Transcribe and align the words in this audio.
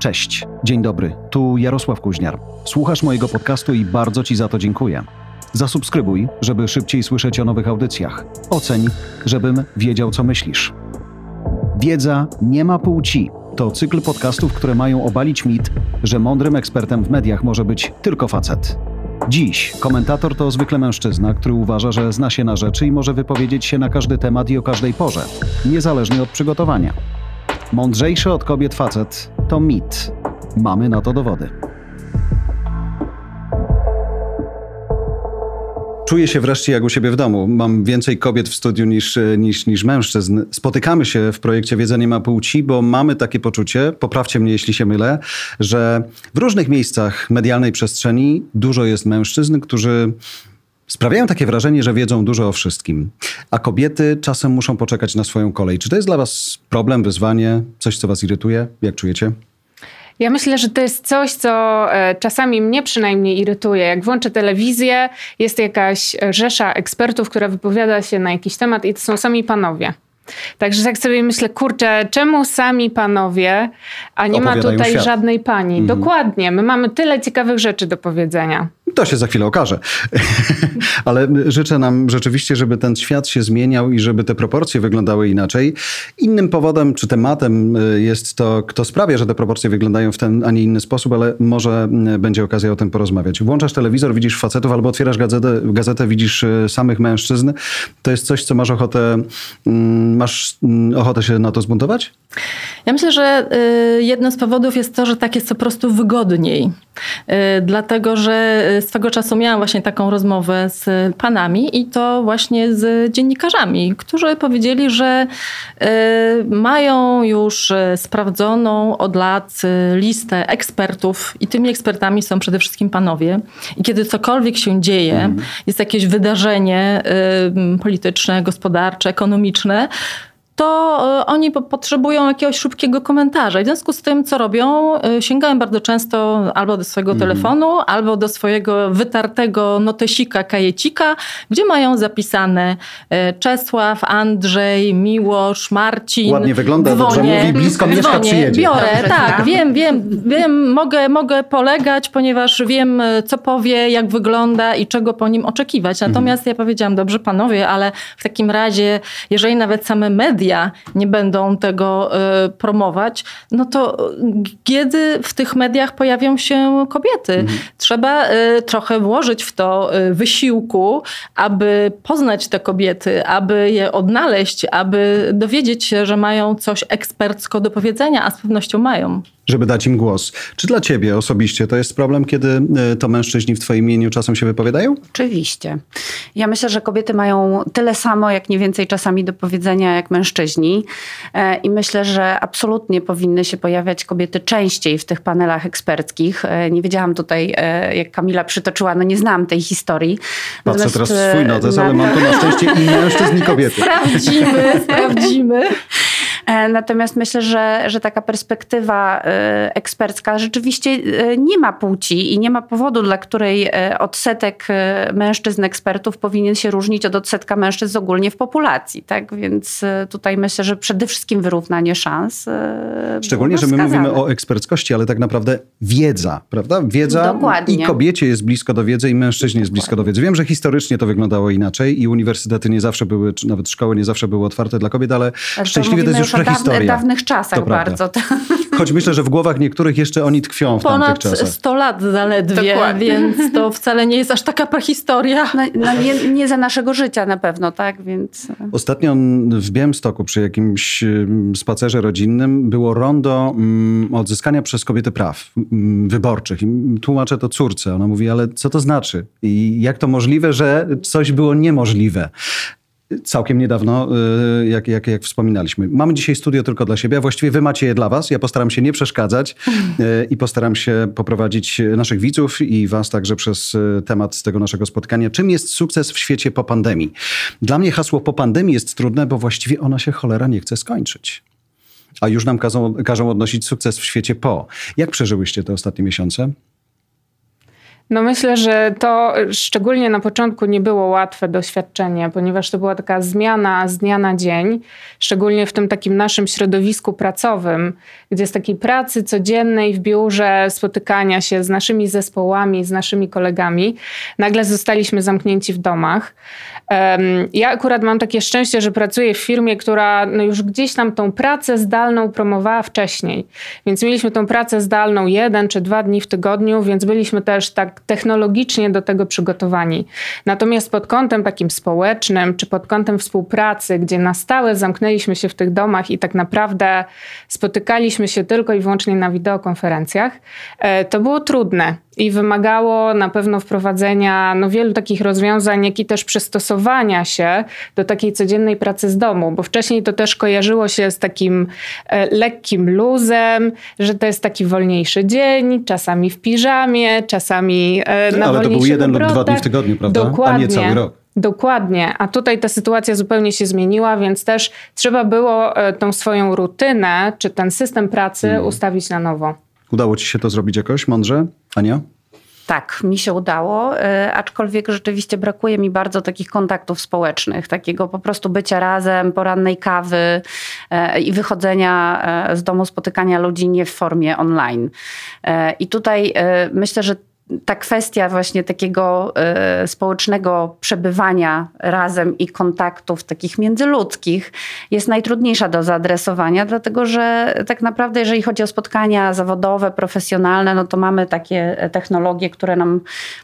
Cześć, 0.00 0.46
dzień 0.64 0.82
dobry, 0.82 1.16
tu 1.30 1.58
Jarosław 1.58 2.00
Kuźniar. 2.00 2.38
Słuchasz 2.64 3.02
mojego 3.02 3.28
podcastu 3.28 3.74
i 3.74 3.84
bardzo 3.84 4.22
Ci 4.22 4.36
za 4.36 4.48
to 4.48 4.58
dziękuję. 4.58 5.02
Zasubskrybuj, 5.52 6.28
żeby 6.40 6.68
szybciej 6.68 7.02
słyszeć 7.02 7.40
o 7.40 7.44
nowych 7.44 7.68
audycjach. 7.68 8.24
Oceń, 8.50 8.86
żebym 9.26 9.64
wiedział, 9.76 10.10
co 10.10 10.24
myślisz. 10.24 10.72
Wiedza 11.80 12.26
nie 12.42 12.64
ma 12.64 12.78
płci. 12.78 13.30
To 13.56 13.70
cykl 13.70 14.00
podcastów, 14.00 14.52
które 14.52 14.74
mają 14.74 15.04
obalić 15.04 15.44
mit, 15.44 15.70
że 16.02 16.18
mądrym 16.18 16.56
ekspertem 16.56 17.04
w 17.04 17.10
mediach 17.10 17.44
może 17.44 17.64
być 17.64 17.92
tylko 18.02 18.28
facet. 18.28 18.78
Dziś 19.28 19.72
komentator 19.80 20.36
to 20.36 20.50
zwykle 20.50 20.78
mężczyzna, 20.78 21.34
który 21.34 21.54
uważa, 21.54 21.92
że 21.92 22.12
zna 22.12 22.30
się 22.30 22.44
na 22.44 22.56
rzeczy 22.56 22.86
i 22.86 22.92
może 22.92 23.14
wypowiedzieć 23.14 23.64
się 23.64 23.78
na 23.78 23.88
każdy 23.88 24.18
temat 24.18 24.50
i 24.50 24.58
o 24.58 24.62
każdej 24.62 24.94
porze, 24.94 25.20
niezależnie 25.64 26.22
od 26.22 26.28
przygotowania. 26.28 26.92
Mądrzejszy 27.72 28.30
od 28.30 28.44
kobiet 28.44 28.74
facet 28.74 29.30
to 29.48 29.60
mit. 29.60 30.12
Mamy 30.56 30.88
na 30.88 31.00
to 31.00 31.12
dowody. 31.12 31.50
Czuję 36.08 36.28
się 36.28 36.40
wreszcie 36.40 36.72
jak 36.72 36.84
u 36.84 36.88
siebie 36.88 37.10
w 37.10 37.16
domu. 37.16 37.48
Mam 37.48 37.84
więcej 37.84 38.18
kobiet 38.18 38.48
w 38.48 38.54
studiu 38.54 38.84
niż, 38.84 39.18
niż, 39.38 39.66
niż 39.66 39.84
mężczyzn. 39.84 40.40
Spotykamy 40.50 41.04
się 41.04 41.32
w 41.32 41.40
projekcie 41.40 41.76
Wiedza 41.76 41.96
nie 41.96 42.08
ma 42.08 42.20
płci, 42.20 42.62
bo 42.62 42.82
mamy 42.82 43.16
takie 43.16 43.40
poczucie, 43.40 43.92
poprawcie 43.98 44.40
mnie 44.40 44.52
jeśli 44.52 44.74
się 44.74 44.86
mylę, 44.86 45.18
że 45.60 46.02
w 46.34 46.38
różnych 46.38 46.68
miejscach 46.68 47.30
medialnej 47.30 47.72
przestrzeni 47.72 48.42
dużo 48.54 48.84
jest 48.84 49.06
mężczyzn, 49.06 49.60
którzy 49.60 50.12
sprawiają 50.92 51.26
takie 51.26 51.46
wrażenie, 51.46 51.82
że 51.82 51.94
wiedzą 51.94 52.24
dużo 52.24 52.48
o 52.48 52.52
wszystkim, 52.52 53.10
a 53.50 53.58
kobiety 53.58 54.18
czasem 54.20 54.52
muszą 54.52 54.76
poczekać 54.76 55.14
na 55.14 55.24
swoją 55.24 55.52
kolej. 55.52 55.78
Czy 55.78 55.88
to 55.88 55.96
jest 55.96 56.08
dla 56.08 56.16
Was 56.16 56.58
problem, 56.68 57.02
wyzwanie, 57.02 57.62
coś, 57.78 57.98
co 57.98 58.08
Was 58.08 58.24
irytuje? 58.24 58.66
Jak 58.82 58.94
czujecie? 58.94 59.32
Ja 60.18 60.30
myślę, 60.30 60.58
że 60.58 60.68
to 60.68 60.80
jest 60.80 61.06
coś, 61.06 61.32
co 61.32 61.48
e, 61.92 62.14
czasami 62.14 62.62
mnie 62.62 62.82
przynajmniej 62.82 63.40
irytuje. 63.40 63.84
Jak 63.84 64.04
włączę 64.04 64.30
telewizję, 64.30 65.08
jest 65.38 65.58
jakaś 65.58 66.16
rzesza 66.30 66.72
ekspertów, 66.72 67.30
która 67.30 67.48
wypowiada 67.48 68.02
się 68.02 68.18
na 68.18 68.32
jakiś 68.32 68.56
temat 68.56 68.84
i 68.84 68.94
to 68.94 69.00
są 69.00 69.16
sami 69.16 69.44
panowie. 69.44 69.94
Także 70.58 70.84
tak 70.84 70.98
sobie 70.98 71.22
myślę, 71.22 71.48
kurczę, 71.48 72.08
czemu 72.10 72.44
sami 72.44 72.90
panowie, 72.90 73.70
a 74.14 74.26
nie 74.26 74.40
ma 74.40 74.56
tutaj 74.56 74.90
świat. 74.90 75.04
żadnej 75.04 75.40
pani? 75.40 75.78
Mhm. 75.78 76.00
Dokładnie, 76.00 76.50
my 76.50 76.62
mamy 76.62 76.90
tyle 76.90 77.20
ciekawych 77.20 77.58
rzeczy 77.58 77.86
do 77.86 77.96
powiedzenia. 77.96 78.68
To 78.94 79.04
się 79.04 79.16
za 79.16 79.26
chwilę 79.26 79.46
okaże. 79.46 79.78
Ale 81.04 81.28
życzę 81.46 81.78
nam 81.78 82.10
rzeczywiście, 82.10 82.56
żeby 82.56 82.76
ten 82.76 82.96
świat 82.96 83.28
się 83.28 83.42
zmieniał 83.42 83.92
i 83.92 83.98
żeby 83.98 84.24
te 84.24 84.34
proporcje 84.34 84.80
wyglądały 84.80 85.28
inaczej. 85.28 85.74
Innym 86.18 86.48
powodem 86.48 86.94
czy 86.94 87.06
tematem 87.06 87.76
y, 87.76 88.02
jest 88.02 88.34
to, 88.34 88.62
kto 88.62 88.84
sprawia, 88.84 89.18
że 89.18 89.26
te 89.26 89.34
proporcje 89.34 89.70
wyglądają 89.70 90.12
w 90.12 90.18
ten, 90.18 90.44
a 90.44 90.50
nie 90.50 90.62
inny 90.62 90.80
sposób, 90.80 91.12
ale 91.12 91.34
może 91.38 91.88
będzie 92.18 92.44
okazja 92.44 92.72
o 92.72 92.76
tym 92.76 92.90
porozmawiać. 92.90 93.42
Włączasz 93.42 93.72
telewizor, 93.72 94.14
widzisz 94.14 94.38
facetów, 94.38 94.72
albo 94.72 94.88
otwierasz 94.88 95.18
gazetę, 95.18 95.60
gazetę 95.64 96.06
widzisz 96.06 96.42
y, 96.42 96.66
samych 96.68 97.00
mężczyzn. 97.00 97.52
To 98.02 98.10
jest 98.10 98.26
coś, 98.26 98.44
co 98.44 98.54
masz 98.54 98.70
ochotę, 98.70 99.22
masz 100.16 100.56
ochotę 100.96 101.22
się 101.22 101.38
na 101.38 101.52
to 101.52 101.62
zbuntować? 101.62 102.12
Ja 102.86 102.92
myślę, 102.92 103.12
że 103.12 103.48
jednym 104.00 104.30
z 104.30 104.36
powodów 104.36 104.76
jest 104.76 104.96
to, 104.96 105.06
że 105.06 105.16
tak 105.16 105.34
jest 105.34 105.48
po 105.48 105.54
prostu 105.54 105.92
wygodniej. 105.92 106.70
Dlatego, 107.62 108.16
że 108.16 108.64
swego 108.80 109.10
czasu 109.10 109.36
miałam 109.36 109.60
właśnie 109.60 109.82
taką 109.82 110.10
rozmowę 110.10 110.70
z 110.70 111.16
panami 111.16 111.80
i 111.80 111.86
to 111.86 112.22
właśnie 112.22 112.74
z 112.74 113.12
dziennikarzami, 113.12 113.94
którzy 113.96 114.36
powiedzieli, 114.36 114.90
że 114.90 115.26
mają 116.50 117.22
już 117.22 117.72
sprawdzoną 117.96 118.96
od 118.96 119.16
lat 119.16 119.62
listę 119.94 120.48
ekspertów 120.48 121.34
i 121.40 121.46
tymi 121.46 121.68
ekspertami 121.68 122.22
są 122.22 122.38
przede 122.38 122.58
wszystkim 122.58 122.90
panowie. 122.90 123.40
I 123.76 123.82
kiedy 123.82 124.04
cokolwiek 124.04 124.56
się 124.56 124.80
dzieje, 124.80 125.18
mm. 125.18 125.36
jest 125.66 125.78
jakieś 125.78 126.06
wydarzenie 126.06 127.02
polityczne, 127.82 128.42
gospodarcze, 128.42 129.10
ekonomiczne, 129.10 129.88
to 130.60 131.20
e, 131.20 131.26
oni 131.26 131.50
potrzebują 131.50 132.28
jakiegoś 132.28 132.58
szybkiego 132.58 133.00
komentarza. 133.00 133.60
I 133.60 133.62
w 133.62 133.66
związku 133.66 133.92
z 133.92 134.02
tym, 134.02 134.24
co 134.24 134.38
robią, 134.38 134.94
e, 134.94 135.22
sięgają 135.22 135.58
bardzo 135.58 135.80
często 135.80 136.44
albo 136.54 136.76
do 136.76 136.84
swojego 136.84 137.12
mm. 137.12 137.20
telefonu, 137.20 137.78
albo 137.86 138.16
do 138.16 138.28
swojego 138.28 138.90
wytartego 138.90 139.78
notesika, 139.80 140.44
kajecika, 140.44 141.16
gdzie 141.50 141.64
mają 141.64 141.96
zapisane 141.96 142.76
e, 143.10 143.32
Czesław, 143.32 144.04
Andrzej, 144.04 144.94
Miłosz, 144.94 145.70
Marcin. 145.70 146.32
Ładnie 146.32 146.54
wygląda, 146.54 146.94
dzwonię, 146.94 147.16
dobrze 147.16 147.22
mówi, 147.22 147.52
blisko 147.52 147.86
mieszka, 147.86 148.20
przyjedzie. 148.20 148.62
Biorę, 148.62 149.08
tak, 149.08 149.44
wiem, 149.44 149.72
wiem, 149.72 150.22
wiem, 150.26 150.72
mogę, 150.72 151.08
mogę 151.08 151.42
polegać, 151.42 152.08
ponieważ 152.08 152.62
wiem, 152.66 153.02
co 153.26 153.38
powie, 153.38 153.90
jak 153.90 154.08
wygląda 154.08 154.74
i 154.74 154.86
czego 154.86 155.14
po 155.14 155.28
nim 155.28 155.46
oczekiwać. 155.46 155.96
Mhm. 155.96 156.12
Natomiast 156.12 156.42
mm. 156.42 156.54
ja 156.54 156.64
powiedziałam, 156.64 156.94
dobrze 156.94 157.18
panowie, 157.18 157.68
ale 157.68 157.92
w 158.16 158.22
takim 158.22 158.50
razie, 158.50 159.00
jeżeli 159.30 159.56
nawet 159.56 159.86
same 159.86 160.10
media 160.10 160.49
media 160.50 160.70
nie 160.94 161.06
będą 161.06 161.56
tego 161.56 162.10
y, 162.46 162.48
promować, 162.48 163.24
no 163.50 163.64
to 163.64 164.10
kiedy 164.64 165.20
w 165.22 165.34
tych 165.34 165.56
mediach 165.56 165.94
pojawią 165.94 166.36
się 166.36 166.86
kobiety? 166.88 167.32
Mhm. 167.32 167.58
Trzeba 167.78 168.30
y, 168.30 168.62
trochę 168.62 169.00
włożyć 169.00 169.42
w 169.42 169.52
to 169.52 169.96
y, 169.98 170.14
wysiłku, 170.14 171.02
aby 171.34 171.92
poznać 172.02 172.48
te 172.48 172.60
kobiety, 172.60 173.26
aby 173.26 173.70
je 173.70 173.92
odnaleźć, 173.92 174.66
aby 174.72 175.30
dowiedzieć 175.34 175.84
się, 175.84 176.06
że 176.06 176.16
mają 176.16 176.54
coś 176.54 176.84
ekspercko 176.88 177.60
do 177.60 177.70
powiedzenia, 177.70 178.24
a 178.24 178.30
z 178.30 178.40
pewnością 178.40 178.78
mają 178.78 179.22
żeby 179.50 179.66
dać 179.66 179.86
im 179.86 179.96
głos. 179.96 180.32
Czy 180.56 180.66
dla 180.66 180.80
ciebie 180.80 181.16
osobiście 181.16 181.66
to 181.66 181.76
jest 181.76 181.96
problem, 181.96 182.24
kiedy 182.24 182.62
to 182.98 183.08
mężczyźni 183.08 183.54
w 183.54 183.60
twoim 183.60 183.84
imieniu 183.84 184.10
czasem 184.10 184.36
się 184.36 184.46
wypowiadają? 184.46 184.94
Oczywiście. 185.12 185.78
Ja 186.34 186.46
myślę, 186.46 186.68
że 186.68 186.80
kobiety 186.80 187.14
mają 187.14 187.62
tyle 187.72 187.94
samo, 187.94 188.30
jak 188.30 188.48
nie 188.48 188.58
więcej 188.58 188.86
czasami 188.86 189.24
do 189.24 189.32
powiedzenia, 189.32 189.96
jak 189.96 190.10
mężczyźni. 190.10 190.39
E, 191.34 191.56
I 191.56 191.70
myślę, 191.70 192.04
że 192.04 192.40
absolutnie 192.40 193.00
powinny 193.00 193.44
się 193.44 193.56
pojawiać 193.56 194.04
kobiety 194.04 194.40
częściej 194.40 194.98
w 194.98 195.04
tych 195.04 195.20
panelach 195.20 195.66
eksperckich. 195.66 196.44
E, 196.44 196.70
nie 196.70 196.82
wiedziałam 196.82 197.14
tutaj, 197.14 197.54
jak 197.94 198.10
Kamila 198.10 198.44
przytoczyła, 198.44 198.94
no 198.94 199.02
nie 199.02 199.16
znałam 199.16 199.46
tej 199.46 199.60
historii. 199.60 200.18
Patrzę 200.64 200.84
Natomiast, 200.84 200.94
teraz 200.94 201.30
swój 201.32 201.44
notes, 201.44 201.78
ale 201.78 201.94
mam 201.94 202.14
tu 202.14 202.20
na 202.20 202.32
szczęście 202.32 202.66
i 202.66 202.86
mężczyzn 202.86 203.38
i 203.38 203.42
kobiety. 203.42 203.82
Sprawdzimy, 203.82 204.80
sprawdzimy. 204.84 205.68
Natomiast 206.72 207.16
myślę, 207.16 207.42
że, 207.42 207.84
że 207.86 208.00
taka 208.00 208.22
perspektywa 208.22 209.22
ekspercka 209.74 210.38
rzeczywiście 210.38 210.90
e, 210.90 211.36
nie 211.36 211.58
ma 211.58 211.72
płci 211.72 212.34
i 212.34 212.38
nie 212.38 212.50
ma 212.50 212.62
powodu, 212.62 213.02
dla 213.02 213.18
której 213.18 213.66
e, 213.66 213.98
odsetek 213.98 214.66
e, 214.68 215.12
mężczyzn 215.14 215.64
ekspertów 215.64 216.18
powinien 216.18 216.54
się 216.54 216.70
różnić 216.70 217.06
od 217.06 217.14
odsetka 217.14 217.56
mężczyzn 217.56 217.98
ogólnie 217.98 218.30
w 218.30 218.36
populacji. 218.36 219.02
Tak? 219.02 219.34
Więc 219.34 219.84
tutaj 220.10 220.36
myślę, 220.36 220.64
że 220.64 220.76
przede 220.76 221.06
wszystkim 221.06 221.42
wyrównanie 221.42 221.94
szans. 221.94 222.48
Szczególnie, 223.22 223.58
że 223.58 223.66
my 223.66 223.76
mówimy 223.76 224.12
o 224.12 224.30
eksperckości, 224.30 224.94
ale 224.94 225.06
tak 225.06 225.18
naprawdę 225.18 225.58
wiedza, 225.80 226.40
prawda? 226.50 226.82
Wiedza 226.84 227.32
Dokładnie. 227.32 227.74
i 227.74 227.82
kobiecie 227.82 228.26
jest 228.26 228.44
blisko 228.44 228.74
do 228.74 228.84
wiedzy 228.84 229.10
i 229.10 229.14
mężczyźnie 229.14 229.60
jest 229.60 229.72
blisko 229.72 229.96
do 229.96 230.04
wiedzy. 230.04 230.22
Wiem, 230.22 230.34
że 230.34 230.44
historycznie 230.44 230.98
to 230.98 231.06
wyglądało 231.06 231.50
inaczej 231.50 232.02
i 232.02 232.08
uniwersytety 232.08 232.70
nie 232.70 232.80
zawsze 232.80 233.06
były, 233.06 233.32
czy 233.32 233.48
nawet 233.48 233.68
szkoły 233.68 233.96
nie 233.96 234.04
zawsze 234.04 234.28
były 234.28 234.46
otwarte 234.46 234.78
dla 234.78 234.88
kobiet, 234.88 235.12
ale 235.12 235.32
szczęśliwie 235.64 236.02
to 236.02 236.08
jest 236.08 236.20
już 236.20 236.29
prehistoria. 236.30 236.80
W 236.80 236.86
dawnych 236.86 237.24
czasach 237.24 237.58
to 237.58 237.66
bardzo. 237.66 238.08
To... 238.08 238.20
Choć 238.78 238.92
myślę, 238.92 239.14
że 239.14 239.22
w 239.22 239.28
głowach 239.28 239.58
niektórych 239.58 239.98
jeszcze 239.98 240.24
oni 240.24 240.42
tkwią 240.42 240.78
w 240.78 240.82
Ponad 240.82 241.06
tamtych 241.06 241.22
czasach. 241.22 241.38
Ponad 241.38 241.54
100 241.54 241.74
lat 241.74 242.02
zaledwie, 242.02 242.74
Dokładnie. 242.74 243.06
więc 243.06 243.52
to 243.52 243.72
wcale 243.72 244.06
nie 244.06 244.16
jest 244.16 244.30
aż 244.30 244.42
taka 244.42 244.66
prehistoria. 244.66 245.44
No, 245.54 245.62
no 245.74 246.02
nie, 246.02 246.28
nie, 246.28 246.48
za 246.48 246.56
naszego 246.56 246.94
życia 246.94 247.26
na 247.26 247.36
pewno, 247.36 247.72
tak? 247.72 248.02
Więc... 248.02 248.48
Ostatnio 248.72 249.14
w 249.48 249.70
Białymstoku 249.70 250.24
przy 250.24 250.40
jakimś 250.40 251.04
spacerze 251.56 252.00
rodzinnym 252.00 252.70
było 252.70 252.94
rondo 252.94 253.54
mm, 253.56 254.14
odzyskania 254.14 254.62
przez 254.62 254.84
kobiety 254.84 255.10
praw 255.10 255.50
mm, 255.72 256.08
wyborczych. 256.08 256.62
I 256.62 256.66
tłumaczę 257.00 257.38
to 257.38 257.48
córce. 257.48 257.94
Ona 257.94 258.06
mówi, 258.06 258.30
ale 258.30 258.48
co 258.48 258.70
to 258.70 258.80
znaczy? 258.80 259.26
I 259.42 259.82
jak 259.82 259.98
to 259.98 260.08
możliwe, 260.08 260.52
że 260.52 260.88
coś 261.02 261.32
było 261.32 261.54
niemożliwe? 261.54 262.28
Całkiem 263.24 263.58
niedawno, 263.58 264.08
y, 264.62 264.68
jak, 264.68 264.88
jak, 264.88 265.06
jak 265.06 265.22
wspominaliśmy. 265.22 265.88
Mamy 265.88 266.14
dzisiaj 266.14 266.36
studio 266.36 266.62
tylko 266.62 266.84
dla 266.84 266.96
siebie, 266.96 267.16
a 267.16 267.20
właściwie 267.20 267.50
wy 267.50 267.62
macie 267.62 267.86
je 267.86 267.94
dla 267.94 268.08
was. 268.08 268.30
Ja 268.30 268.38
postaram 268.38 268.70
się 268.70 268.82
nie 268.82 268.92
przeszkadzać 268.92 269.54
y, 270.00 270.26
i 270.30 270.36
postaram 270.36 270.76
się 270.76 271.12
poprowadzić 271.14 271.80
naszych 271.96 272.20
widzów 272.20 272.60
i 272.60 272.88
was 272.88 273.10
także 273.10 273.36
przez 273.36 273.74
y, 273.74 274.02
temat 274.06 274.42
tego 274.42 274.58
naszego 274.58 274.86
spotkania. 274.86 275.30
Czym 275.30 275.50
jest 275.50 275.68
sukces 275.68 276.10
w 276.12 276.18
świecie 276.18 276.50
po 276.50 276.64
pandemii? 276.64 277.12
Dla 277.62 277.78
mnie 277.78 277.92
hasło 277.92 278.20
po 278.20 278.32
pandemii 278.32 278.74
jest 278.74 278.94
trudne, 278.94 279.26
bo 279.26 279.38
właściwie 279.38 279.80
ona 279.80 279.98
się 279.98 280.12
cholera 280.12 280.46
nie 280.46 280.60
chce 280.60 280.76
skończyć. 280.76 281.42
A 282.20 282.28
już 282.28 282.44
nam 282.44 282.58
każą, 282.58 282.94
każą 282.94 283.30
odnosić 283.30 283.66
sukces 283.66 283.98
w 283.98 284.04
świecie 284.04 284.34
po. 284.34 284.66
Jak 284.96 285.10
przeżyłyście 285.10 285.64
te 285.64 285.72
ostatnie 285.72 286.04
miesiące? 286.04 286.52
No 288.10 288.22
myślę, 288.22 288.56
że 288.56 288.94
to 288.98 289.34
szczególnie 289.52 290.10
na 290.10 290.20
początku 290.20 290.66
nie 290.66 290.80
było 290.80 291.06
łatwe 291.06 291.48
doświadczenie, 291.48 292.30
ponieważ 292.34 292.70
to 292.70 292.78
była 292.78 292.94
taka 292.94 293.20
zmiana 293.20 293.88
z 293.88 293.98
dnia 293.98 294.18
na 294.18 294.36
dzień, 294.36 294.80
szczególnie 295.20 295.66
w 295.66 295.72
tym 295.72 295.88
takim 295.88 296.16
naszym 296.16 296.46
środowisku 296.46 297.12
pracowym, 297.12 297.92
gdzie 298.30 298.46
z 298.46 298.52
takiej 298.52 298.76
pracy 298.76 299.22
codziennej 299.22 299.94
w 299.94 299.98
biurze, 299.98 300.66
spotykania 300.68 301.40
się 301.40 301.64
z 301.64 301.68
naszymi 301.68 302.08
zespołami, 302.08 302.84
z 302.84 302.90
naszymi 302.90 303.28
kolegami, 303.28 303.96
nagle 304.38 304.64
zostaliśmy 304.64 305.22
zamknięci 305.22 305.72
w 305.72 305.78
domach. 305.78 306.34
Ja 307.52 307.70
akurat 307.70 308.02
mam 308.02 308.18
takie 308.18 308.40
szczęście, 308.40 308.80
że 308.80 308.92
pracuję 308.92 309.34
w 309.34 309.38
firmie, 309.38 309.76
która 309.76 310.26
no 310.26 310.42
już 310.42 310.62
gdzieś 310.62 310.94
tam 310.94 311.12
tą 311.12 311.32
pracę 311.32 311.78
zdalną 311.78 312.32
promowała 312.32 312.82
wcześniej. 312.82 313.46
Więc 313.86 314.02
mieliśmy 314.02 314.30
tą 314.30 314.46
pracę 314.46 314.80
zdalną 314.80 315.26
jeden 315.26 315.68
czy 315.68 315.80
dwa 315.80 316.02
dni 316.02 316.20
w 316.20 316.26
tygodniu, 316.26 316.82
więc 316.82 317.04
byliśmy 317.04 317.42
też 317.42 317.70
tak 317.70 317.99
technologicznie 318.06 318.90
do 318.90 319.02
tego 319.02 319.26
przygotowani. 319.26 320.06
Natomiast 320.46 320.90
pod 320.90 321.06
kątem 321.06 321.42
takim 321.42 321.70
społecznym, 321.70 322.56
czy 322.56 322.66
pod 322.66 322.86
kątem 322.86 323.18
współpracy, 323.18 323.98
gdzie 323.98 324.18
na 324.18 324.34
stałe 324.34 324.76
zamknęliśmy 324.76 325.36
się 325.36 325.48
w 325.48 325.54
tych 325.54 325.72
domach 325.72 326.10
i 326.10 326.18
tak 326.18 326.34
naprawdę 326.34 327.04
spotykaliśmy 327.48 328.28
się 328.28 328.44
tylko 328.44 328.72
i 328.72 328.80
wyłącznie 328.80 329.16
na 329.16 329.30
wideokonferencjach, 329.30 330.32
e, 330.78 331.04
to 331.04 331.20
było 331.20 331.40
trudne 331.40 331.96
i 332.16 332.30
wymagało 332.30 333.14
na 333.14 333.28
pewno 333.28 333.60
wprowadzenia 333.60 334.54
no, 334.54 334.70
wielu 334.70 334.92
takich 334.92 335.20
rozwiązań, 335.20 335.84
jak 335.84 335.98
i 335.98 336.06
też 336.06 336.24
przystosowania 336.24 337.24
się 337.24 337.64
do 337.96 338.04
takiej 338.04 338.32
codziennej 338.32 338.76
pracy 338.76 339.10
z 339.10 339.18
domu, 339.18 339.52
bo 339.52 339.62
wcześniej 339.62 340.02
to 340.02 340.12
też 340.12 340.36
kojarzyło 340.36 340.88
się 340.88 341.10
z 341.10 341.18
takim 341.18 341.66
e, 342.06 342.36
lekkim 342.36 342.90
luzem, 342.90 343.72
że 343.98 344.14
to 344.14 344.26
jest 344.26 344.42
taki 344.42 344.66
wolniejszy 344.66 345.24
dzień, 345.24 345.84
czasami 345.84 346.30
w 346.30 346.40
piżamie, 346.40 347.22
czasami 347.22 348.02
e, 348.06 348.36
na 348.36 348.46
Ale 348.46 348.60
to 348.60 348.70
był 348.70 348.86
jeden 348.86 349.12
lub 349.12 349.22
dwa 349.22 349.44
dni 349.44 349.56
w 349.56 349.60
tygodniu, 349.60 349.96
prawda? 349.96 350.24
Dokładnie. 350.24 350.64
A 350.64 350.68
nie 350.68 350.68
cały 350.68 350.94
rok. 350.94 351.20
Dokładnie, 351.36 352.14
a 352.18 352.28
tutaj 352.28 352.58
ta 352.58 352.68
sytuacja 352.68 353.14
zupełnie 353.14 353.52
się 353.52 353.66
zmieniła, 353.66 354.16
więc 354.16 354.44
też 354.44 354.70
trzeba 354.94 355.24
było 355.24 355.76
e, 355.76 355.92
tą 355.92 356.12
swoją 356.12 356.56
rutynę, 356.56 357.32
czy 357.38 357.50
ten 357.50 357.70
system 357.70 358.08
pracy 358.08 358.48
hmm. 358.48 358.66
ustawić 358.66 359.10
na 359.10 359.20
nowo. 359.20 359.54
Udało 359.92 360.16
ci 360.16 360.26
się 360.26 360.38
to 360.38 360.50
zrobić 360.50 360.76
jakoś 360.76 361.08
mądrze, 361.08 361.46
Ania? 361.76 362.00
Tak, 362.70 363.00
mi 363.04 363.18
się 363.18 363.32
udało, 363.32 364.00
e, 364.00 364.32
aczkolwiek 364.34 364.88
rzeczywiście 364.88 365.38
brakuje 365.38 365.78
mi 365.78 365.90
bardzo 365.90 366.20
takich 366.20 366.48
kontaktów 366.50 367.00
społecznych, 367.00 367.68
takiego 367.68 368.08
po 368.08 368.18
prostu 368.18 368.48
bycia 368.48 368.80
razem, 368.80 369.32
porannej 369.32 369.76
kawy 369.76 370.42
e, 370.90 371.20
i 371.20 371.32
wychodzenia 371.32 372.22
e, 372.48 372.56
z 372.56 372.62
domu, 372.62 372.84
spotykania 372.84 373.38
ludzi 373.38 373.68
nie 373.68 373.84
w 373.84 373.90
formie 373.90 374.36
online. 374.36 374.90
I 375.78 375.88
tutaj 375.88 376.34
myślę, 376.72 377.02
że 377.02 377.16
ta 377.64 377.74
kwestia 377.74 378.28
właśnie 378.28 378.64
takiego 378.64 379.34
y, 379.84 379.88
społecznego 379.88 380.76
przebywania 380.80 381.68
razem 381.78 382.38
i 382.38 382.48
kontaktów 382.48 383.24
takich 383.24 383.58
międzyludzkich 383.58 384.52
jest 384.90 385.08
najtrudniejsza 385.08 385.68
do 385.68 385.82
zaadresowania, 385.82 386.66
dlatego 386.66 387.06
że 387.06 387.54
tak 387.66 387.82
naprawdę 387.82 388.20
jeżeli 388.20 388.42
chodzi 388.42 388.62
o 388.62 388.66
spotkania 388.66 389.34
zawodowe, 389.34 389.90
profesjonalne, 389.90 390.74
no 390.74 390.84
to 390.84 390.96
mamy 390.96 391.26
takie 391.26 391.88
technologie, 391.92 392.50
które 392.50 392.76
nam 392.76 393.00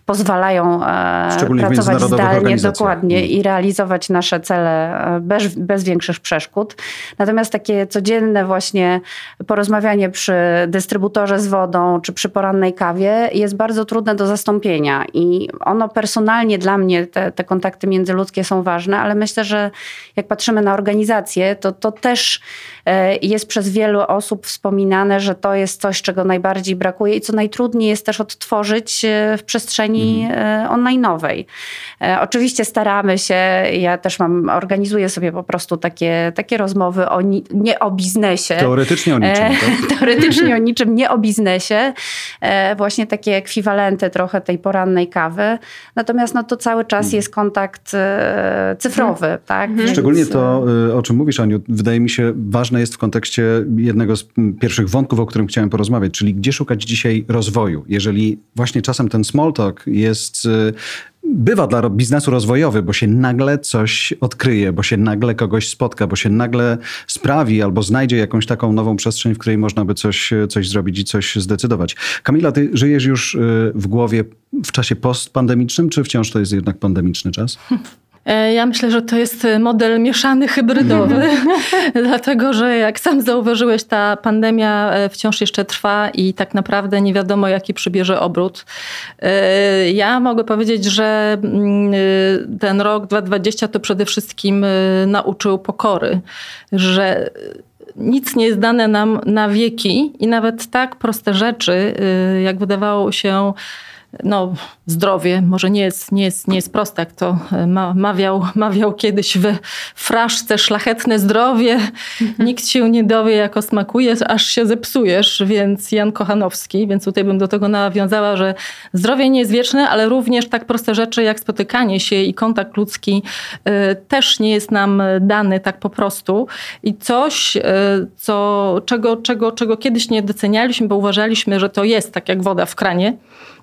pozwalają 0.06 0.86
e, 0.86 1.28
pracować 1.60 2.02
zdalnie, 2.02 2.56
dokładnie 2.56 3.16
mm. 3.16 3.30
i 3.30 3.42
realizować 3.42 4.08
nasze 4.08 4.40
cele 4.40 5.04
e, 5.16 5.20
bez, 5.20 5.54
bez 5.54 5.84
większych 5.84 6.20
przeszkód. 6.20 6.76
Natomiast 7.18 7.52
takie 7.52 7.86
codzienne 7.86 8.44
właśnie 8.44 9.00
porozmawianie 9.46 10.10
przy 10.10 10.34
dystrybutorze 10.68 11.38
z 11.38 11.46
wodą 11.46 12.00
czy 12.00 12.12
przy 12.12 12.28
porannej 12.28 12.74
kawie 12.74 13.30
jest 13.32 13.56
bardzo 13.56 13.84
trudne 13.84 13.95
trudne 13.96 14.14
do 14.14 14.26
zastąpienia 14.26 15.04
i 15.14 15.48
ono 15.60 15.88
personalnie 15.88 16.58
dla 16.58 16.78
mnie, 16.78 17.06
te, 17.06 17.32
te 17.32 17.44
kontakty 17.44 17.86
międzyludzkie 17.86 18.44
są 18.44 18.62
ważne, 18.62 18.98
ale 18.98 19.14
myślę, 19.14 19.44
że 19.44 19.70
jak 20.16 20.26
patrzymy 20.26 20.62
na 20.62 20.74
organizację, 20.74 21.56
to 21.56 21.72
to 21.72 21.92
też 21.92 22.40
e, 22.86 23.16
jest 23.16 23.48
przez 23.48 23.68
wielu 23.68 24.00
osób 24.00 24.46
wspominane, 24.46 25.20
że 25.20 25.34
to 25.34 25.54
jest 25.54 25.80
coś, 25.80 26.02
czego 26.02 26.24
najbardziej 26.24 26.76
brakuje 26.76 27.14
i 27.14 27.20
co 27.20 27.32
najtrudniej 27.32 27.88
jest 27.88 28.06
też 28.06 28.20
odtworzyć 28.20 29.04
e, 29.04 29.36
w 29.38 29.42
przestrzeni 29.44 30.26
mhm. 30.30 30.68
online'owej. 30.68 31.44
Oczywiście 32.20 32.64
staramy 32.64 33.18
się, 33.18 33.34
ja 33.72 33.98
też 33.98 34.18
mam, 34.18 34.48
organizuję 34.48 35.08
sobie 35.08 35.32
po 35.32 35.42
prostu 35.42 35.76
takie, 35.76 36.32
takie 36.34 36.56
rozmowy 36.56 37.08
o, 37.08 37.20
nie 37.50 37.78
o 37.80 37.90
biznesie. 37.90 38.56
Teoretycznie 38.56 39.14
o 39.14 39.18
niczym. 39.18 39.44
Tak? 39.44 39.58
Teoretycznie 39.98 40.54
o 40.54 40.58
niczym, 40.58 40.94
nie 40.94 41.10
o 41.10 41.18
biznesie. 41.18 41.92
Właśnie 42.76 43.06
takie 43.06 43.36
ekwiwalenty 43.36 43.85
trochę 44.12 44.40
tej 44.40 44.58
porannej 44.58 45.08
kawy. 45.08 45.58
Natomiast 45.96 46.34
no, 46.34 46.44
to 46.44 46.56
cały 46.56 46.84
czas 46.84 47.12
jest 47.12 47.30
kontakt 47.30 47.94
e, 47.94 48.76
cyfrowy. 48.78 49.26
Mhm. 49.26 49.40
Tak? 49.46 49.70
Mhm. 49.70 49.88
Szczególnie 49.88 50.26
to, 50.26 50.64
e, 50.88 50.94
o 50.94 51.02
czym 51.02 51.16
mówisz, 51.16 51.40
Aniu, 51.40 51.60
wydaje 51.68 52.00
mi 52.00 52.10
się 52.10 52.32
ważne 52.36 52.80
jest 52.80 52.94
w 52.94 52.98
kontekście 52.98 53.44
jednego 53.76 54.16
z 54.16 54.28
pierwszych 54.60 54.88
wątków, 54.88 55.20
o 55.20 55.26
którym 55.26 55.46
chciałem 55.46 55.70
porozmawiać, 55.70 56.12
czyli 56.12 56.34
gdzie 56.34 56.52
szukać 56.52 56.82
dzisiaj 56.82 57.24
rozwoju. 57.28 57.84
Jeżeli 57.88 58.40
właśnie 58.56 58.82
czasem 58.82 59.08
ten 59.08 59.24
small 59.24 59.52
talk 59.52 59.82
jest 59.86 60.46
e, 60.46 60.72
bywa 61.34 61.66
dla 61.66 61.90
biznesu 61.90 62.30
rozwojowy, 62.30 62.82
bo 62.82 62.92
się 62.92 63.06
nagle 63.06 63.58
coś 63.58 64.12
odkryje, 64.20 64.72
bo 64.72 64.82
się 64.82 64.96
nagle 64.96 65.34
kogoś 65.34 65.68
spotka, 65.68 66.06
bo 66.06 66.16
się 66.16 66.30
nagle 66.30 66.78
sprawi 67.06 67.62
albo 67.62 67.82
znajdzie 67.82 68.16
jakąś 68.16 68.46
taką 68.46 68.72
nową 68.72 68.96
przestrzeń, 68.96 69.34
w 69.34 69.38
której 69.38 69.58
można 69.58 69.84
by 69.84 69.94
coś, 69.94 70.30
coś 70.48 70.68
zrobić 70.68 70.98
i 70.98 71.04
coś 71.04 71.36
zdecydować. 71.36 71.96
Kamila, 72.22 72.52
ty 72.52 72.70
żyjesz 72.72 73.04
już 73.04 73.34
y, 73.34 73.72
w 73.74 73.86
głowie 73.86 74.24
w 74.64 74.72
czasie 74.72 74.96
postpandemicznym, 74.96 75.88
czy 75.88 76.04
wciąż 76.04 76.30
to 76.30 76.38
jest 76.40 76.52
jednak 76.52 76.78
pandemiczny 76.78 77.30
czas? 77.30 77.58
E, 78.26 78.52
ja 78.52 78.66
myślę, 78.66 78.90
że 78.90 79.02
to 79.02 79.16
jest 79.16 79.46
model 79.60 80.00
mieszany, 80.00 80.48
hybrydowy, 80.48 81.28
dlatego 82.04 82.52
że 82.52 82.76
jak 82.76 83.00
sam 83.00 83.22
zauważyłeś, 83.22 83.84
ta 83.84 84.16
pandemia 84.16 84.90
e, 84.92 85.08
wciąż 85.08 85.40
jeszcze 85.40 85.64
trwa 85.64 86.10
i 86.10 86.34
tak 86.34 86.54
naprawdę 86.54 87.00
nie 87.00 87.14
wiadomo, 87.14 87.48
jaki 87.48 87.74
przybierze 87.74 88.20
obrót. 88.20 88.64
E, 89.18 89.92
ja 89.92 90.20
mogę 90.20 90.44
powiedzieć, 90.44 90.84
że 90.84 91.38
mm, 91.44 91.92
ten 92.60 92.80
rok 92.80 93.06
2020 93.06 93.68
to 93.68 93.80
przede 93.80 94.04
wszystkim 94.04 94.66
nauczył 95.06 95.58
pokory, 95.58 96.20
że 96.72 97.30
nic 97.96 98.36
nie 98.36 98.46
jest 98.46 98.58
dane 98.58 98.88
nam 98.88 99.20
na 99.26 99.48
wieki 99.48 100.12
i 100.18 100.26
nawet 100.26 100.70
tak 100.70 100.96
proste 100.96 101.34
rzeczy, 101.34 101.94
jak 102.44 102.58
wydawało 102.58 103.12
się, 103.12 103.52
no, 104.24 104.54
zdrowie 104.86 105.42
może 105.42 105.70
nie 105.70 105.80
jest, 105.80 106.12
nie 106.12 106.24
jest, 106.24 106.48
nie 106.48 106.56
jest 106.56 106.72
proste, 106.72 107.02
jak 107.02 107.12
to 107.12 107.38
e, 107.52 107.66
ma, 107.66 107.94
mawiał, 107.94 108.46
mawiał 108.54 108.92
kiedyś 108.92 109.38
w 109.38 109.54
fraszce 109.94 110.58
szlachetne 110.58 111.18
zdrowie. 111.18 111.72
Mhm. 112.20 112.48
Nikt 112.48 112.68
się 112.68 112.90
nie 112.90 113.04
dowie, 113.04 113.36
jak 113.36 113.56
smakuje, 113.60 114.14
aż 114.28 114.46
się 114.46 114.66
zepsujesz, 114.66 115.42
więc 115.46 115.92
Jan 115.92 116.12
Kochanowski, 116.12 116.86
więc 116.86 117.04
tutaj 117.04 117.24
bym 117.24 117.38
do 117.38 117.48
tego 117.48 117.68
nawiązała, 117.68 118.36
że 118.36 118.54
zdrowie 118.92 119.30
nie 119.30 119.40
jest 119.40 119.52
wieczne, 119.52 119.88
ale 119.88 120.08
również 120.08 120.48
tak 120.48 120.64
proste 120.64 120.94
rzeczy 120.94 121.22
jak 121.22 121.40
spotykanie 121.40 122.00
się 122.00 122.16
i 122.16 122.34
kontakt 122.34 122.76
ludzki 122.76 123.22
y, 123.68 123.96
też 124.08 124.40
nie 124.40 124.50
jest 124.50 124.70
nam 124.70 125.02
dany 125.20 125.60
tak 125.60 125.78
po 125.78 125.90
prostu. 125.90 126.46
I 126.82 126.94
coś, 126.94 127.56
y, 127.56 127.60
co, 128.16 128.76
czego, 128.86 129.16
czego, 129.16 129.52
czego 129.52 129.76
kiedyś 129.76 130.10
nie 130.10 130.22
docenialiśmy, 130.22 130.88
bo 130.88 130.96
uważaliśmy, 130.96 131.60
że 131.60 131.68
to 131.68 131.84
jest 131.84 132.12
tak 132.12 132.28
jak 132.28 132.42
woda 132.42 132.66
w 132.66 132.74
kranie, 132.74 133.16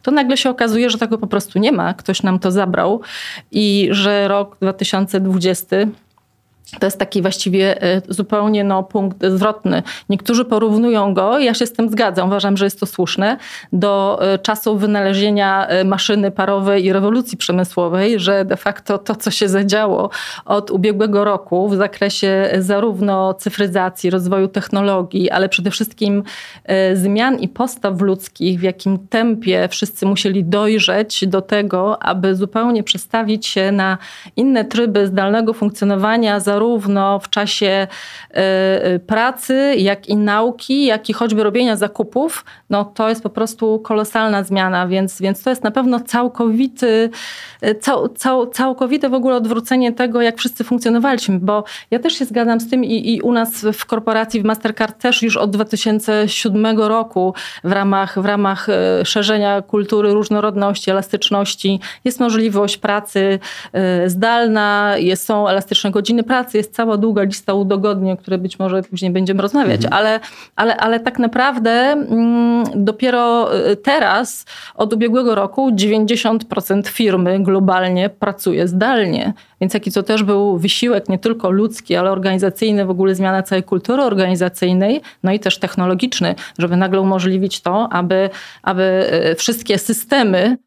to 0.03 0.11
nagle 0.11 0.37
się 0.37 0.42
okazuje, 0.49 0.89
że 0.89 0.97
tego 0.97 1.17
po 1.17 1.27
prostu 1.27 1.59
nie 1.59 1.71
ma. 1.71 1.93
Ktoś 1.93 2.23
nam 2.23 2.39
to 2.39 2.51
zabrał 2.51 3.01
i 3.51 3.87
że 3.91 4.27
rok 4.27 4.57
2020 4.61 5.75
to 6.79 6.87
jest 6.87 6.99
taki 6.99 7.21
właściwie 7.21 7.81
e, 7.81 8.01
zupełnie 8.09 8.63
no, 8.63 8.83
punkt 8.83 9.25
zwrotny. 9.25 9.83
Niektórzy 10.09 10.45
porównują 10.45 11.13
go, 11.13 11.39
ja 11.39 11.53
się 11.53 11.65
z 11.65 11.73
tym 11.73 11.89
zgadzam, 11.89 12.27
uważam, 12.27 12.57
że 12.57 12.65
jest 12.65 12.79
to 12.79 12.85
słuszne, 12.85 13.37
do 13.73 14.19
e, 14.21 14.39
czasów 14.39 14.79
wynalezienia 14.79 15.67
e, 15.67 15.83
maszyny 15.83 16.31
parowej 16.31 16.85
i 16.85 16.93
rewolucji 16.93 17.37
przemysłowej, 17.37 18.19
że 18.19 18.45
de 18.45 18.57
facto 18.57 18.97
to, 18.97 19.15
co 19.15 19.31
się 19.31 19.49
zadziało 19.49 20.09
od 20.45 20.71
ubiegłego 20.71 21.23
roku 21.23 21.69
w 21.69 21.75
zakresie 21.75 22.49
zarówno 22.59 23.33
cyfryzacji, 23.33 24.09
rozwoju 24.09 24.47
technologii, 24.47 25.29
ale 25.29 25.49
przede 25.49 25.71
wszystkim 25.71 26.23
zmian 26.93 27.39
i 27.39 27.47
postaw 27.47 28.01
ludzkich, 28.01 28.59
w 28.59 28.63
jakim 28.63 29.07
tempie 29.07 29.67
wszyscy 29.71 30.05
musieli 30.05 30.43
dojrzeć 30.43 31.27
do 31.27 31.41
tego, 31.41 32.03
aby 32.03 32.35
zupełnie 32.35 32.83
przestawić 32.83 33.47
się 33.47 33.71
na 33.71 33.97
inne 34.35 34.65
tryby 34.65 35.07
zdalnego 35.07 35.53
funkcjonowania, 35.53 36.39
zarówno 36.53 37.19
w 37.19 37.29
czasie 37.29 37.87
pracy, 39.07 39.75
jak 39.77 40.07
i 40.09 40.15
nauki, 40.15 40.85
jak 40.85 41.09
i 41.09 41.13
choćby 41.13 41.43
robienia 41.43 41.75
zakupów, 41.75 42.45
no 42.69 42.85
to 42.85 43.09
jest 43.09 43.23
po 43.23 43.29
prostu 43.29 43.79
kolosalna 43.79 44.43
zmiana, 44.43 44.87
więc, 44.87 45.21
więc 45.21 45.43
to 45.43 45.49
jest 45.49 45.63
na 45.63 45.71
pewno 45.71 45.99
całkowity, 45.99 47.09
cał, 47.81 48.09
cał, 48.09 48.47
całkowite 48.47 49.09
w 49.09 49.13
ogóle 49.13 49.35
odwrócenie 49.35 49.91
tego, 49.91 50.21
jak 50.21 50.37
wszyscy 50.37 50.63
funkcjonowaliśmy, 50.63 51.39
bo 51.39 51.63
ja 51.91 51.99
też 51.99 52.13
się 52.13 52.25
zgadzam 52.25 52.59
z 52.59 52.69
tym 52.69 52.85
i, 52.85 53.13
i 53.13 53.21
u 53.21 53.31
nas 53.31 53.65
w 53.73 53.85
korporacji 53.85 54.41
w 54.41 54.45
Mastercard 54.45 55.01
też 55.01 55.21
już 55.21 55.37
od 55.37 55.51
2007 55.51 56.79
roku 56.79 57.33
w 57.63 57.71
ramach, 57.71 58.21
w 58.21 58.25
ramach 58.25 58.69
e, 58.69 59.05
szerzenia 59.05 59.61
kultury 59.61 60.13
różnorodności, 60.13 60.91
elastyczności 60.91 61.79
jest 62.05 62.19
możliwość 62.19 62.77
pracy 62.77 63.39
e, 63.73 64.09
zdalna, 64.09 64.93
jest, 64.97 65.25
są 65.25 65.47
elastyczne 65.47 65.91
godziny 65.91 66.23
pracy, 66.23 66.42
jest 66.53 66.75
cała 66.75 66.97
długa 66.97 67.23
lista 67.23 67.53
udogodnień, 67.53 68.13
o 68.13 68.17
której 68.17 68.39
być 68.39 68.59
może 68.59 68.83
później 68.83 69.11
będziemy 69.11 69.41
rozmawiać, 69.41 69.85
mhm. 69.85 69.93
ale, 69.93 70.19
ale, 70.55 70.77
ale 70.77 70.99
tak 70.99 71.19
naprawdę 71.19 71.71
mm, 71.71 72.63
dopiero 72.75 73.55
e, 73.55 73.75
teraz, 73.75 74.45
od 74.75 74.93
ubiegłego 74.93 75.35
roku 75.35 75.71
90% 75.71 76.87
firmy 76.87 77.39
globalnie 77.39 78.09
pracuje 78.09 78.67
zdalnie. 78.67 79.33
Więc 79.61 79.73
jaki 79.73 79.91
to 79.91 80.03
też 80.03 80.23
był 80.23 80.57
wysiłek 80.57 81.09
nie 81.09 81.19
tylko 81.19 81.51
ludzki, 81.51 81.95
ale 81.95 82.11
organizacyjny, 82.11 82.85
w 82.85 82.89
ogóle 82.89 83.15
zmiana 83.15 83.43
całej 83.43 83.63
kultury 83.63 84.03
organizacyjnej, 84.03 85.01
no 85.23 85.31
i 85.31 85.39
też 85.39 85.59
technologiczny, 85.59 86.35
żeby 86.59 86.77
nagle 86.77 87.01
umożliwić 87.01 87.61
to, 87.61 87.87
aby, 87.91 88.29
aby 88.63 88.83
e, 88.83 89.35
wszystkie 89.35 89.77
systemy 89.77 90.43
Y, 90.43 90.57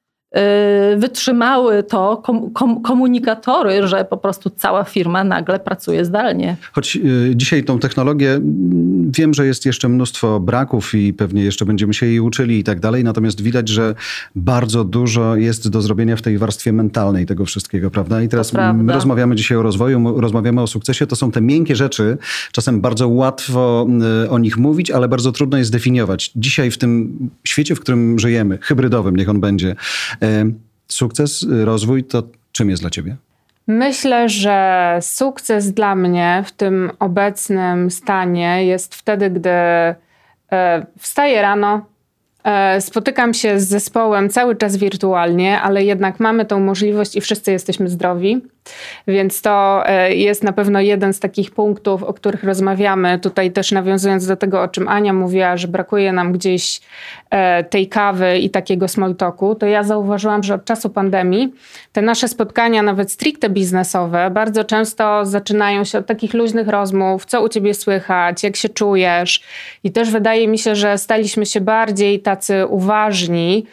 wytrzymały 0.96 1.82
to 1.82 2.22
kom, 2.54 2.82
komunikatory, 2.82 3.86
że 3.86 4.04
po 4.04 4.16
prostu 4.16 4.50
cała 4.50 4.84
firma 4.84 5.24
nagle 5.24 5.60
pracuje 5.60 6.04
zdalnie. 6.04 6.56
Choć 6.72 6.96
y, 6.96 7.32
dzisiaj 7.34 7.64
tą 7.64 7.78
technologię 7.78 8.40
wiem, 9.10 9.34
że 9.34 9.46
jest 9.46 9.66
jeszcze 9.66 9.88
mnóstwo 9.88 10.40
braków 10.40 10.94
i 10.94 11.12
pewnie 11.12 11.44
jeszcze 11.44 11.64
będziemy 11.64 11.94
się 11.94 12.06
jej 12.06 12.20
uczyli 12.20 12.58
i 12.58 12.64
tak 12.64 12.80
dalej, 12.80 13.04
natomiast 13.04 13.40
widać, 13.40 13.68
że 13.68 13.94
bardzo 14.34 14.84
dużo 14.84 15.36
jest 15.36 15.68
do 15.68 15.82
zrobienia 15.82 16.16
w 16.16 16.22
tej 16.22 16.38
warstwie 16.38 16.72
mentalnej 16.72 17.26
tego 17.26 17.44
wszystkiego, 17.44 17.90
prawda? 17.90 18.22
I 18.22 18.28
teraz 18.28 18.52
my 18.74 18.92
rozmawiamy 18.92 19.34
dzisiaj 19.34 19.58
o 19.58 19.62
rozwoju, 19.62 20.20
rozmawiamy 20.20 20.62
o 20.62 20.66
sukcesie, 20.66 21.06
to 21.06 21.16
są 21.16 21.30
te 21.30 21.40
miękkie 21.40 21.76
rzeczy, 21.76 22.18
czasem 22.52 22.80
bardzo 22.80 23.08
łatwo 23.08 23.86
y, 24.24 24.30
o 24.30 24.38
nich 24.38 24.56
mówić, 24.56 24.90
ale 24.90 25.08
bardzo 25.08 25.32
trudno 25.32 25.58
je 25.58 25.64
zdefiniować. 25.64 26.30
Dzisiaj 26.36 26.70
w 26.70 26.78
tym 26.78 27.18
świecie, 27.44 27.74
w 27.74 27.80
którym 27.80 28.18
żyjemy, 28.18 28.58
hybrydowym, 28.62 29.16
niech 29.16 29.28
on 29.28 29.40
będzie, 29.40 29.76
Sukces, 30.88 31.46
rozwój 31.64 32.04
to 32.04 32.22
czym 32.52 32.70
jest 32.70 32.82
dla 32.82 32.90
ciebie? 32.90 33.16
Myślę, 33.66 34.28
że 34.28 34.98
sukces 35.02 35.72
dla 35.72 35.94
mnie 35.94 36.42
w 36.46 36.52
tym 36.52 36.90
obecnym 36.98 37.90
stanie 37.90 38.66
jest 38.66 38.94
wtedy, 38.94 39.30
gdy 39.30 39.50
e, 39.50 39.96
wstaję 40.98 41.42
rano, 41.42 41.86
e, 42.44 42.80
spotykam 42.80 43.34
się 43.34 43.60
z 43.60 43.68
zespołem 43.68 44.28
cały 44.30 44.56
czas 44.56 44.76
wirtualnie, 44.76 45.60
ale 45.60 45.84
jednak 45.84 46.20
mamy 46.20 46.44
tą 46.44 46.60
możliwość 46.60 47.16
i 47.16 47.20
wszyscy 47.20 47.52
jesteśmy 47.52 47.88
zdrowi. 47.88 48.40
Więc 49.08 49.42
to 49.42 49.82
e, 49.86 50.14
jest 50.14 50.44
na 50.44 50.52
pewno 50.52 50.80
jeden 50.80 51.12
z 51.12 51.20
takich 51.20 51.50
punktów, 51.50 52.02
o 52.02 52.14
których 52.14 52.44
rozmawiamy. 52.44 53.18
Tutaj 53.18 53.52
też 53.52 53.72
nawiązując 53.72 54.26
do 54.26 54.36
tego, 54.36 54.62
o 54.62 54.68
czym 54.68 54.88
Ania 54.88 55.12
mówiła, 55.12 55.56
że 55.56 55.68
brakuje 55.68 56.12
nam 56.12 56.32
gdzieś 56.32 56.80
e, 57.30 57.64
tej 57.64 57.88
kawy 57.88 58.38
i 58.38 58.50
takiego 58.50 58.88
small 58.88 59.14
talku, 59.14 59.54
to 59.54 59.66
ja 59.66 59.82
zauważyłam, 59.82 60.42
że 60.42 60.54
od 60.54 60.64
czasu 60.64 60.90
pandemii 60.90 61.52
te 61.92 62.02
nasze 62.02 62.28
spotkania, 62.28 62.82
nawet 62.82 63.12
stricte 63.12 63.50
biznesowe, 63.50 64.30
bardzo 64.30 64.64
często 64.64 65.26
zaczynają 65.26 65.84
się 65.84 65.98
od 65.98 66.06
takich 66.06 66.34
luźnych 66.34 66.68
rozmów, 66.68 67.26
co 67.26 67.42
u 67.42 67.48
ciebie 67.48 67.74
słychać, 67.74 68.42
jak 68.42 68.56
się 68.56 68.68
czujesz. 68.68 69.42
I 69.84 69.92
też 69.92 70.10
wydaje 70.10 70.48
mi 70.48 70.58
się, 70.58 70.74
że 70.74 70.98
staliśmy 70.98 71.46
się 71.46 71.60
bardziej 71.60 72.20
tacy 72.20 72.66
uważni 72.66 73.66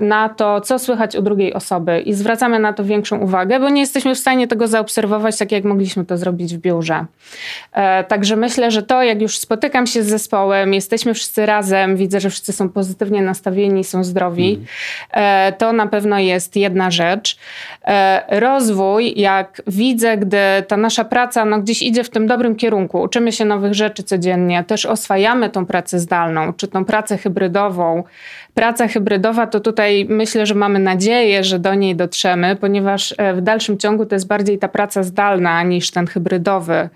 na 0.00 0.28
to, 0.28 0.60
co 0.60 0.78
słychać 0.78 1.16
u 1.16 1.22
drugiej 1.22 1.54
osoby 1.54 2.00
i 2.00 2.14
zwracamy 2.14 2.58
na 2.58 2.72
to 2.72 2.84
większą 2.84 3.18
uwagę, 3.18 3.60
bo 3.60 3.68
nie 3.68 3.80
jesteśmy 3.80 4.14
w 4.14 4.18
stanie 4.18 4.48
tego 4.48 4.68
zaobserwować 4.68 5.38
tak, 5.38 5.52
jak 5.52 5.64
mogliśmy 5.64 6.04
to 6.04 6.16
zrobić 6.16 6.56
w 6.56 6.58
biurze. 6.58 7.04
E, 7.72 8.04
także 8.04 8.36
myślę, 8.36 8.70
że 8.70 8.82
to, 8.82 9.02
jak 9.02 9.22
już 9.22 9.38
spotykam 9.38 9.86
się 9.86 10.02
z 10.02 10.06
zespołem, 10.06 10.74
jesteśmy 10.74 11.14
wszyscy 11.14 11.46
razem, 11.46 11.96
widzę, 11.96 12.20
że 12.20 12.30
wszyscy 12.30 12.52
są 12.52 12.68
pozytywnie 12.68 13.22
nastawieni, 13.22 13.84
są 13.84 14.04
zdrowi, 14.04 14.60
mm. 15.10 15.54
to 15.54 15.72
na 15.72 15.86
pewno 15.86 16.18
jest 16.18 16.56
jedna 16.56 16.90
rzecz. 16.90 17.36
Rozwój, 18.28 19.20
jak 19.20 19.62
widzę, 19.66 20.16
gdy 20.16 20.38
ta 20.68 20.76
nasza 20.76 21.04
praca 21.04 21.44
no, 21.44 21.58
gdzieś 21.58 21.82
idzie 21.82 22.04
w 22.04 22.10
tym 22.10 22.26
dobrym 22.26 22.56
kierunku, 22.56 23.00
uczymy 23.00 23.32
się 23.32 23.44
nowych 23.44 23.74
rzeczy 23.74 24.02
codziennie, 24.02 24.64
też 24.64 24.86
oswajamy 24.86 25.50
tą 25.50 25.66
pracę 25.66 25.98
zdalną, 25.98 26.52
czy 26.52 26.68
tą 26.68 26.84
pracę 26.84 27.18
hybrydową, 27.18 28.04
praca 28.54 28.88
hybrydowa, 28.88 29.46
to 29.46 29.60
tutaj 29.60 30.06
myślę, 30.08 30.46
że 30.46 30.54
mamy 30.54 30.78
nadzieję, 30.78 31.44
że 31.44 31.58
do 31.58 31.74
niej 31.74 31.96
dotrzemy, 31.96 32.56
ponieważ 32.56 33.14
e, 33.18 33.34
w 33.34 33.40
dalszym 33.40 33.78
ciągu 33.78 34.06
to 34.06 34.14
jest 34.14 34.26
bardziej 34.26 34.58
ta 34.58 34.68
praca 34.68 35.02
zdalna 35.02 35.62
niż 35.62 35.90
ten 35.90 36.06
hybrydowy 36.06 36.88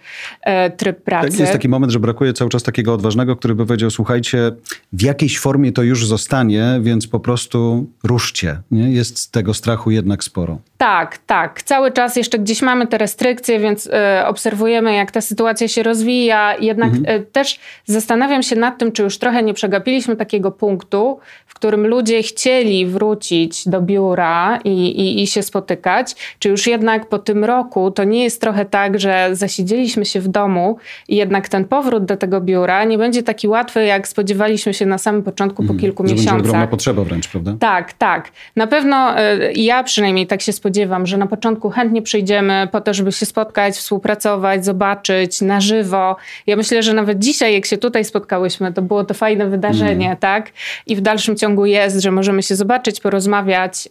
e, 0.43 0.71
tryb 0.71 1.03
pracy. 1.03 1.31
Tak, 1.31 1.41
jest 1.41 1.53
taki 1.53 1.69
moment, 1.69 1.93
że 1.93 2.01
brakuje 2.01 2.33
cały 2.33 2.51
czas 2.51 2.63
takiego 2.63 2.95
odważnego, 2.95 3.37
który 3.37 3.55
by 3.55 3.67
powiedział, 3.67 3.91
słuchajcie, 3.91 4.53
w 4.93 5.03
jakiejś 5.03 5.39
formie 5.39 5.73
to 5.73 5.83
już 5.83 6.07
zostanie, 6.07 6.79
więc 6.83 7.07
po 7.07 7.21
prostu 7.21 7.87
ruszcie. 8.05 8.59
Nie? 8.71 8.91
Jest 8.91 9.33
tego 9.33 9.55
strachu 9.55 9.91
jednak 9.91 10.25
sporo. 10.25 10.59
Tak, 10.79 11.19
tak. 11.19 11.63
Cały 11.63 11.93
czas 11.93 12.17
jeszcze 12.17 12.39
gdzieś 12.39 12.63
mamy 12.63 12.87
te 12.87 12.99
restrykcje, 12.99 13.59
więc 13.61 13.87
y, 13.87 13.91
obserwujemy, 14.27 14.95
jak 14.95 15.11
ta 15.11 15.21
sytuacja 15.21 15.69
się 15.69 15.83
rozwija. 15.83 16.57
Jednak 16.61 16.89
mhm. 16.95 17.21
y, 17.21 17.27
też 17.27 17.61
zastanawiam 17.87 18.43
się 18.43 18.57
nad 18.57 18.79
tym, 18.79 18.93
czy 18.93 19.03
już 19.03 19.19
trochę 19.19 19.43
nie 19.43 19.55
przegapiliśmy 19.55 20.17
takiego 20.17 20.51
punktu, 20.51 21.19
w 21.47 21.55
którym 21.55 21.87
ludzie 21.87 22.23
chcieli 22.23 22.87
wrócić 22.87 23.69
do 23.69 23.81
biura 23.81 24.59
i, 24.65 24.71
i, 24.71 25.23
i 25.23 25.27
się 25.27 25.43
spotykać, 25.43 26.37
czy 26.39 26.49
już 26.49 26.67
jednak 26.67 27.09
po 27.09 27.19
tym 27.19 27.45
roku 27.45 27.91
to 27.91 28.05
nie 28.05 28.25
jest 28.25 28.41
trochę 28.41 28.65
tak, 28.65 29.01
że 29.01 29.29
zasiedzieliśmy 29.33 30.05
się 30.05 30.21
w 30.21 30.29
domu 30.29 30.77
i 31.09 31.17
jednak 31.17 31.49
ten 31.49 31.65
powrót 31.65 32.05
do 32.05 32.17
tego 32.17 32.41
biura 32.41 32.85
nie 32.85 32.99
będzie 32.99 33.23
taki 33.23 33.49
łatwy, 33.49 33.85
jak 33.85 34.09
spodziewaliśmy 34.09 34.75
się 34.75 34.87
na 34.87 34.99
samym 34.99 35.23
początku 35.23 35.63
mhm. 35.63 35.77
po 35.77 35.83
kilku 35.83 36.07
że 36.07 36.15
miesiącach. 36.15 36.35
Będzie 36.35 36.49
ogromna 36.49 36.67
potrzeba 36.67 37.05
wręcz, 37.05 37.29
prawda? 37.29 37.57
Tak, 37.61 37.93
tak. 37.93 38.31
Na 38.57 38.67
pewno 38.67 39.21
y, 39.21 39.53
ja 39.53 39.83
przynajmniej 39.83 40.27
tak 40.27 40.43
się 40.43 40.53
spodziewam, 40.69 41.07
że 41.07 41.17
na 41.17 41.27
początku 41.27 41.71
chętnie 41.71 42.03
przyjdziemy 42.03 42.69
po 42.73 42.81
to, 42.81 42.95
żeby 42.95 43.13
się 43.13 43.27
spotkać, 43.27 43.75
współpracować, 43.75 44.65
zobaczyć 44.65 45.41
na 45.41 45.61
żywo. 45.61 46.17
Ja 46.47 46.57
myślę, 46.57 46.83
że 46.83 46.93
nawet 46.93 47.19
dzisiaj, 47.19 47.55
jak 47.55 47.67
się 47.67 47.79
tutaj 47.79 48.05
spotkałyśmy, 48.05 48.73
to 48.73 48.83
było 48.83 49.05
to 49.05 49.15
fajne 49.15 49.47
wydarzenie, 49.47 50.07
mm. 50.07 50.17
tak? 50.17 50.51
I 50.87 50.97
w 50.97 51.01
dalszym 51.01 51.37
ciągu 51.37 51.67
jest, 51.67 52.01
że 52.01 52.11
możemy 52.11 52.43
się 52.43 52.57
zobaczyć, 52.57 53.01
porozmawiać. 53.01 53.89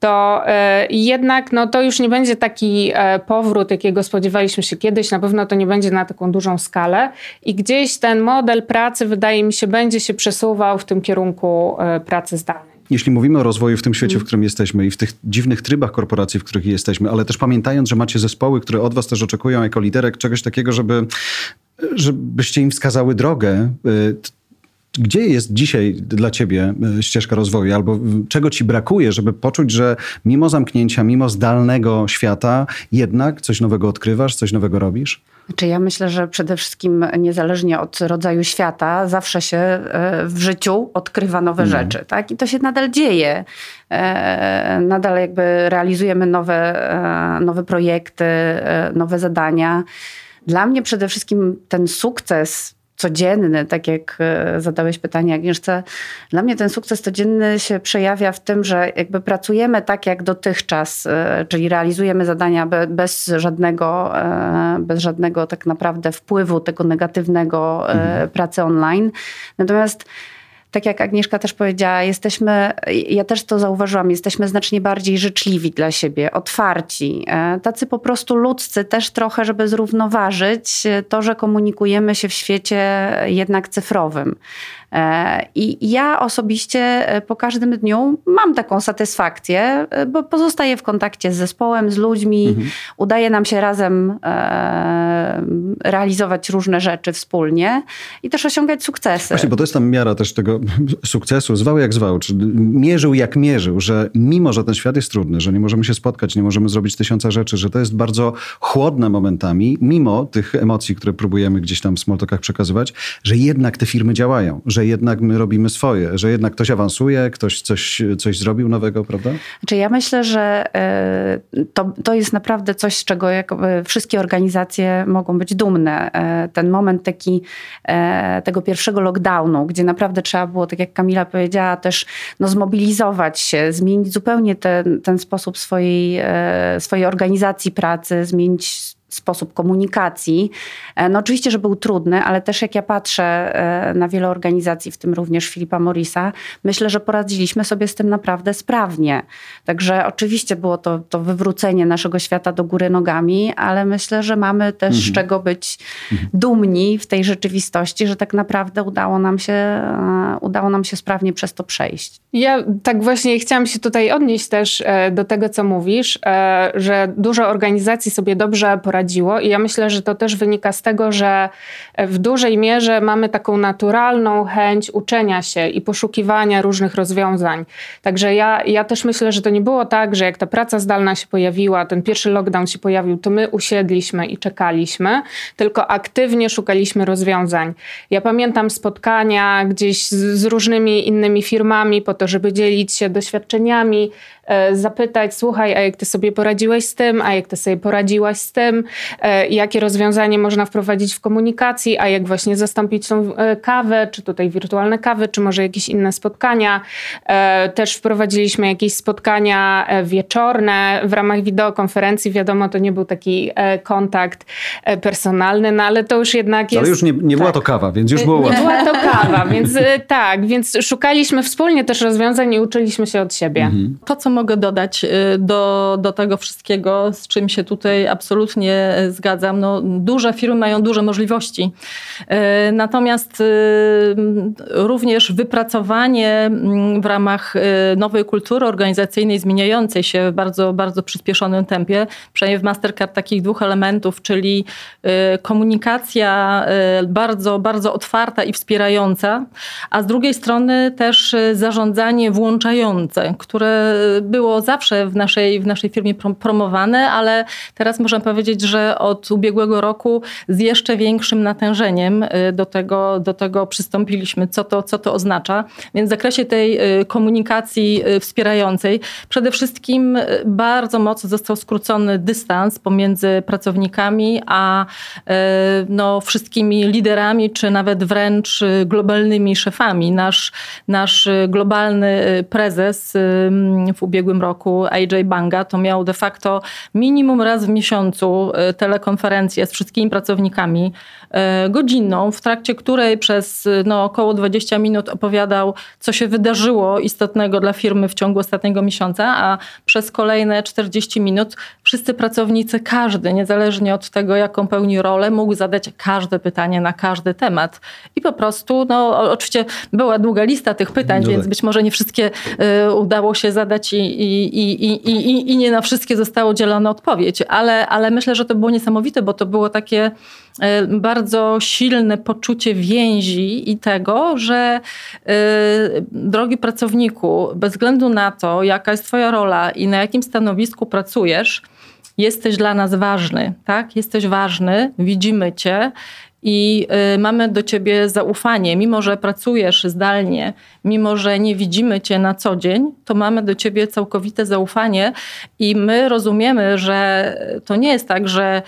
To 0.00 0.42
e, 0.46 0.86
jednak 0.90 1.52
no, 1.52 1.66
to 1.66 1.82
już 1.82 2.00
nie 2.00 2.08
będzie 2.08 2.36
taki 2.36 2.92
e, 2.94 3.18
powrót, 3.18 3.70
jakiego 3.70 4.02
spodziewaliśmy 4.02 4.62
się 4.62 4.76
kiedyś. 4.76 5.10
Na 5.10 5.18
pewno 5.18 5.46
to 5.46 5.54
nie 5.54 5.66
będzie 5.66 5.90
na 5.90 6.04
taką 6.04 6.32
dużą 6.32 6.58
skalę. 6.58 7.10
I 7.42 7.54
gdzieś 7.54 7.98
ten 7.98 8.20
model 8.20 8.62
pracy, 8.62 9.06
wydaje 9.06 9.44
mi 9.44 9.52
się, 9.52 9.66
będzie 9.66 10.00
się 10.00 10.14
przesuwał 10.14 10.78
w 10.78 10.84
tym 10.84 11.00
kierunku 11.00 11.76
e, 11.78 12.00
pracy 12.00 12.36
zdalnej 12.36 12.75
jeśli 12.90 13.12
mówimy 13.12 13.38
o 13.38 13.42
rozwoju 13.42 13.76
w 13.76 13.82
tym 13.82 13.94
świecie, 13.94 14.18
w 14.18 14.22
którym 14.22 14.42
jesteśmy 14.42 14.86
i 14.86 14.90
w 14.90 14.96
tych 14.96 15.12
dziwnych 15.24 15.62
trybach 15.62 15.92
korporacji, 15.92 16.40
w 16.40 16.44
których 16.44 16.66
jesteśmy, 16.66 17.10
ale 17.10 17.24
też 17.24 17.38
pamiętając, 17.38 17.88
że 17.88 17.96
macie 17.96 18.18
zespoły, 18.18 18.60
które 18.60 18.80
od 18.80 18.94
was 18.94 19.06
też 19.06 19.22
oczekują 19.22 19.62
jako 19.62 19.80
liderek 19.80 20.18
czegoś 20.18 20.42
takiego, 20.42 20.72
żeby 20.72 21.06
żebyście 21.94 22.60
im 22.60 22.70
wskazały 22.70 23.14
drogę, 23.14 23.72
y, 23.86 24.16
gdzie 24.98 25.20
jest 25.20 25.52
dzisiaj 25.52 25.94
dla 25.94 26.30
ciebie 26.30 26.74
y, 26.98 27.02
ścieżka 27.02 27.36
rozwoju, 27.36 27.74
albo 27.74 27.98
czego 28.28 28.50
ci 28.50 28.64
brakuje, 28.64 29.12
żeby 29.12 29.32
poczuć, 29.32 29.70
że 29.70 29.96
mimo 30.24 30.48
zamknięcia, 30.48 31.04
mimo 31.04 31.28
zdalnego 31.28 32.08
świata, 32.08 32.66
jednak 32.92 33.40
coś 33.40 33.60
nowego 33.60 33.88
odkrywasz, 33.88 34.34
coś 34.34 34.52
nowego 34.52 34.78
robisz? 34.78 35.22
Znaczy 35.46 35.66
ja 35.66 35.78
myślę, 35.78 36.08
że 36.08 36.28
przede 36.28 36.56
wszystkim 36.56 37.06
niezależnie 37.18 37.80
od 37.80 38.00
rodzaju 38.00 38.44
świata, 38.44 39.08
zawsze 39.08 39.42
się 39.42 39.56
e, 39.56 40.26
w 40.26 40.38
życiu 40.38 40.90
odkrywa 40.94 41.40
nowe 41.40 41.64
no. 41.64 41.70
rzeczy. 41.70 42.04
Tak? 42.08 42.30
I 42.30 42.36
to 42.36 42.46
się 42.46 42.58
nadal 42.58 42.90
dzieje. 42.90 43.44
E, 43.90 44.80
nadal 44.80 45.18
jakby 45.18 45.68
realizujemy 45.68 46.26
nowe, 46.26 46.90
e, 46.92 47.40
nowe 47.40 47.64
projekty, 47.64 48.24
nowe 48.94 49.18
zadania. 49.18 49.84
Dla 50.46 50.66
mnie 50.66 50.82
przede 50.82 51.08
wszystkim 51.08 51.56
ten 51.68 51.88
sukces 51.88 52.75
codzienny, 52.96 53.64
tak 53.64 53.88
jak 53.88 54.16
e, 54.20 54.60
zadałeś 54.60 54.98
pytanie 54.98 55.34
Agnieszce, 55.34 55.82
dla 56.30 56.42
mnie 56.42 56.56
ten 56.56 56.68
sukces 56.68 57.02
codzienny 57.02 57.58
się 57.58 57.80
przejawia 57.80 58.32
w 58.32 58.40
tym, 58.40 58.64
że 58.64 58.92
jakby 58.96 59.20
pracujemy 59.20 59.82
tak 59.82 60.06
jak 60.06 60.22
dotychczas, 60.22 61.06
e, 61.06 61.46
czyli 61.48 61.68
realizujemy 61.68 62.24
zadania 62.24 62.66
bez 62.88 63.32
żadnego, 63.36 64.18
e, 64.18 64.76
bez 64.80 65.00
żadnego 65.00 65.46
tak 65.46 65.66
naprawdę 65.66 66.12
wpływu 66.12 66.60
tego 66.60 66.84
negatywnego 66.84 67.90
mhm. 67.90 68.28
pracy 68.28 68.62
online. 68.62 69.10
Natomiast 69.58 70.04
tak 70.76 70.86
jak 70.86 71.00
Agnieszka 71.00 71.38
też 71.38 71.52
powiedziała, 71.52 72.02
jesteśmy, 72.02 72.72
ja 73.08 73.24
też 73.24 73.44
to 73.44 73.58
zauważyłam, 73.58 74.10
jesteśmy 74.10 74.48
znacznie 74.48 74.80
bardziej 74.80 75.18
życzliwi 75.18 75.70
dla 75.70 75.90
siebie, 75.90 76.32
otwarci, 76.32 77.24
e, 77.26 77.60
tacy 77.60 77.86
po 77.86 77.98
prostu 77.98 78.36
ludzcy 78.36 78.84
też 78.84 79.10
trochę, 79.10 79.44
żeby 79.44 79.68
zrównoważyć 79.68 80.82
to, 81.08 81.22
że 81.22 81.34
komunikujemy 81.34 82.14
się 82.14 82.28
w 82.28 82.32
świecie 82.32 83.10
jednak 83.26 83.68
cyfrowym. 83.68 84.36
E, 84.92 85.46
I 85.54 85.90
ja 85.90 86.20
osobiście 86.20 86.80
e, 86.80 87.20
po 87.20 87.36
każdym 87.36 87.78
dniu 87.78 88.18
mam 88.26 88.54
taką 88.54 88.80
satysfakcję, 88.80 89.86
e, 89.90 90.06
bo 90.06 90.22
pozostaję 90.22 90.76
w 90.76 90.82
kontakcie 90.82 91.32
z 91.32 91.36
zespołem, 91.36 91.90
z 91.90 91.96
ludźmi, 91.96 92.48
mhm. 92.48 92.68
udaje 92.96 93.30
nam 93.30 93.44
się 93.44 93.60
razem 93.60 94.18
realizować 95.84 96.50
różne 96.50 96.80
rzeczy 96.80 97.12
wspólnie 97.12 97.82
i 98.22 98.30
też 98.30 98.46
osiągać 98.46 98.84
sukcesy. 98.84 99.28
Właśnie, 99.28 99.48
bo 99.48 99.56
to 99.56 99.62
jest 99.62 99.72
tam 99.72 99.90
miara 99.90 100.14
też 100.14 100.34
tego 100.34 100.60
sukcesu, 101.04 101.56
zwał 101.56 101.78
jak 101.78 101.94
zwał, 101.94 102.18
czy 102.18 102.34
mierzył 102.54 103.14
jak 103.14 103.36
mierzył, 103.36 103.80
że 103.80 104.10
mimo, 104.14 104.52
że 104.52 104.64
ten 104.64 104.74
świat 104.74 104.96
jest 104.96 105.10
trudny, 105.10 105.40
że 105.40 105.52
nie 105.52 105.60
możemy 105.60 105.84
się 105.84 105.94
spotkać, 105.94 106.36
nie 106.36 106.42
możemy 106.42 106.68
zrobić 106.68 106.96
tysiąca 106.96 107.30
rzeczy, 107.30 107.56
że 107.56 107.70
to 107.70 107.78
jest 107.78 107.96
bardzo 107.96 108.32
chłodne 108.60 109.08
momentami, 109.08 109.78
mimo 109.80 110.24
tych 110.24 110.54
emocji, 110.54 110.96
które 110.96 111.12
próbujemy 111.12 111.60
gdzieś 111.60 111.80
tam 111.80 111.96
w 111.96 112.00
smoltokach 112.00 112.40
przekazywać, 112.40 112.92
że 113.22 113.36
jednak 113.36 113.76
te 113.76 113.86
firmy 113.86 114.14
działają, 114.14 114.60
że 114.76 114.86
jednak 114.86 115.20
my 115.20 115.38
robimy 115.38 115.68
swoje, 115.68 116.18
że 116.18 116.30
jednak 116.30 116.52
ktoś 116.52 116.70
awansuje, 116.70 117.30
ktoś 117.30 117.62
coś, 117.62 118.02
coś 118.18 118.38
zrobił 118.38 118.68
nowego, 118.68 119.04
prawda? 119.04 119.30
Znaczy 119.60 119.76
ja 119.76 119.88
myślę, 119.88 120.24
że 120.24 120.64
e, 120.74 121.40
to, 121.74 121.92
to 122.04 122.14
jest 122.14 122.32
naprawdę 122.32 122.74
coś, 122.74 122.96
z 122.96 123.04
czego 123.04 123.26
wszystkie 123.84 124.20
organizacje 124.20 125.04
mogą 125.06 125.38
być 125.38 125.54
dumne. 125.54 126.12
E, 126.12 126.48
ten 126.48 126.70
moment 126.70 127.02
taki 127.02 127.42
e, 127.84 128.42
tego 128.42 128.62
pierwszego 128.62 129.00
lockdownu, 129.00 129.66
gdzie 129.66 129.84
naprawdę 129.84 130.22
trzeba 130.22 130.46
było, 130.46 130.66
tak 130.66 130.78
jak 130.78 130.92
Kamila 130.92 131.24
powiedziała, 131.24 131.76
też 131.76 132.06
no, 132.40 132.48
zmobilizować 132.48 133.40
się, 133.40 133.72
zmienić 133.72 134.12
zupełnie 134.12 134.54
ten, 134.54 135.00
ten 135.02 135.18
sposób 135.18 135.58
swojej, 135.58 136.20
swojej 136.78 137.06
organizacji 137.06 137.72
pracy, 137.72 138.24
zmienić 138.24 138.95
sposób 139.08 139.54
komunikacji. 139.54 140.50
E, 140.96 141.08
no 141.08 141.18
oczywiście, 141.18 141.50
że 141.50 141.58
był 141.58 141.76
trudny, 141.76 142.22
ale 142.22 142.42
też 142.42 142.62
jak 142.62 142.74
ja 142.74 142.82
patrzę 142.82 143.24
e, 143.24 143.94
na 143.94 144.08
wiele 144.08 144.28
organizacji, 144.28 144.92
w 144.92 144.96
tym 144.96 145.14
również 145.14 145.48
Filipa 145.48 145.78
Morisa, 145.78 146.32
myślę, 146.64 146.90
że 146.90 147.00
poradziliśmy 147.00 147.64
sobie 147.64 147.88
z 147.88 147.94
tym 147.94 148.08
naprawdę 148.08 148.54
sprawnie. 148.54 149.22
Także 149.64 150.06
oczywiście 150.06 150.56
było 150.56 150.78
to, 150.78 150.98
to 150.98 151.20
wywrócenie 151.20 151.86
naszego 151.86 152.18
świata 152.18 152.52
do 152.52 152.64
góry 152.64 152.90
nogami, 152.90 153.52
ale 153.56 153.84
myślę, 153.84 154.22
że 154.22 154.36
mamy 154.36 154.72
też 154.72 154.96
mhm. 154.96 155.04
z 155.04 155.12
czego 155.12 155.40
być 155.40 155.78
mhm. 156.12 156.30
dumni 156.34 156.98
w 156.98 157.06
tej 157.06 157.24
rzeczywistości, 157.24 158.06
że 158.06 158.16
tak 158.16 158.34
naprawdę 158.34 158.82
udało 158.82 159.18
nam 159.18 159.38
się, 159.38 159.52
e, 159.52 160.38
udało 160.40 160.70
nam 160.70 160.84
się 160.84 160.96
sprawnie 160.96 161.32
przez 161.32 161.54
to 161.54 161.64
przejść. 161.64 162.20
Ja 162.32 162.64
tak 162.82 163.02
właśnie 163.02 163.38
chciałam 163.38 163.66
się 163.66 163.78
tutaj 163.78 164.12
odnieść 164.12 164.48
też 164.48 164.82
do 165.12 165.24
tego, 165.24 165.48
co 165.48 165.64
mówisz, 165.64 166.18
że 166.74 167.14
dużo 167.16 167.48
organizacji 167.48 168.10
sobie 168.10 168.36
dobrze 168.36 168.78
poradziło 168.82 168.95
prowadziło. 168.96 169.40
I 169.40 169.48
ja 169.48 169.58
myślę, 169.58 169.90
że 169.90 170.02
to 170.02 170.14
też 170.14 170.36
wynika 170.36 170.72
z 170.72 170.82
tego, 170.82 171.12
że 171.12 171.48
w 171.98 172.18
dużej 172.18 172.58
mierze 172.58 173.00
mamy 173.00 173.28
taką 173.28 173.56
naturalną 173.56 174.44
chęć 174.44 174.90
uczenia 174.90 175.42
się 175.42 175.68
i 175.68 175.80
poszukiwania 175.80 176.62
różnych 176.62 176.94
rozwiązań. 176.94 177.64
Także 178.02 178.34
ja, 178.34 178.62
ja 178.64 178.84
też 178.84 179.04
myślę, 179.04 179.32
że 179.32 179.42
to 179.42 179.50
nie 179.50 179.60
było 179.60 179.84
tak, 179.84 180.16
że 180.16 180.24
jak 180.24 180.38
ta 180.38 180.46
praca 180.46 180.78
zdalna 180.78 181.14
się 181.14 181.26
pojawiła, 181.26 181.86
ten 181.86 182.02
pierwszy 182.02 182.30
lockdown 182.30 182.66
się 182.66 182.78
pojawił, 182.78 183.16
to 183.18 183.30
my 183.30 183.48
usiedliśmy 183.48 184.26
i 184.26 184.38
czekaliśmy, 184.38 185.22
tylko 185.56 185.86
aktywnie 185.90 186.50
szukaliśmy 186.50 187.04
rozwiązań. 187.04 187.74
Ja 188.10 188.20
pamiętam 188.20 188.70
spotkania 188.70 189.64
gdzieś 189.64 190.06
z, 190.06 190.14
z 190.14 190.44
różnymi 190.44 191.08
innymi 191.08 191.42
firmami 191.42 192.02
po 192.02 192.14
to, 192.14 192.28
żeby 192.28 192.52
dzielić 192.52 192.92
się 192.92 193.08
doświadczeniami, 193.08 194.10
zapytać, 194.72 195.34
słuchaj, 195.34 195.74
a 195.74 195.80
jak 195.80 195.96
ty 195.96 196.04
sobie 196.04 196.32
poradziłeś 196.32 196.84
z 196.84 196.94
tym, 196.94 197.22
a 197.22 197.34
jak 197.34 197.46
ty 197.46 197.56
sobie 197.56 197.76
poradziłaś 197.76 198.38
z 198.38 198.52
tym, 198.52 198.84
e, 199.20 199.48
jakie 199.48 199.80
rozwiązanie 199.80 200.38
można 200.38 200.66
wprowadzić 200.66 201.14
w 201.14 201.20
komunikacji, 201.20 201.98
a 201.98 202.08
jak 202.08 202.26
właśnie 202.26 202.56
zastąpić 202.56 203.08
tą 203.08 203.36
e, 203.36 203.56
kawę, 203.56 204.08
czy 204.12 204.22
tutaj 204.22 204.50
wirtualne 204.50 204.98
kawy, 204.98 205.28
czy 205.28 205.40
może 205.40 205.62
jakieś 205.62 205.88
inne 205.88 206.12
spotkania. 206.12 206.80
Też 207.74 207.94
wprowadziliśmy 207.94 208.68
jakieś 208.68 208.94
spotkania 208.94 209.86
wieczorne 210.04 211.00
w 211.04 211.12
ramach 211.12 211.42
wideokonferencji. 211.42 212.32
Wiadomo, 212.32 212.68
to 212.68 212.78
nie 212.78 212.92
był 212.92 213.04
taki 213.04 213.50
kontakt 213.82 214.46
personalny, 215.02 215.72
no 215.72 215.82
ale 215.82 216.04
to 216.04 216.18
już 216.18 216.34
jednak 216.34 216.72
jest... 216.72 216.82
Ale 216.82 216.88
już 216.88 217.02
nie, 217.02 217.12
nie 217.12 217.36
była 217.36 217.48
tak. 217.48 217.54
to 217.54 217.62
kawa, 217.62 217.92
więc 217.92 218.10
już 218.10 218.24
było 218.24 218.40
łatwo. 218.40 218.62
Nie 218.62 218.68
była 218.68 218.84
to 218.84 218.92
kawa, 218.92 219.46
więc 219.46 219.78
tak, 220.06 220.46
więc 220.46 220.76
szukaliśmy 220.80 221.42
wspólnie 221.42 221.84
też 221.84 222.00
rozwiązań 222.00 222.54
i 222.54 222.60
uczyliśmy 222.60 223.06
się 223.06 223.20
od 223.20 223.34
siebie. 223.34 223.62
Mhm. 223.62 223.98
To, 224.04 224.16
co 224.16 224.30
mogę 224.36 224.56
dodać 224.56 225.04
y, 225.04 225.08
do, 225.38 225.96
do 226.00 226.12
tego 226.12 226.36
wszystkiego, 226.36 227.12
z 227.12 227.28
czym 227.28 227.48
się 227.48 227.64
tutaj 227.64 228.06
absolutnie 228.08 228.96
zgadzam. 229.08 229.60
No, 229.60 229.82
duże 229.82 230.32
firmy 230.32 230.54
mają 230.54 230.82
duże 230.82 231.02
możliwości. 231.02 231.72
Y, 232.68 232.72
natomiast 232.72 233.40
y, 233.40 233.44
również 234.70 235.32
wypracowanie 235.32 236.30
mm, 236.30 237.02
w 237.02 237.06
ramach 237.06 237.54
nowej 237.96 238.24
kultury 238.24 238.66
organizacyjnej 238.66 239.38
zmieniającej 239.38 240.02
się 240.02 240.30
w 240.30 240.34
bardzo, 240.34 240.72
bardzo 240.72 241.02
przyspieszonym 241.02 241.64
tempie, 241.64 242.06
przynajmniej 242.32 242.58
w 242.58 242.62
Mastercard 242.62 243.14
takich 243.14 243.42
dwóch 243.42 243.62
elementów, 243.62 244.22
czyli 244.22 244.64
komunikacja 245.42 246.64
bardzo, 247.08 247.58
bardzo 247.58 247.94
otwarta 247.94 248.44
i 248.44 248.52
wspierająca, 248.52 249.44
a 249.90 250.02
z 250.02 250.06
drugiej 250.06 250.34
strony 250.34 250.90
też 250.90 251.36
zarządzanie 251.52 252.30
włączające, 252.30 253.34
które 253.38 253.94
było 254.26 254.60
zawsze 254.60 255.06
w 255.06 255.16
naszej, 255.16 255.60
w 255.60 255.66
naszej 255.66 255.90
firmie 255.90 256.14
promowane, 256.14 257.10
ale 257.10 257.44
teraz 257.74 258.00
możemy 258.00 258.24
powiedzieć, 258.24 258.62
że 258.62 258.98
od 258.98 259.30
ubiegłego 259.30 259.80
roku 259.80 260.22
z 260.48 260.60
jeszcze 260.60 260.96
większym 260.96 261.42
natężeniem 261.42 262.22
y, 262.22 262.28
do 262.52 262.66
tego, 262.66 263.20
do 263.20 263.34
tego 263.34 263.66
przystąpiliśmy, 263.66 264.48
co 264.48 264.64
to, 264.64 264.82
co 264.82 264.98
to 264.98 265.12
oznacza. 265.12 265.64
Więc 265.94 266.08
w 266.08 266.10
zakresie 266.10 266.44
tej 266.44 267.00
y, 267.00 267.04
komunikacji 267.04 268.02
y, 268.08 268.20
wspierającej 268.20 269.00
przede 269.28 269.50
wszystkim 269.50 270.18
bardzo 270.44 270.98
mocno 270.98 271.30
został 271.30 271.56
skrócony 271.56 272.18
dystans 272.18 272.78
pomiędzy 272.78 273.42
pracownikami 273.46 274.40
a 274.46 274.86
no, 275.88 276.20
wszystkimi 276.20 276.84
liderami, 276.84 277.50
czy 277.50 277.70
nawet 277.70 278.04
wręcz 278.04 278.60
globalnymi 278.86 279.56
szefami. 279.56 280.12
Nasz, 280.12 280.52
nasz 280.88 281.28
globalny 281.48 282.44
prezes 282.50 283.12
w 283.96 284.02
ubiegłym 284.02 284.15
ubiegłym 284.16 284.42
roku 284.42 284.86
AJ 284.90 285.24
Banga, 285.24 285.64
to 285.64 285.78
miał 285.78 286.04
de 286.04 286.12
facto 286.12 286.62
minimum 286.94 287.42
raz 287.42 287.64
w 287.64 287.68
miesiącu 287.68 288.52
e, 288.54 288.72
telekonferencję 288.72 289.66
z 289.66 289.72
wszystkimi 289.72 290.10
pracownikami, 290.10 290.92
e, 291.30 291.68
godzinną, 291.68 292.30
w 292.30 292.40
trakcie 292.40 292.74
której 292.74 293.18
przez 293.18 293.68
no, 293.84 294.04
około 294.04 294.34
20 294.34 294.78
minut 294.78 295.08
opowiadał, 295.08 295.74
co 296.00 296.12
się 296.12 296.28
wydarzyło 296.28 296.98
istotnego 296.98 297.60
dla 297.60 297.72
firmy 297.72 298.08
w 298.08 298.14
ciągu 298.14 298.40
ostatniego 298.40 298.82
miesiąca, 298.82 299.24
a 299.36 299.58
przez 299.84 300.10
kolejne 300.10 300.62
40 300.62 301.20
minut 301.20 301.56
wszyscy 301.82 302.14
pracownicy, 302.14 302.80
każdy, 302.80 303.32
niezależnie 303.32 303.94
od 303.94 304.10
tego, 304.10 304.36
jaką 304.36 304.66
pełni 304.66 305.02
rolę, 305.02 305.30
mógł 305.30 305.54
zadać 305.54 305.90
każde 305.96 306.38
pytanie 306.38 306.80
na 306.80 306.92
każdy 306.92 307.34
temat. 307.34 307.80
I 308.16 308.20
po 308.20 308.32
prostu, 308.32 308.86
no 308.88 309.30
oczywiście 309.32 309.64
była 309.92 310.18
długa 310.18 310.44
lista 310.44 310.74
tych 310.74 310.92
pytań, 310.92 311.22
no 311.22 311.28
więc 311.28 311.42
tak. 311.42 311.48
być 311.48 311.62
może 311.62 311.82
nie 311.82 311.90
wszystkie 311.90 312.30
y, 312.86 312.94
udało 312.94 313.34
się 313.34 313.52
zadać 313.52 313.92
i, 313.92 314.05
i, 314.06 314.58
i, 314.58 315.10
i, 315.10 315.52
i 315.52 315.56
nie 315.56 315.70
na 315.70 315.80
wszystkie 315.80 316.16
została 316.16 316.50
udzielona 316.50 316.90
odpowiedź, 316.90 317.42
ale, 317.48 317.86
ale 317.86 318.10
myślę, 318.10 318.34
że 318.34 318.44
to 318.44 318.54
było 318.54 318.70
niesamowite, 318.70 319.22
bo 319.22 319.32
to 319.32 319.46
było 319.46 319.68
takie 319.68 320.10
e, 320.60 320.86
bardzo 320.86 321.56
silne 321.60 322.18
poczucie 322.18 322.74
więzi 322.74 323.70
i 323.70 323.78
tego, 323.78 324.38
że 324.38 324.80
e, 325.26 325.32
drogi 326.12 326.56
pracowniku, 326.56 327.48
bez 327.54 327.72
względu 327.72 328.08
na 328.08 328.30
to, 328.30 328.62
jaka 328.62 328.90
jest 328.90 329.06
Twoja 329.06 329.30
rola 329.30 329.70
i 329.70 329.86
na 329.86 329.96
jakim 329.96 330.22
stanowisku 330.22 330.86
pracujesz, 330.86 331.62
jesteś 332.18 332.56
dla 332.56 332.74
nas 332.74 332.94
ważny, 332.94 333.52
tak? 333.64 333.96
Jesteś 333.96 334.26
ważny, 334.26 334.92
widzimy 334.98 335.52
cię 335.52 335.92
i 336.48 336.86
y, 337.14 337.18
mamy 337.18 337.48
do 337.48 337.62
ciebie 337.62 338.08
zaufanie. 338.08 338.76
Mimo, 338.76 339.02
że 339.02 339.16
pracujesz 339.16 339.84
zdalnie, 339.84 340.52
mimo, 340.84 341.16
że 341.16 341.38
nie 341.38 341.56
widzimy 341.56 342.00
cię 342.00 342.18
na 342.18 342.34
co 342.34 342.56
dzień, 342.56 342.92
to 343.04 343.14
mamy 343.14 343.42
do 343.42 343.54
ciebie 343.54 343.86
całkowite 343.86 344.46
zaufanie 344.46 345.12
i 345.58 345.76
my 345.76 346.08
rozumiemy, 346.08 346.78
że 346.78 347.32
to 347.64 347.76
nie 347.76 347.88
jest 347.88 348.08
tak, 348.08 348.28
że 348.28 348.62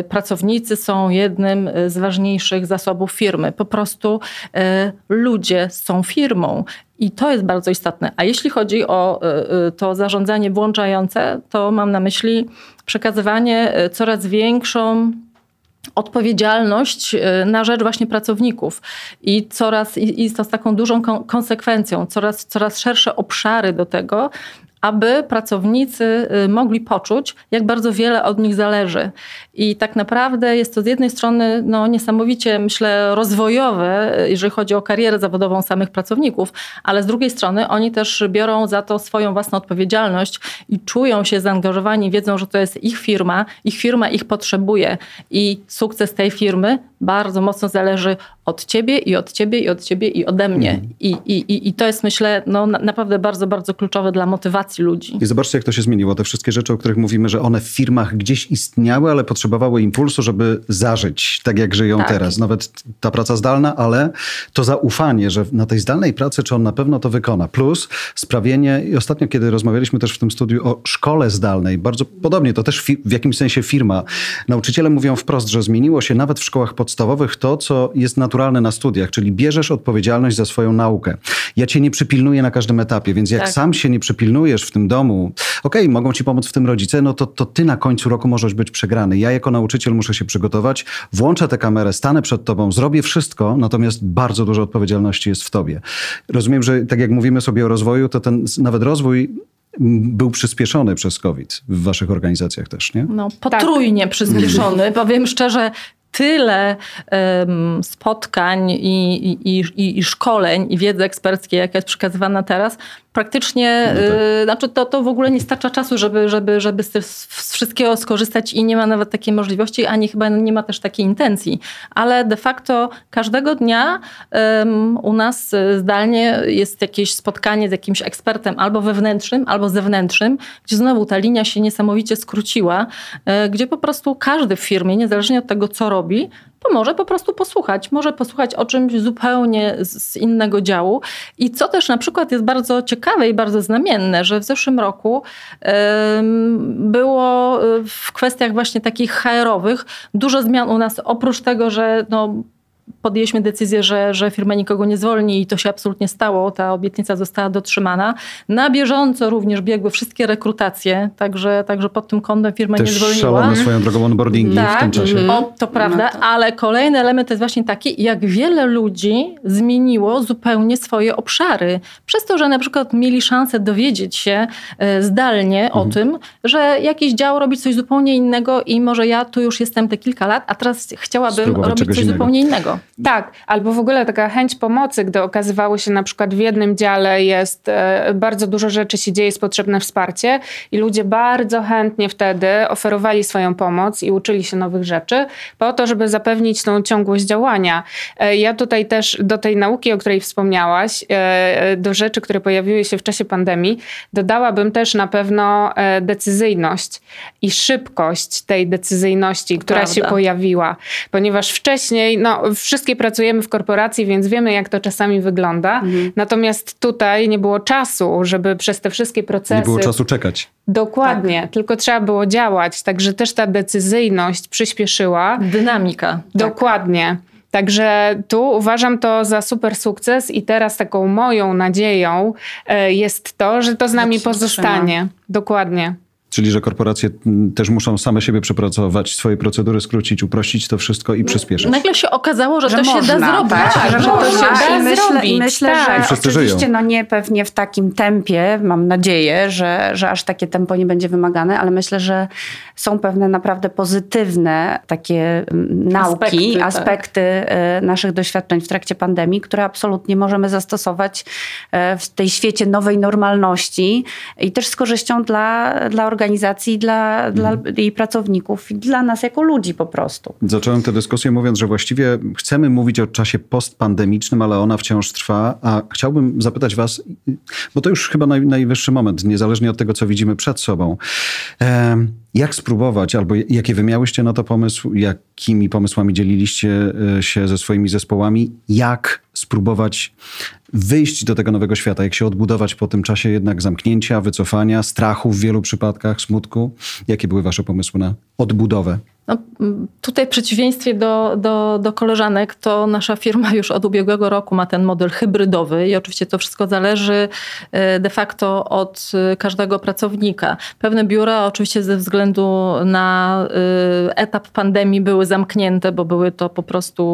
y, 0.00 0.04
pracownicy 0.04 0.76
są 0.76 1.08
jednym 1.08 1.70
z 1.86 1.98
ważniejszych 1.98 2.66
zasobów 2.66 3.12
firmy. 3.12 3.52
Po 3.52 3.64
prostu 3.64 4.20
y, 4.56 4.60
ludzie 5.08 5.68
są 5.70 6.02
firmą. 6.02 6.64
I 6.98 7.10
to 7.10 7.32
jest 7.32 7.44
bardzo 7.44 7.70
istotne. 7.70 8.12
A 8.16 8.24
jeśli 8.24 8.50
chodzi 8.50 8.86
o 8.86 9.20
to 9.76 9.94
zarządzanie 9.94 10.50
włączające, 10.50 11.40
to 11.50 11.70
mam 11.70 11.90
na 11.90 12.00
myśli 12.00 12.46
przekazywanie 12.84 13.72
coraz 13.92 14.26
większą 14.26 15.12
odpowiedzialność 15.94 17.16
na 17.46 17.64
rzecz 17.64 17.82
właśnie 17.82 18.06
pracowników. 18.06 18.82
I 19.22 19.48
coraz 19.48 19.98
i, 19.98 20.24
i 20.24 20.30
to 20.30 20.44
z 20.44 20.48
taką 20.48 20.76
dużą 20.76 21.02
konsekwencją, 21.26 22.06
coraz, 22.06 22.46
coraz 22.46 22.78
szersze 22.78 23.16
obszary 23.16 23.72
do 23.72 23.86
tego, 23.86 24.30
aby 24.84 25.24
pracownicy 25.28 26.28
y, 26.44 26.48
mogli 26.48 26.80
poczuć, 26.80 27.34
jak 27.50 27.66
bardzo 27.66 27.92
wiele 27.92 28.24
od 28.24 28.38
nich 28.38 28.54
zależy. 28.54 29.10
I 29.54 29.76
tak 29.76 29.96
naprawdę 29.96 30.56
jest 30.56 30.74
to 30.74 30.82
z 30.82 30.86
jednej 30.86 31.10
strony 31.10 31.62
no, 31.62 31.86
niesamowicie, 31.86 32.58
myślę, 32.58 33.14
rozwojowe, 33.14 34.20
y, 34.24 34.30
jeżeli 34.30 34.50
chodzi 34.50 34.74
o 34.74 34.82
karierę 34.82 35.18
zawodową 35.18 35.62
samych 35.62 35.90
pracowników, 35.90 36.52
ale 36.82 37.02
z 37.02 37.06
drugiej 37.06 37.30
strony 37.30 37.68
oni 37.68 37.92
też 37.92 38.24
biorą 38.28 38.66
za 38.66 38.82
to 38.82 38.98
swoją 38.98 39.32
własną 39.32 39.58
odpowiedzialność 39.58 40.40
i 40.68 40.80
czują 40.80 41.24
się 41.24 41.40
zaangażowani, 41.40 42.10
wiedzą, 42.10 42.38
że 42.38 42.46
to 42.46 42.58
jest 42.58 42.84
ich 42.84 42.98
firma, 42.98 43.44
ich 43.64 43.76
firma 43.76 44.08
ich 44.10 44.24
potrzebuje 44.24 44.98
i 45.30 45.60
sukces 45.66 46.14
tej 46.14 46.30
firmy 46.30 46.78
bardzo 47.04 47.40
mocno 47.40 47.68
zależy 47.68 48.16
od 48.44 48.64
ciebie 48.64 48.98
i 48.98 49.16
od 49.16 49.32
ciebie 49.32 49.58
i 49.58 49.68
od 49.68 49.82
ciebie 49.82 50.08
i 50.08 50.26
ode 50.26 50.48
mnie. 50.48 50.70
Mm. 50.70 50.88
I, 51.00 51.10
i, 51.26 51.68
I 51.68 51.72
to 51.72 51.86
jest 51.86 52.04
myślę 52.04 52.42
no, 52.46 52.66
naprawdę 52.66 53.18
bardzo, 53.18 53.46
bardzo 53.46 53.74
kluczowe 53.74 54.12
dla 54.12 54.26
motywacji 54.26 54.84
ludzi. 54.84 55.18
I 55.20 55.26
zobaczcie 55.26 55.58
jak 55.58 55.64
to 55.64 55.72
się 55.72 55.82
zmieniło. 55.82 56.14
Te 56.14 56.24
wszystkie 56.24 56.52
rzeczy, 56.52 56.72
o 56.72 56.76
których 56.76 56.96
mówimy, 56.96 57.28
że 57.28 57.40
one 57.40 57.60
w 57.60 57.68
firmach 57.68 58.16
gdzieś 58.16 58.50
istniały, 58.50 59.10
ale 59.10 59.24
potrzebowały 59.24 59.82
impulsu, 59.82 60.22
żeby 60.22 60.60
zażyć 60.68 61.40
tak 61.44 61.58
jak 61.58 61.74
żyją 61.74 61.98
tak. 61.98 62.08
teraz. 62.08 62.38
Nawet 62.38 62.82
ta 63.00 63.10
praca 63.10 63.36
zdalna, 63.36 63.76
ale 63.76 64.10
to 64.52 64.64
zaufanie, 64.64 65.30
że 65.30 65.44
na 65.52 65.66
tej 65.66 65.78
zdalnej 65.78 66.12
pracy, 66.12 66.42
czy 66.42 66.54
on 66.54 66.62
na 66.62 66.72
pewno 66.72 66.98
to 66.98 67.10
wykona. 67.10 67.48
Plus 67.48 67.88
sprawienie, 68.14 68.82
i 68.90 68.96
ostatnio 68.96 69.28
kiedy 69.28 69.50
rozmawialiśmy 69.50 69.98
też 69.98 70.12
w 70.12 70.18
tym 70.18 70.30
studiu 70.30 70.68
o 70.68 70.80
szkole 70.86 71.30
zdalnej, 71.30 71.78
bardzo 71.78 72.04
podobnie, 72.04 72.52
to 72.52 72.62
też 72.62 72.82
w 73.04 73.12
jakimś 73.12 73.36
sensie 73.36 73.62
firma. 73.62 74.02
Nauczyciele 74.48 74.90
mówią 74.90 75.16
wprost, 75.16 75.48
że 75.48 75.62
zmieniło 75.62 76.00
się 76.00 76.14
nawet 76.14 76.40
w 76.40 76.44
szkołach 76.44 76.74
podstawowych 76.74 76.93
to, 77.38 77.56
co 77.56 77.92
jest 77.94 78.16
naturalne 78.16 78.44
naturalne 78.44 78.60
na 78.60 78.70
studiach, 78.70 79.10
czyli 79.10 79.32
bierzesz 79.32 79.70
odpowiedzialność 79.70 80.36
za 80.36 80.44
swoją 80.44 80.72
naukę. 80.72 81.16
Ja 81.56 81.66
cię 81.66 81.80
nie 81.80 81.90
przypilnuję 81.90 82.42
na 82.42 82.50
każdym 82.50 82.80
etapie, 82.80 83.14
więc 83.14 83.30
jak 83.30 83.40
tak. 83.40 83.50
sam 83.50 83.74
się 83.74 83.90
nie 83.90 83.98
przypilnujesz 83.98 84.62
w 84.62 84.70
tym 84.70 84.88
domu, 84.88 85.32
okej, 85.62 85.82
okay, 85.82 85.92
mogą 85.92 86.12
ci 86.12 86.24
pomóc 86.24 86.48
w 86.48 86.52
tym 86.52 86.66
rodzice, 86.66 87.02
no 87.02 87.14
to, 87.14 87.26
to 87.26 87.46
ty 87.46 87.64
na 87.64 87.76
końcu 87.76 88.08
roku 88.08 88.28
możesz 88.28 88.54
być 88.54 88.70
przegrany. 88.70 89.18
Ja 89.18 89.30
jako 89.30 89.50
nauczyciel 89.50 89.94
muszę 89.94 90.14
się 90.14 90.24
przygotować, 90.24 90.84
włączę 91.12 91.48
tę 91.48 91.58
kamerę, 91.58 91.92
stanę 91.92 92.22
przed 92.22 92.44
tobą, 92.44 92.72
zrobię 92.72 93.02
wszystko, 93.02 93.56
natomiast 93.56 94.04
bardzo 94.06 94.44
dużo 94.44 94.62
odpowiedzialności 94.62 95.28
jest 95.28 95.42
w 95.42 95.50
tobie. 95.50 95.80
Rozumiem, 96.28 96.62
że 96.62 96.86
tak 96.86 97.00
jak 97.00 97.10
mówimy 97.10 97.40
sobie 97.40 97.64
o 97.64 97.68
rozwoju, 97.68 98.08
to 98.08 98.20
ten 98.20 98.44
nawet 98.58 98.82
rozwój 98.82 99.30
był 99.78 100.30
przyspieszony 100.30 100.94
przez 100.94 101.18
COVID 101.18 101.62
w 101.68 101.82
waszych 101.82 102.10
organizacjach 102.10 102.68
też, 102.68 102.94
nie? 102.94 103.06
No, 103.08 103.28
potrójnie 103.40 104.02
tak. 104.02 104.10
przyspieszony. 104.10 104.92
Powiem 105.02 105.26
szczerze, 105.26 105.70
tyle 106.16 106.76
spotkań 107.82 108.70
i, 108.70 109.26
i, 109.26 109.60
i, 109.76 109.98
i, 109.98 110.02
szkoleń 110.02 110.66
i 110.70 110.78
wiedzy 110.78 111.04
eksperckiej, 111.04 111.60
jaka 111.60 111.78
jest 111.78 111.88
przekazywana 111.88 112.42
teraz, 112.42 112.78
praktycznie, 113.14 113.94
no 113.94 114.00
tak. 114.00 114.10
y, 114.40 114.44
znaczy 114.44 114.68
to, 114.68 114.86
to 114.86 115.02
w 115.02 115.08
ogóle 115.08 115.30
nie 115.30 115.40
starcza 115.40 115.70
czasu, 115.70 115.98
żeby, 115.98 116.28
żeby, 116.28 116.60
żeby 116.60 116.82
z, 116.82 117.26
wszystkiego 117.52 117.96
skorzystać 117.96 118.52
i 118.52 118.64
nie 118.64 118.76
ma 118.76 118.86
nawet 118.86 119.10
takiej 119.10 119.34
możliwości, 119.34 119.86
ani 119.86 120.08
chyba 120.08 120.28
nie 120.28 120.52
ma 120.52 120.62
też 120.62 120.80
takiej 120.80 121.06
intencji. 121.06 121.60
Ale 121.90 122.24
de 122.24 122.36
facto 122.36 122.90
każdego 123.10 123.54
dnia 123.54 124.00
u 125.02 125.12
nas 125.12 125.54
zdalnie 125.78 126.40
jest 126.46 126.82
jakieś 126.82 127.14
spotkanie 127.14 127.68
z 127.68 127.72
jakimś 127.72 128.02
ekspertem 128.02 128.54
albo 128.58 128.80
wewnętrznym, 128.80 129.44
albo 129.48 129.68
zewnętrznym, 129.68 130.38
gdzie 130.64 130.76
znowu 130.76 131.06
ta 131.06 131.16
linia 131.16 131.44
się 131.44 131.60
niesamowicie 131.60 132.16
skróciła, 132.16 132.86
y, 133.46 133.48
gdzie 133.50 133.66
po 133.66 133.78
prostu 133.78 134.14
każdy 134.14 134.56
w 134.56 134.60
firmie, 134.60 134.96
niezależnie 134.96 135.38
od 135.38 135.46
tego, 135.46 135.68
co 135.68 135.90
robi, 135.90 136.03
to 136.60 136.72
może 136.72 136.94
po 136.94 137.04
prostu 137.04 137.32
posłuchać. 137.32 137.92
Może 137.92 138.12
posłuchać 138.12 138.54
o 138.54 138.64
czymś 138.64 139.00
zupełnie 139.00 139.76
z 139.80 140.16
innego 140.16 140.60
działu. 140.60 141.00
I 141.38 141.50
co 141.50 141.68
też 141.68 141.88
na 141.88 141.98
przykład 141.98 142.32
jest 142.32 142.44
bardzo 142.44 142.82
ciekawe 142.82 143.28
i 143.28 143.34
bardzo 143.34 143.62
znamienne, 143.62 144.24
że 144.24 144.40
w 144.40 144.44
zeszłym 144.44 144.80
roku 144.80 145.22
było 146.66 147.58
y, 147.64 147.84
w 147.84 148.12
kwestiach 148.12 148.52
właśnie 148.52 148.80
takich 148.80 149.12
HR-owych 149.12 149.86
dużo 150.14 150.42
zmian 150.42 150.70
u 150.70 150.78
nas, 150.78 151.00
oprócz 151.04 151.40
tego, 151.40 151.70
że 151.70 152.06
no, 152.10 152.34
podjęliśmy 153.02 153.40
decyzję, 153.40 153.82
że, 153.82 154.14
że 154.14 154.30
firma 154.30 154.54
nikogo 154.54 154.84
nie 154.84 154.96
zwolni 154.96 155.40
i 155.40 155.46
to 155.46 155.56
się 155.56 155.70
absolutnie 155.70 156.08
stało. 156.08 156.50
Ta 156.50 156.72
obietnica 156.72 157.16
została 157.16 157.50
dotrzymana. 157.50 158.14
Na 158.48 158.70
bieżąco 158.70 159.30
również 159.30 159.60
biegły 159.60 159.90
wszystkie 159.90 160.26
rekrutacje, 160.26 161.10
także, 161.16 161.64
także 161.66 161.88
pod 161.88 162.08
tym 162.08 162.20
kątem 162.20 162.52
firma 162.52 162.76
Też 162.76 162.90
nie 162.90 162.96
zwolniła. 162.96 163.20
szalone 163.20 163.56
swoją 163.56 163.82
drogą 163.82 164.04
onboardingi 164.04 164.56
tak, 164.56 164.78
w 164.78 164.80
tym 164.80 164.90
czasie. 164.90 165.16
O, 165.28 165.52
to 165.58 165.66
prawda, 165.66 166.10
no 166.14 166.20
to... 166.20 166.26
ale 166.26 166.52
kolejny 166.52 166.98
element 166.98 167.30
jest 167.30 167.40
właśnie 167.40 167.64
taki, 167.64 168.02
jak 168.02 168.26
wiele 168.26 168.66
ludzi 168.66 169.34
zmieniło 169.44 170.22
zupełnie 170.22 170.76
swoje 170.76 171.16
obszary. 171.16 171.80
Przez 172.06 172.24
to, 172.24 172.38
że 172.38 172.48
na 172.48 172.58
przykład 172.58 172.92
mieli 172.92 173.22
szansę 173.22 173.60
dowiedzieć 173.60 174.16
się 174.16 174.46
e, 174.78 175.02
zdalnie 175.02 175.64
mhm. 175.64 175.88
o 175.88 175.92
tym, 175.92 176.18
że 176.44 176.78
jakiś 176.82 177.14
dział 177.14 177.38
robi 177.38 177.56
coś 177.56 177.74
zupełnie 177.74 178.14
innego 178.16 178.62
i 178.62 178.80
może 178.80 179.06
ja 179.06 179.24
tu 179.24 179.40
już 179.40 179.60
jestem 179.60 179.88
te 179.88 179.96
kilka 179.96 180.26
lat, 180.26 180.44
a 180.46 180.54
teraz 180.54 180.88
chciałabym 180.96 181.44
Spróbować 181.44 181.68
robić 181.68 181.86
coś 181.86 181.96
innego. 181.96 182.12
zupełnie 182.12 182.40
innego. 182.40 182.73
Tak, 183.04 183.32
albo 183.46 183.72
w 183.72 183.78
ogóle 183.78 184.06
taka 184.06 184.28
chęć 184.28 184.54
pomocy, 184.54 185.04
gdy 185.04 185.22
okazywało 185.22 185.78
się 185.78 185.90
na 185.90 186.02
przykład 186.02 186.34
w 186.34 186.38
jednym 186.38 186.76
dziale 186.76 187.24
jest 187.24 187.68
e, 187.68 188.12
bardzo 188.14 188.46
dużo 188.46 188.70
rzeczy 188.70 188.98
się 188.98 189.12
dzieje, 189.12 189.26
jest 189.26 189.40
potrzebne 189.40 189.80
wsparcie 189.80 190.40
i 190.72 190.78
ludzie 190.78 191.04
bardzo 191.04 191.62
chętnie 191.62 192.08
wtedy 192.08 192.48
oferowali 192.68 193.24
swoją 193.24 193.54
pomoc 193.54 194.02
i 194.02 194.10
uczyli 194.10 194.44
się 194.44 194.56
nowych 194.56 194.84
rzeczy 194.84 195.26
po 195.58 195.72
to, 195.72 195.86
żeby 195.86 196.08
zapewnić 196.08 196.62
tą 196.62 196.82
ciągłość 196.82 197.24
działania. 197.24 197.82
E, 198.16 198.36
ja 198.36 198.54
tutaj 198.54 198.86
też 198.86 199.16
do 199.20 199.38
tej 199.38 199.56
nauki, 199.56 199.92
o 199.92 199.98
której 199.98 200.20
wspomniałaś, 200.20 201.04
e, 201.08 201.76
do 201.76 201.94
rzeczy, 201.94 202.20
które 202.20 202.40
pojawiły 202.40 202.84
się 202.84 202.98
w 202.98 203.02
czasie 203.02 203.24
pandemii, 203.24 203.78
dodałabym 204.12 204.72
też 204.72 204.94
na 204.94 205.06
pewno 205.06 205.74
decyzyjność 206.00 207.00
i 207.42 207.50
szybkość 207.50 208.42
tej 208.42 208.66
decyzyjności, 208.66 209.58
która 209.58 209.80
Prawda. 209.80 209.94
się 209.94 210.02
pojawiła, 210.02 210.76
ponieważ 211.10 211.50
wcześniej, 211.50 212.18
no 212.18 212.42
wszystkie 212.64 212.96
pracujemy 212.96 213.42
w 213.42 213.48
korporacji, 213.48 214.06
więc 214.06 214.26
wiemy, 214.26 214.52
jak 214.52 214.68
to 214.68 214.80
czasami 214.80 215.20
wygląda. 215.20 215.80
Mhm. 215.80 216.12
Natomiast 216.16 216.80
tutaj 216.80 217.28
nie 217.28 217.38
było 217.38 217.60
czasu, 217.60 218.20
żeby 218.22 218.56
przez 218.56 218.80
te 218.80 218.90
wszystkie 218.90 219.22
procesy. 219.22 219.60
Nie 219.60 219.64
było 219.64 219.78
czasu 219.78 220.04
czekać. 220.04 220.50
Dokładnie, 220.68 221.42
tak. 221.42 221.50
tylko 221.50 221.76
trzeba 221.76 222.00
było 222.00 222.26
działać. 222.26 222.82
Także 222.82 223.12
też 223.12 223.32
ta 223.32 223.46
decyzyjność 223.46 224.48
przyspieszyła. 224.48 225.38
Dynamika. 225.40 226.20
Dokładnie. 226.34 227.06
Tak. 227.08 227.34
Także 227.50 228.14
tu 228.28 228.50
uważam 228.50 228.98
to 228.98 229.24
za 229.24 229.42
super 229.42 229.76
sukces 229.76 230.30
i 230.30 230.42
teraz 230.42 230.76
taką 230.76 231.06
moją 231.06 231.54
nadzieją 231.54 232.32
e, 232.66 232.92
jest 232.92 233.38
to, 233.38 233.62
że 233.62 233.76
to 233.76 233.88
z 233.88 233.92
nami 233.92 234.20
pozostanie. 234.20 235.06
Dokładnie. 235.28 235.94
Czyli, 236.34 236.50
że 236.50 236.60
korporacje 236.60 237.10
mm, 237.26 237.52
też 237.52 237.70
muszą 237.70 237.98
same 237.98 238.22
siebie 238.22 238.40
przepracować, 238.40 239.14
swoje 239.14 239.36
procedury 239.36 239.80
skrócić, 239.80 240.22
uprościć 240.22 240.68
to 240.68 240.78
wszystko 240.78 241.14
i 241.14 241.24
przyspieszyć. 241.24 241.70
Nagle 241.70 241.94
się 241.94 242.10
okazało, 242.10 242.60
że, 242.60 242.68
że 242.68 242.76
to 242.76 242.82
można, 242.82 243.14
się 243.14 243.20
da 243.20 243.32
zrobić. 243.32 243.74
Tak, 243.74 243.92
że, 243.92 244.00
że 244.00 244.10
to 244.10 244.30
się 244.30 244.38
da 244.38 244.78
I 244.78 244.82
myślę, 244.82 245.06
zrobić. 245.06 245.30
I 245.30 245.38
myślę, 245.38 245.68
tak. 245.68 246.08
że 246.08 246.14
oczywiście 246.14 246.58
żyją. 246.58 246.72
no 246.72 246.80
nie 246.80 247.04
pewnie 247.04 247.44
w 247.44 247.50
takim 247.50 247.92
tempie, 247.92 248.60
mam 248.62 248.88
nadzieję, 248.88 249.50
że, 249.50 249.90
że 249.92 250.10
aż 250.10 250.24
takie 250.24 250.46
tempo 250.46 250.76
nie 250.76 250.86
będzie 250.86 251.08
wymagane, 251.08 251.60
ale 251.60 251.70
myślę, 251.70 252.00
że 252.00 252.28
są 252.76 252.98
pewne 252.98 253.28
naprawdę 253.28 253.68
pozytywne 253.68 254.78
takie 254.86 255.44
mm, 255.50 255.88
nauki, 255.88 256.24
aspekty, 256.24 256.64
aspekty 256.64 257.20
tak. 257.48 257.82
naszych 257.82 258.12
doświadczeń 258.12 258.60
w 258.60 258.68
trakcie 258.68 258.94
pandemii, 258.94 259.40
które 259.40 259.64
absolutnie 259.64 260.16
możemy 260.16 260.48
zastosować 260.48 261.24
e, 261.72 261.98
w 261.98 262.08
tej 262.08 262.30
świecie 262.30 262.66
nowej 262.66 262.98
normalności 262.98 264.04
i 264.40 264.52
też 264.52 264.66
z 264.66 264.76
korzyścią 264.76 265.22
dla, 265.22 265.74
dla 265.90 266.06
organizacji 266.06 266.23
organizacji, 266.24 266.78
dla, 266.78 267.30
dla 267.32 267.52
mhm. 267.52 267.74
jej 267.78 267.92
pracowników 267.92 268.70
i 268.70 268.74
dla 268.74 269.02
nas 269.02 269.22
jako 269.22 269.42
ludzi 269.42 269.74
po 269.74 269.86
prostu. 269.86 270.34
Zacząłem 270.42 270.82
tę 270.82 270.92
dyskusję 270.92 271.30
mówiąc, 271.30 271.58
że 271.58 271.66
właściwie 271.66 272.18
chcemy 272.38 272.70
mówić 272.70 273.00
o 273.00 273.06
czasie 273.06 273.38
postpandemicznym, 273.38 274.42
ale 274.42 274.58
ona 274.58 274.76
wciąż 274.76 275.12
trwa, 275.12 275.58
a 275.62 275.82
chciałbym 275.92 276.42
zapytać 276.42 276.74
was, 276.74 277.02
bo 277.74 277.80
to 277.80 277.90
już 277.90 278.08
chyba 278.08 278.26
naj, 278.26 278.46
najwyższy 278.46 278.92
moment, 278.92 279.24
niezależnie 279.24 279.70
od 279.70 279.76
tego, 279.76 279.92
co 279.92 280.06
widzimy 280.06 280.36
przed 280.36 280.60
sobą. 280.60 280.96
Jak 282.34 282.54
spróbować, 282.54 283.14
albo 283.14 283.34
jakie 283.48 283.74
wy 283.74 283.82
miałyście 283.82 284.22
na 284.22 284.32
to 284.32 284.44
pomysł, 284.44 284.94
jakimi 284.94 285.68
pomysłami 285.68 286.14
dzieliliście 286.14 286.92
e, 287.18 287.22
się 287.22 287.48
ze 287.48 287.58
swoimi 287.58 287.88
zespołami, 287.88 288.52
jak 288.68 289.22
spróbować 289.34 290.14
wyjść 290.72 291.24
do 291.24 291.34
tego 291.34 291.52
nowego 291.52 291.74
świata, 291.74 292.04
jak 292.04 292.14
się 292.14 292.26
odbudować 292.26 292.74
po 292.74 292.88
tym 292.88 293.02
czasie 293.02 293.28
jednak 293.28 293.62
zamknięcia, 293.62 294.20
wycofania, 294.20 294.82
strachu 294.82 295.30
w 295.30 295.40
wielu 295.40 295.62
przypadkach, 295.62 296.20
smutku? 296.20 296.74
Jakie 297.08 297.28
były 297.28 297.42
wasze 297.42 297.62
pomysły 297.62 298.00
na 298.00 298.14
odbudowę? 298.38 298.98
No, 299.26 299.36
tutaj 300.00 300.26
w 300.26 300.28
przeciwieństwie 300.28 300.94
do, 300.94 301.36
do, 301.36 301.78
do 301.82 301.92
koleżanek, 301.92 302.54
to 302.54 302.86
nasza 302.86 303.16
firma 303.16 303.52
już 303.52 303.70
od 303.70 303.84
ubiegłego 303.84 304.30
roku 304.30 304.54
ma 304.54 304.66
ten 304.66 304.84
model 304.84 305.10
hybrydowy 305.10 305.88
i 305.88 305.96
oczywiście 305.96 306.26
to 306.26 306.38
wszystko 306.38 306.66
zależy 306.66 307.28
e, 307.72 308.00
de 308.00 308.10
facto 308.10 308.64
od 308.64 309.12
e, 309.32 309.36
każdego 309.36 309.78
pracownika. 309.78 310.56
Pewne 310.78 311.04
biura 311.04 311.44
oczywiście 311.46 311.82
ze 311.82 311.96
względu 311.96 312.72
na 312.84 313.38
e, 314.08 314.18
etap 314.18 314.48
pandemii 314.48 315.00
były 315.00 315.26
zamknięte, 315.26 315.92
bo 315.92 316.04
były 316.04 316.32
to 316.32 316.48
po 316.48 316.62
prostu 316.62 317.04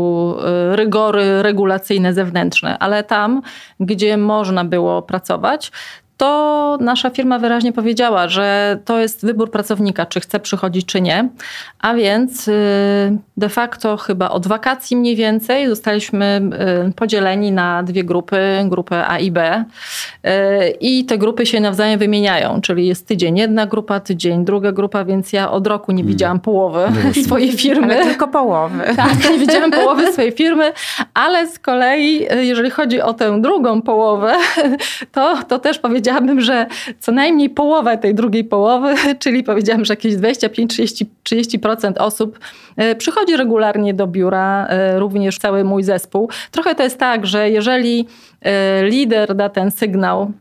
rygory 0.72 1.42
regulacyjne 1.42 2.14
zewnętrzne, 2.14 2.78
ale 2.78 3.04
tam, 3.04 3.42
gdzie 3.80 4.16
można 4.16 4.64
było 4.64 5.02
pracować, 5.02 5.72
to 6.20 6.78
nasza 6.80 7.10
firma 7.10 7.38
wyraźnie 7.38 7.72
powiedziała, 7.72 8.28
że 8.28 8.78
to 8.84 8.98
jest 8.98 9.26
wybór 9.26 9.50
pracownika, 9.50 10.06
czy 10.06 10.20
chce 10.20 10.40
przychodzić, 10.40 10.86
czy 10.86 11.00
nie. 11.00 11.28
A 11.78 11.94
więc 11.94 12.48
y, 12.48 12.52
de 13.36 13.48
facto 13.48 13.96
chyba 13.96 14.30
od 14.30 14.46
wakacji 14.46 14.96
mniej 14.96 15.16
więcej 15.16 15.68
zostaliśmy 15.68 16.40
y, 16.88 16.92
podzieleni 16.92 17.52
na 17.52 17.82
dwie 17.82 18.04
grupy, 18.04 18.38
grupę 18.64 19.06
A 19.06 19.18
i 19.18 19.30
B. 19.30 19.64
Y, 20.26 20.30
I 20.80 21.04
te 21.04 21.18
grupy 21.18 21.46
się 21.46 21.60
nawzajem 21.60 21.98
wymieniają, 21.98 22.60
czyli 22.60 22.86
jest 22.86 23.08
tydzień 23.08 23.38
jedna 23.38 23.66
grupa, 23.66 24.00
tydzień 24.00 24.44
druga 24.44 24.72
grupa, 24.72 25.04
więc 25.04 25.32
ja 25.32 25.50
od 25.50 25.66
roku 25.66 25.92
nie 25.92 26.02
mm. 26.02 26.12
widziałam 26.12 26.40
połowy 26.40 26.88
no 27.04 27.22
swojej 27.24 27.52
firmy. 27.52 27.94
Ale 27.94 28.04
tylko 28.04 28.28
połowy. 28.28 28.84
Tak, 28.96 29.30
nie 29.30 29.38
widziałam 29.38 29.70
połowy 29.70 30.12
swojej 30.12 30.32
firmy, 30.32 30.72
ale 31.14 31.46
z 31.46 31.58
kolei, 31.58 32.26
jeżeli 32.40 32.70
chodzi 32.70 33.00
o 33.00 33.14
tę 33.14 33.40
drugą 33.40 33.82
połowę, 33.82 34.34
to, 35.12 35.38
to 35.48 35.58
też 35.58 35.78
powiedziałam, 35.78 36.09
powiedziałabym, 36.10 36.40
że 36.40 36.66
co 37.00 37.12
najmniej 37.12 37.50
połowę 37.50 37.98
tej 37.98 38.14
drugiej 38.14 38.44
połowy, 38.44 38.94
czyli 39.22 39.44
powiedziałam, 39.44 39.84
że 39.84 39.92
jakieś 39.92 40.14
25-30% 40.14 41.06
30% 41.24 41.92
osób 41.98 42.38
e, 42.76 42.94
przychodzi 42.94 43.36
regularnie 43.36 43.94
do 43.94 44.06
biura, 44.06 44.66
e, 44.66 44.98
również 44.98 45.38
cały 45.38 45.64
mój 45.64 45.82
zespół. 45.82 46.30
Trochę 46.50 46.74
to 46.74 46.82
jest 46.82 46.98
tak, 46.98 47.26
że 47.26 47.50
jeżeli 47.50 48.06
e, 48.42 48.84
lider 48.84 49.34
da 49.34 49.48
ten 49.48 49.70
sygnał, 49.70 50.32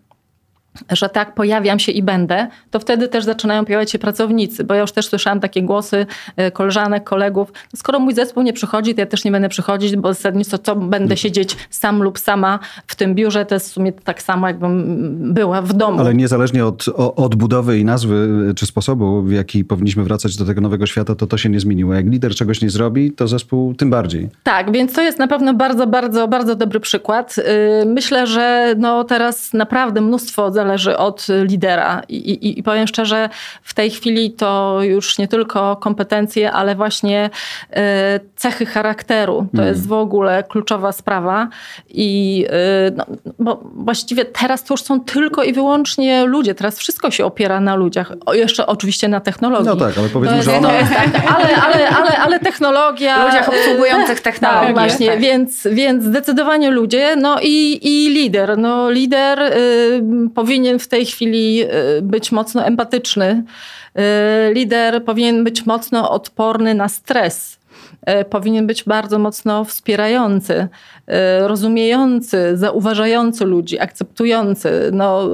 że 0.92 1.10
tak, 1.10 1.34
pojawiam 1.34 1.80
się 1.80 1.92
i 1.92 2.04
będę, 2.04 2.48
to 2.72 2.80
wtedy 2.80 3.08
też 3.08 3.26
zaczynają 3.26 3.66
pojawiać 3.66 3.92
się 3.92 4.00
pracownicy, 4.00 4.64
bo 4.64 4.74
ja 4.74 4.82
już 4.82 4.92
też 4.92 5.08
słyszałam 5.08 5.40
takie 5.40 5.62
głosy 5.62 6.06
e, 6.38 6.52
koleżanek, 6.52 7.04
kolegów, 7.04 7.54
skoro 7.76 8.00
mój 8.00 8.14
zespół 8.14 8.44
nie 8.44 8.54
przychodzi, 8.54 8.96
to 8.96 9.02
ja 9.02 9.08
też 9.08 9.26
nie 9.26 9.32
będę 9.32 9.50
przychodzić, 9.50 9.96
bo 9.96 10.14
zasadniczo 10.14 10.58
co 10.58 10.76
będę 10.76 10.98
hmm. 10.98 11.18
siedzieć 11.18 11.58
sam 11.70 12.04
lub 12.04 12.20
sama 12.20 12.60
w 12.88 12.96
tym 12.96 13.16
biurze, 13.16 13.46
to 13.46 13.56
jest 13.56 13.70
w 13.70 13.74
sumie 13.74 13.92
tak 13.92 14.22
samo, 14.22 14.48
jakbym 14.48 15.34
była 15.34 15.62
w 15.62 15.74
domu. 15.74 16.00
Ale 16.00 16.14
niezależnie 16.14 16.66
od 16.66 16.86
odbudowy 17.16 17.80
i 17.80 17.86
nazwy, 17.86 18.30
e, 18.50 18.54
czy 18.54 18.66
sposobu, 18.66 19.22
w 19.22 19.32
jaki 19.32 19.66
powinniśmy 19.66 20.04
wracać 20.04 20.38
do 20.38 20.46
tego 20.46 20.62
nowego 20.62 20.86
świata, 20.86 21.16
to 21.16 21.28
to 21.28 21.38
się 21.38 21.50
nie 21.50 21.60
zmieniło. 21.60 21.94
Jak 21.94 22.06
lider 22.06 22.36
czegoś 22.36 22.62
nie 22.62 22.70
zrobi, 22.70 23.12
to 23.12 23.28
zespół 23.28 23.74
tym 23.74 23.90
bardziej. 23.90 24.30
Tak, 24.44 24.72
więc 24.72 24.94
to 24.94 25.02
jest 25.02 25.20
na 25.20 25.28
pewno 25.28 25.54
bardzo, 25.54 25.88
bardzo, 25.88 26.28
bardzo 26.28 26.56
dobry 26.56 26.80
przykład. 26.80 27.36
Y, 27.38 27.86
myślę, 27.86 28.28
że 28.28 28.76
no 28.78 29.04
teraz 29.04 29.54
naprawdę 29.54 30.02
mnóstwo 30.02 30.52
zależy 30.60 30.98
od 30.98 31.28
lidera. 31.44 32.02
I, 32.10 32.16
i, 32.16 32.60
I, 32.60 32.64
powiem 32.64 32.88
szczerze, 32.88 33.30
w 33.64 33.74
tej 33.74 33.90
chwili 33.90 34.32
to 34.32 34.80
już 34.82 35.18
nie 35.18 35.28
tylko 35.28 35.76
kompetencje, 35.76 36.52
ale 36.52 36.76
właśnie 36.76 37.30
e, 37.74 38.20
cechy 38.36 38.66
charakteru. 38.66 39.48
To 39.56 39.62
mm. 39.62 39.68
jest 39.68 39.88
w 39.88 39.94
ogóle 39.94 40.44
kluczowa 40.44 40.92
sprawa. 40.92 41.48
I 41.90 42.46
e, 42.50 42.92
no, 42.96 43.06
bo 43.40 43.62
właściwie 43.76 44.26
teraz 44.26 44.64
to 44.64 44.74
już 44.74 44.84
są 44.84 45.00
tylko 45.00 45.44
i 45.44 45.54
wyłącznie 45.54 46.26
ludzie. 46.26 46.56
Teraz 46.56 46.80
wszystko 46.80 47.12
się 47.12 47.26
opiera 47.26 47.60
na 47.60 47.76
ludziach. 47.76 48.12
O, 48.26 48.34
jeszcze 48.34 48.68
oczywiście 48.68 49.08
na 49.08 49.20
technologii. 49.20 49.68
No 49.68 49.76
tak, 49.76 49.98
ale 49.98 50.10
powiedzmy, 50.10 50.44
że 50.44 50.58
ona... 50.58 50.74
Jest, 50.74 50.94
tak, 50.94 51.08
ale, 51.36 51.56
ale, 51.56 51.90
ale, 51.90 52.18
ale 52.18 52.40
technologia... 52.40 53.26
Ludziach 53.26 53.50
obsługujących 53.50 54.20
technologię. 54.22 54.66
Tak, 54.66 54.76
właśnie, 54.76 55.08
tak. 55.08 55.20
Więc, 55.20 55.68
więc 55.72 56.04
zdecydowanie 56.04 56.72
ludzie. 56.72 57.16
No 57.16 57.38
i, 57.42 57.80
i 57.82 58.10
lider. 58.10 58.58
No 58.58 58.92
lider 58.92 59.40
y, 59.40 60.02
powinien 60.36 60.49
w 60.80 60.88
tej 60.88 61.06
chwili 61.06 61.64
y, 61.64 62.02
być 62.02 62.32
mocno 62.32 62.66
empatyczny. 62.66 63.44
Y, 64.50 64.54
lider 64.54 65.04
powinien 65.04 65.44
być 65.44 65.66
mocno 65.66 66.12
odporny 66.12 66.74
na 66.74 66.90
stres. 66.90 67.60
Y, 68.22 68.26
powinien 68.26 68.68
być 68.68 68.84
bardzo 68.84 69.20
mocno 69.20 69.64
wspierający, 69.64 70.68
rozumiejący, 71.40 72.58
zauważający 72.58 73.46
ludzi, 73.46 73.80
akceptujący. 73.80 74.90
No, 74.94 75.30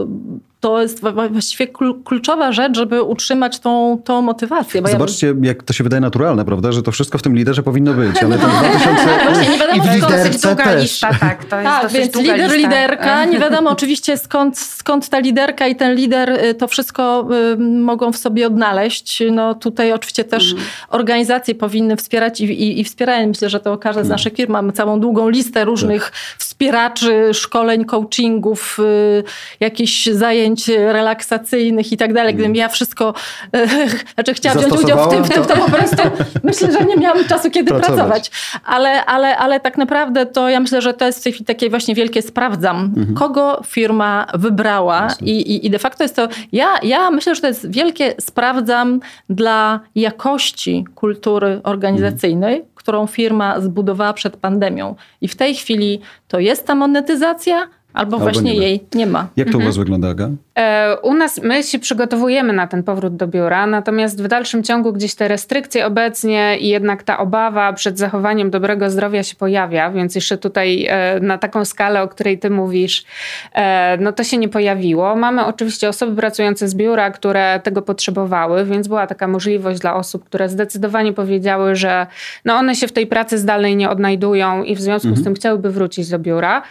to 0.65 0.81
jest 0.81 1.01
właściwie 1.31 1.67
kluczowa 2.05 2.51
rzecz, 2.51 2.75
żeby 2.75 3.03
utrzymać 3.03 3.59
tą, 3.59 4.01
tą 4.03 4.21
motywację. 4.21 4.81
Zobaczcie, 4.91 5.27
ja... 5.27 5.33
jak 5.41 5.63
to 5.63 5.73
się 5.73 5.83
wydaje 5.83 6.01
naturalne, 6.01 6.45
prawda, 6.45 6.71
że 6.71 6.83
to 6.83 6.91
wszystko 6.91 7.17
w 7.17 7.21
tym 7.21 7.35
liderze 7.35 7.63
powinno 7.63 7.93
być, 7.93 8.23
ale 8.23 8.37
ten 8.37 8.49
2000... 8.49 9.03
Właśnie, 9.25 9.51
nie 9.51 9.57
wiadomo, 9.57 9.77
I 9.77 9.81
w 9.81 9.93
liderce 9.93 10.55
też. 10.55 10.81
Lista, 10.81 11.13
tak, 11.19 11.45
to 11.45 11.55
jest 11.55 11.81
tak, 11.81 11.91
więc 11.91 12.15
lider, 12.15 12.39
lista. 12.39 12.55
liderka, 12.55 13.25
nie 13.31 13.39
wiadomo 13.39 13.69
oczywiście 13.69 14.17
skąd, 14.17 14.59
skąd 14.59 15.09
ta 15.09 15.19
liderka 15.19 15.67
i 15.67 15.75
ten 15.75 15.95
lider 15.95 16.29
y, 16.29 16.53
to 16.53 16.67
wszystko 16.67 17.27
y, 17.53 17.57
mogą 17.57 18.11
w 18.11 18.17
sobie 18.17 18.47
odnaleźć. 18.47 19.23
No 19.31 19.55
tutaj 19.55 19.91
oczywiście 19.91 20.23
też 20.23 20.51
mm. 20.51 20.63
organizacje 20.89 21.55
powinny 21.55 21.95
wspierać 21.95 22.41
i, 22.41 22.43
i, 22.43 22.79
i 22.79 22.83
wspierają. 22.83 23.27
Myślę, 23.27 23.49
że 23.49 23.59
to 23.59 23.77
każda 23.77 24.01
z 24.01 24.05
mm. 24.05 24.11
naszych 24.11 24.33
firm 24.33 24.51
mamy 24.51 24.71
całą 24.71 24.99
długą 24.99 25.29
listę 25.29 25.65
różnych 25.65 26.03
tak. 26.03 26.13
Wspieraczy, 26.55 27.33
szkoleń, 27.33 27.85
coachingów, 27.85 28.79
y, 28.79 29.23
jakichś 29.59 30.05
zajęć 30.05 30.67
relaksacyjnych 30.67 31.91
i 31.91 31.97
tak 31.97 32.13
dalej, 32.13 32.33
gdybym 32.33 32.55
ja 32.55 32.69
wszystko, 32.69 33.13
e, 33.53 33.67
znaczy 34.13 34.33
chciałam 34.33 34.59
wziąć 34.59 34.83
udział 34.83 35.09
w 35.09 35.13
tym, 35.13 35.23
w 35.23 35.29
tym, 35.29 35.45
to 35.45 35.57
po 35.57 35.71
prostu 35.71 36.03
myślę, 36.43 36.71
że 36.71 36.85
nie 36.85 36.97
miałam 36.97 37.25
czasu 37.25 37.51
kiedy 37.51 37.69
pracować. 37.71 37.95
pracować. 37.97 38.31
Ale, 38.65 39.05
ale, 39.05 39.37
ale 39.37 39.59
tak 39.59 39.77
naprawdę 39.77 40.25
to 40.25 40.49
ja 40.49 40.59
myślę, 40.59 40.81
że 40.81 40.93
to 40.93 41.05
jest 41.05 41.19
w 41.19 41.23
tej 41.23 41.33
chwili 41.33 41.45
takie 41.45 41.69
właśnie 41.69 41.95
wielkie 41.95 42.21
sprawdzam, 42.21 42.93
mhm. 42.97 43.15
kogo 43.15 43.61
firma 43.65 44.27
wybrała 44.33 45.07
i, 45.21 45.31
i, 45.31 45.65
i 45.65 45.69
de 45.69 45.79
facto 45.79 46.03
jest 46.03 46.15
to, 46.15 46.27
ja, 46.51 46.67
ja 46.83 47.11
myślę, 47.11 47.35
że 47.35 47.41
to 47.41 47.47
jest 47.47 47.71
wielkie 47.71 48.15
sprawdzam 48.19 48.99
dla 49.29 49.79
jakości 49.95 50.85
kultury 50.95 51.59
organizacyjnej, 51.63 52.55
mhm. 52.55 52.74
Którą 52.85 53.07
firma 53.07 53.61
zbudowała 53.61 54.13
przed 54.13 54.37
pandemią. 54.37 54.95
I 55.21 55.27
w 55.27 55.35
tej 55.35 55.55
chwili 55.55 55.99
to 56.27 56.39
jest 56.39 56.67
ta 56.67 56.75
monetyzacja, 56.75 57.55
Albo, 57.57 57.69
Albo 57.93 58.19
właśnie 58.19 58.53
nie 58.53 58.57
jej 58.57 58.83
nie 58.95 59.07
ma. 59.07 59.27
Jak 59.35 59.47
to 59.47 59.53
mhm. 59.53 59.63
u 59.63 59.67
was 59.67 59.77
wygląda, 59.77 60.09
Aga? 60.09 60.29
E, 60.57 60.97
u 61.01 61.13
nas 61.13 61.41
my 61.43 61.63
się 61.63 61.79
przygotowujemy 61.79 62.53
na 62.53 62.67
ten 62.67 62.83
powrót 62.83 63.15
do 63.15 63.27
biura, 63.27 63.67
natomiast 63.67 64.23
w 64.23 64.27
dalszym 64.27 64.63
ciągu 64.63 64.93
gdzieś 64.93 65.15
te 65.15 65.27
restrykcje 65.27 65.85
obecnie 65.85 66.57
i 66.59 66.67
jednak 66.67 67.03
ta 67.03 67.17
obawa 67.17 67.73
przed 67.73 67.97
zachowaniem 67.97 68.49
dobrego 68.49 68.89
zdrowia 68.89 69.23
się 69.23 69.35
pojawia, 69.35 69.91
więc 69.91 70.15
jeszcze 70.15 70.37
tutaj 70.37 70.85
e, 70.89 71.19
na 71.19 71.37
taką 71.37 71.65
skalę, 71.65 72.01
o 72.01 72.07
której 72.07 72.39
ty 72.39 72.49
mówisz, 72.49 73.05
e, 73.53 73.97
no 73.97 74.11
to 74.11 74.23
się 74.23 74.37
nie 74.37 74.49
pojawiło. 74.49 75.15
Mamy 75.15 75.45
oczywiście 75.45 75.89
osoby 75.89 76.15
pracujące 76.15 76.67
z 76.67 76.75
biura, 76.75 77.11
które 77.11 77.59
tego 77.63 77.81
potrzebowały, 77.81 78.65
więc 78.65 78.87
była 78.87 79.07
taka 79.07 79.27
możliwość 79.27 79.79
dla 79.79 79.95
osób, 79.95 80.25
które 80.25 80.49
zdecydowanie 80.49 81.13
powiedziały, 81.13 81.75
że 81.75 82.07
no 82.45 82.55
one 82.55 82.75
się 82.75 82.87
w 82.87 82.91
tej 82.91 83.07
pracy 83.07 83.37
zdalnej 83.37 83.75
nie 83.75 83.89
odnajdują 83.89 84.63
i 84.63 84.75
w 84.75 84.81
związku 84.81 85.07
mhm. 85.07 85.21
z 85.21 85.25
tym 85.25 85.33
chciałyby 85.33 85.69
wrócić 85.69 86.09
do 86.09 86.19
biura, 86.19 86.61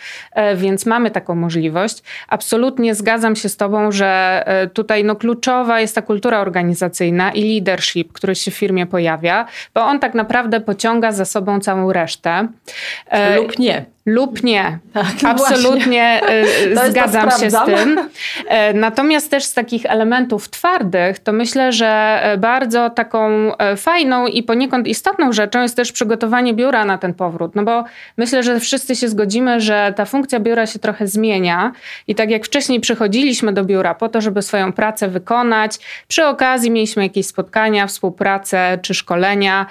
więc 0.57 0.87
mamy 0.87 1.11
taką 1.11 1.35
możliwość. 1.35 2.03
Absolutnie 2.29 2.95
zgadzam 2.95 3.37
się 3.37 3.49
z 3.49 3.57
Tobą, 3.57 3.74
że 3.93 4.43
e, 4.47 4.67
tutaj 4.67 5.05
no, 5.05 5.17
kluczowa 5.17 5.81
jest 5.81 5.95
ta 5.95 6.03
kultura 6.03 6.41
organizacyjna 6.41 7.33
i 7.33 7.55
leadership, 7.55 8.13
który 8.13 8.35
się 8.35 8.51
w 8.51 8.55
firmie 8.55 8.87
pojawia, 8.87 9.47
bo 9.75 9.85
on 9.85 10.01
tak 10.01 10.15
naprawdę 10.15 10.61
pociąga 10.61 11.13
za 11.13 11.25
sobą 11.25 11.61
całą 11.61 11.93
resztę. 11.93 12.49
E, 13.09 13.37
Lub 13.37 13.59
nie 13.59 13.94
lub 14.07 14.43
nie. 14.43 14.79
Tak, 14.93 15.23
no 15.23 15.29
Absolutnie 15.29 16.21
e, 16.23 16.91
zgadzam 16.91 17.31
się 17.31 17.51
z 17.51 17.65
tym. 17.67 18.01
E, 18.49 18.73
natomiast 18.73 19.31
też 19.31 19.45
z 19.45 19.55
takich 19.55 19.87
elementów 19.87 20.51
twardych, 20.51 21.19
to 21.19 21.33
myślę, 21.33 21.73
że 21.73 22.21
e, 22.23 22.39
bardzo 22.39 22.91
taką 22.91 23.53
fajną 23.77 24.27
i 24.27 24.43
poniekąd 24.43 24.87
istotną 24.87 25.33
rzeczą 25.33 25.63
jest 25.63 25.77
też 25.77 25.93
przygotowanie 25.93 26.55
biura 26.55 26.85
na 26.85 26.99
ten 26.99 27.15
powrót. 27.15 27.55
No 27.55 27.63
bo 27.63 27.85
myślę, 28.17 28.43
że 28.43 28.61
wszyscy 28.61 28.97
się 28.97 29.09
zgodzimy, 29.09 29.61
że 29.61 29.93
ta 29.97 30.05
funkcja 30.05 30.41
biura 30.41 30.67
się 30.67 30.79
trochę 30.79 31.07
zmienia 31.07 31.73
i 32.07 32.15
tak 32.15 32.31
jak 32.31 32.45
wcześniej 32.45 32.81
przychodziliśmy 32.81 33.53
do 33.53 33.65
biura 33.65 33.95
po 33.95 34.09
to, 34.09 34.21
żeby 34.21 34.43
swoją 34.43 34.73
pracę 34.73 35.09
wykonać, 35.09 35.79
przy 36.09 36.27
okazji 36.27 36.71
mieliśmy 36.71 37.03
jakieś 37.03 37.27
spotkania, 37.27 37.87
współpracę 37.87 38.79
czy 38.83 38.95
szkolenia, 38.95 39.67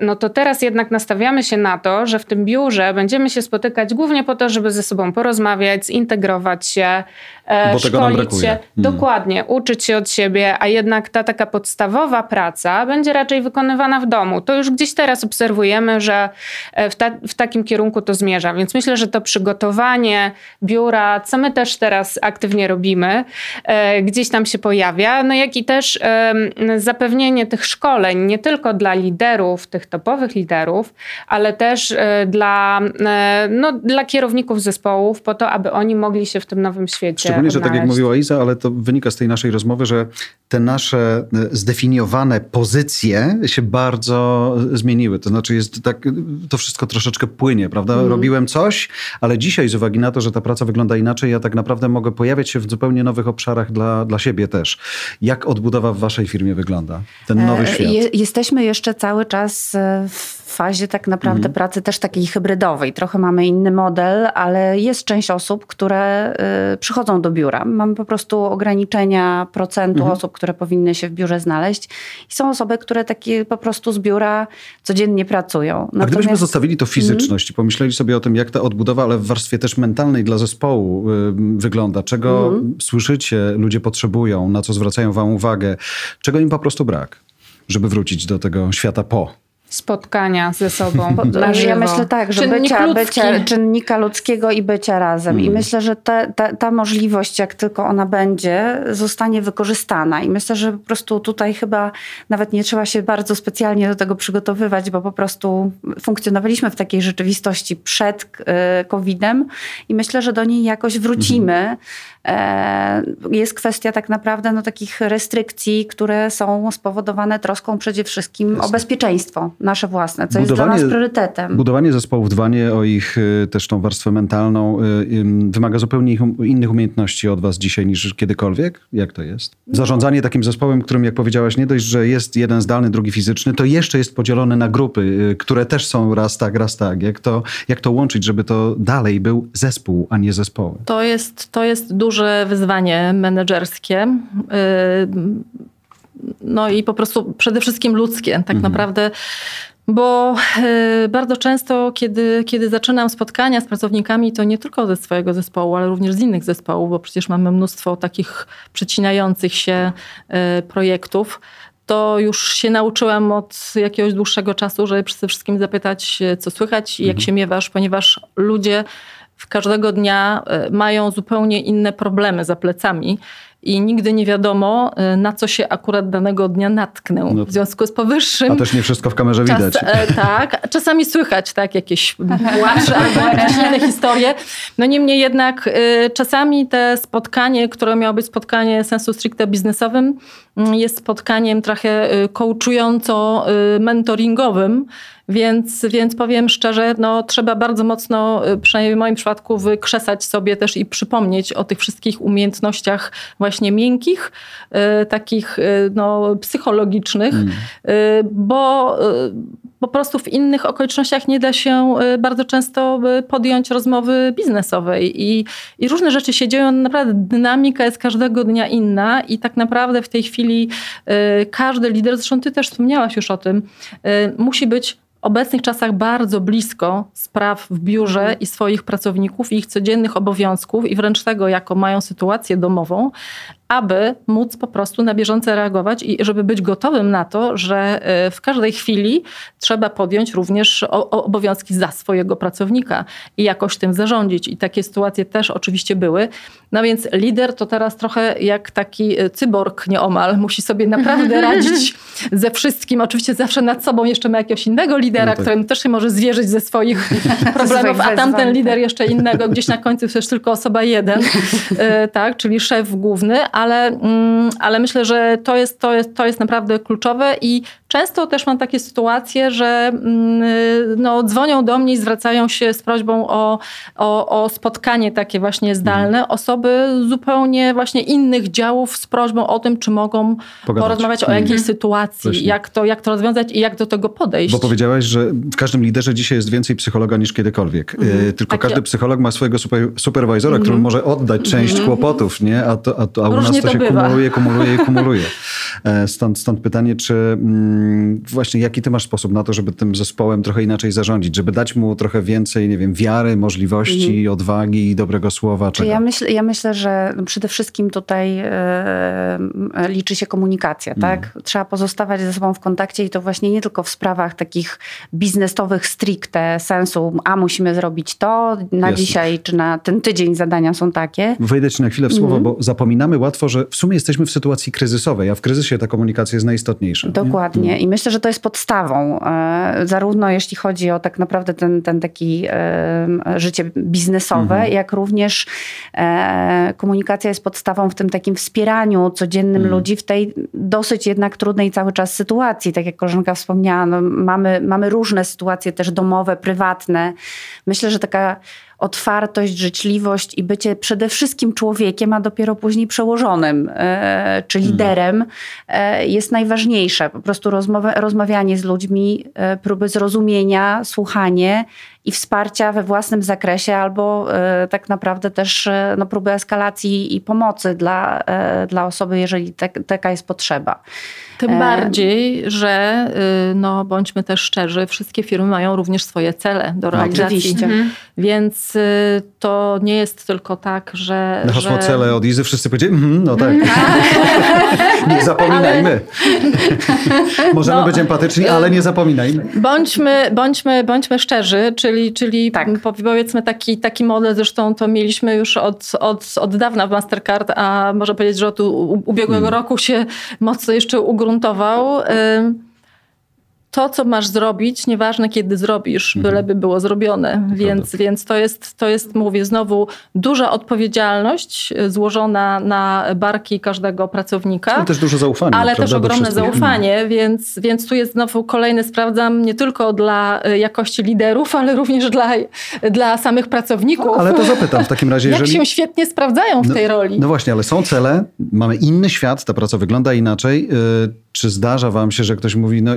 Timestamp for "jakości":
420.58-421.02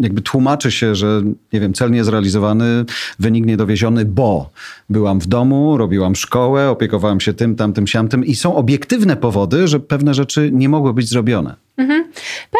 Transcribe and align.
jakby 0.00 0.22
tłumaczy 0.22 0.70
się, 0.70 0.94
że 0.94 1.22
nie 1.52 1.60
wiem, 1.60 1.72
cel 1.72 1.90
nie 1.90 2.04
zrealizowany, 2.04 2.84
wynik 3.18 3.46
niedowieziony, 3.46 4.04
bo 4.04 4.50
byłam 4.90 5.20
w 5.20 5.26
domu, 5.26 5.76
robiłam 5.76 6.16
szkołę, 6.16 6.70
opiekowałam 6.70 7.20
się 7.20 7.34
tym, 7.34 7.56
tamtym, 7.56 7.86
siamtym 7.86 8.24
i 8.24 8.34
są 8.34 8.56
obiektywne 8.56 9.16
powody, 9.16 9.68
że 9.68 9.80
pewne 9.80 10.14
rzeczy 10.14 10.50
nie 10.52 10.68
mogły 10.68 10.94
być 10.94 11.08
zrobione. 11.08 11.61
Mhm. 11.76 12.04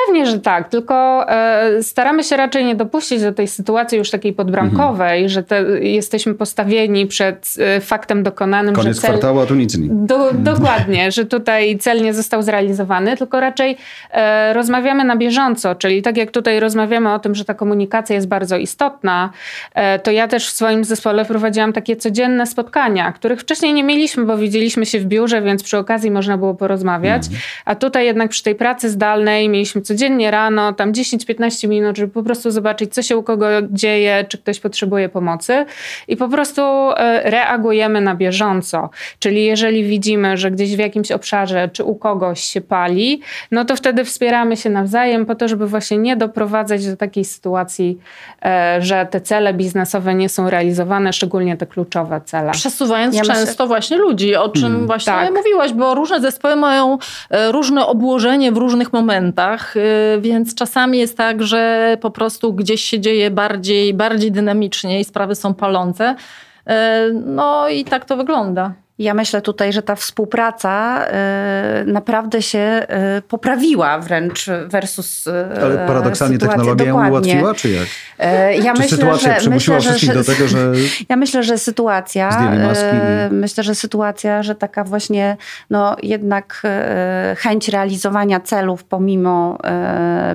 Pewnie, 0.06 0.26
że 0.26 0.40
tak, 0.40 0.68
tylko 0.68 1.28
e, 1.28 1.82
staramy 1.82 2.24
się 2.24 2.36
raczej 2.36 2.64
nie 2.64 2.74
dopuścić 2.74 3.22
do 3.22 3.32
tej 3.32 3.48
sytuacji 3.48 3.98
już 3.98 4.10
takiej 4.10 4.32
podbramkowej, 4.32 5.24
mhm. 5.24 5.28
że 5.28 5.42
te, 5.42 5.62
jesteśmy 5.80 6.34
postawieni 6.34 7.06
przed 7.06 7.54
e, 7.58 7.80
faktem 7.80 8.22
dokonanym. 8.22 8.74
Koniec 8.74 8.96
że 8.96 9.02
cel, 9.02 9.10
kwartału, 9.10 9.40
a 9.40 9.46
tu 9.46 9.54
nic 9.54 9.78
nie. 9.78 9.88
Do, 9.90 10.32
dokładnie, 10.32 11.12
że 11.12 11.24
tutaj 11.24 11.78
cel 11.78 12.02
nie 12.02 12.14
został 12.14 12.42
zrealizowany, 12.42 13.16
tylko 13.16 13.40
raczej 13.40 13.76
e, 14.10 14.52
rozmawiamy 14.52 15.04
na 15.04 15.16
bieżąco, 15.16 15.74
czyli 15.74 16.02
tak 16.02 16.16
jak 16.16 16.30
tutaj 16.30 16.60
rozmawiamy 16.60 17.12
o 17.12 17.18
tym, 17.18 17.34
że 17.34 17.44
ta 17.44 17.54
komunikacja 17.54 18.16
jest 18.16 18.28
bardzo 18.28 18.56
istotna, 18.56 19.30
e, 19.74 19.98
to 19.98 20.10
ja 20.10 20.28
też 20.28 20.48
w 20.48 20.52
swoim 20.52 20.84
zespole 20.84 21.24
prowadziłam 21.24 21.72
takie 21.72 21.96
codzienne 21.96 22.46
spotkania, 22.46 23.12
których 23.12 23.40
wcześniej 23.40 23.72
nie 23.72 23.84
mieliśmy, 23.84 24.24
bo 24.24 24.36
widzieliśmy 24.36 24.86
się 24.86 25.00
w 25.00 25.04
biurze, 25.04 25.42
więc 25.42 25.62
przy 25.62 25.78
okazji 25.78 26.10
można 26.10 26.38
było 26.38 26.54
porozmawiać, 26.54 27.22
mhm. 27.22 27.42
a 27.64 27.74
tutaj 27.74 28.06
jednak 28.06 28.30
przy 28.30 28.42
tej 28.42 28.54
pracy 28.54 28.90
z 28.90 29.02
zdalnej, 29.12 29.48
mieliśmy 29.48 29.82
codziennie 29.82 30.30
rano, 30.30 30.72
tam 30.72 30.92
10-15 30.92 31.68
minut, 31.68 31.96
żeby 31.96 32.12
po 32.12 32.22
prostu 32.22 32.50
zobaczyć, 32.50 32.94
co 32.94 33.02
się 33.02 33.16
u 33.16 33.22
kogo 33.22 33.46
dzieje, 33.70 34.24
czy 34.28 34.38
ktoś 34.38 34.60
potrzebuje 34.60 35.08
pomocy 35.08 35.66
i 36.08 36.16
po 36.16 36.28
prostu 36.28 36.62
e, 36.62 37.30
reagujemy 37.30 38.00
na 38.00 38.14
bieżąco. 38.14 38.90
Czyli 39.18 39.44
jeżeli 39.44 39.84
widzimy, 39.84 40.36
że 40.36 40.50
gdzieś 40.50 40.76
w 40.76 40.78
jakimś 40.78 41.12
obszarze, 41.12 41.68
czy 41.72 41.84
u 41.84 41.94
kogoś 41.94 42.40
się 42.40 42.60
pali, 42.60 43.20
no 43.50 43.64
to 43.64 43.76
wtedy 43.76 44.04
wspieramy 44.04 44.56
się 44.56 44.70
nawzajem 44.70 45.26
po 45.26 45.34
to, 45.34 45.48
żeby 45.48 45.66
właśnie 45.66 45.98
nie 45.98 46.16
doprowadzać 46.16 46.86
do 46.86 46.96
takiej 46.96 47.24
sytuacji, 47.24 47.98
e, 48.44 48.76
że 48.80 49.06
te 49.10 49.20
cele 49.20 49.54
biznesowe 49.54 50.14
nie 50.14 50.28
są 50.28 50.50
realizowane, 50.50 51.12
szczególnie 51.12 51.56
te 51.56 51.66
kluczowe 51.66 52.20
cele. 52.24 52.52
Przesuwając 52.52 53.16
ja 53.16 53.22
często 53.22 53.46
myślę... 53.46 53.66
właśnie 53.66 53.96
ludzi, 53.96 54.36
o 54.36 54.48
czym 54.48 54.62
hmm, 54.62 54.86
właśnie 54.86 55.12
tak. 55.12 55.34
mówiłaś, 55.34 55.72
bo 55.72 55.94
różne 55.94 56.20
zespoły 56.20 56.56
mają 56.56 56.98
e, 57.30 57.52
różne 57.52 57.86
obłożenie 57.86 58.52
w 58.52 58.56
różnych 58.56 58.91
momentach, 58.92 59.76
y, 59.76 59.80
więc 60.20 60.54
czasami 60.54 60.98
jest 60.98 61.16
tak, 61.16 61.42
że 61.42 61.96
po 62.00 62.10
prostu 62.10 62.52
gdzieś 62.52 62.84
się 62.84 63.00
dzieje 63.00 63.30
bardziej, 63.30 63.94
bardziej 63.94 64.32
dynamicznie 64.32 65.00
i 65.00 65.04
sprawy 65.04 65.34
są 65.34 65.54
palące. 65.54 66.16
Y, 66.68 66.72
no 67.12 67.68
i 67.68 67.84
tak 67.84 68.04
to 68.04 68.16
wygląda. 68.16 68.72
Ja 68.98 69.14
myślę 69.14 69.42
tutaj, 69.42 69.72
że 69.72 69.82
ta 69.82 69.96
współpraca 69.96 71.04
y, 71.82 71.84
naprawdę 71.86 72.42
się 72.42 72.86
y, 73.18 73.22
poprawiła 73.22 73.98
wręcz 73.98 74.46
versus. 74.66 75.26
Y, 75.26 75.32
Ale 75.62 75.86
paradoksalnie 75.86 76.38
technologia 76.38 76.86
ją 76.86 77.08
ułatwiła, 77.08 77.54
czy 77.54 77.70
jak? 77.70 77.86
Ja 78.64 78.74
czy 78.74 78.80
myślę, 78.80 78.96
sytuacja 78.96 79.34
że, 79.34 79.40
przymusiła 79.40 79.76
myślę, 79.76 79.90
wszystkich 79.90 80.12
że, 80.12 80.14
do 80.14 80.24
tego, 80.24 80.48
że. 80.48 80.72
Ja 81.08 81.16
myślę, 81.16 81.42
że 81.42 81.58
sytuacja. 81.58 82.52
Myślę, 83.30 83.64
że 83.64 83.74
sytuacja, 83.74 84.42
że 84.42 84.54
taka 84.54 84.84
właśnie, 84.84 85.36
no 85.70 85.96
jednak 86.02 86.62
chęć 87.38 87.68
realizowania 87.68 88.40
celów 88.40 88.84
pomimo 88.84 89.58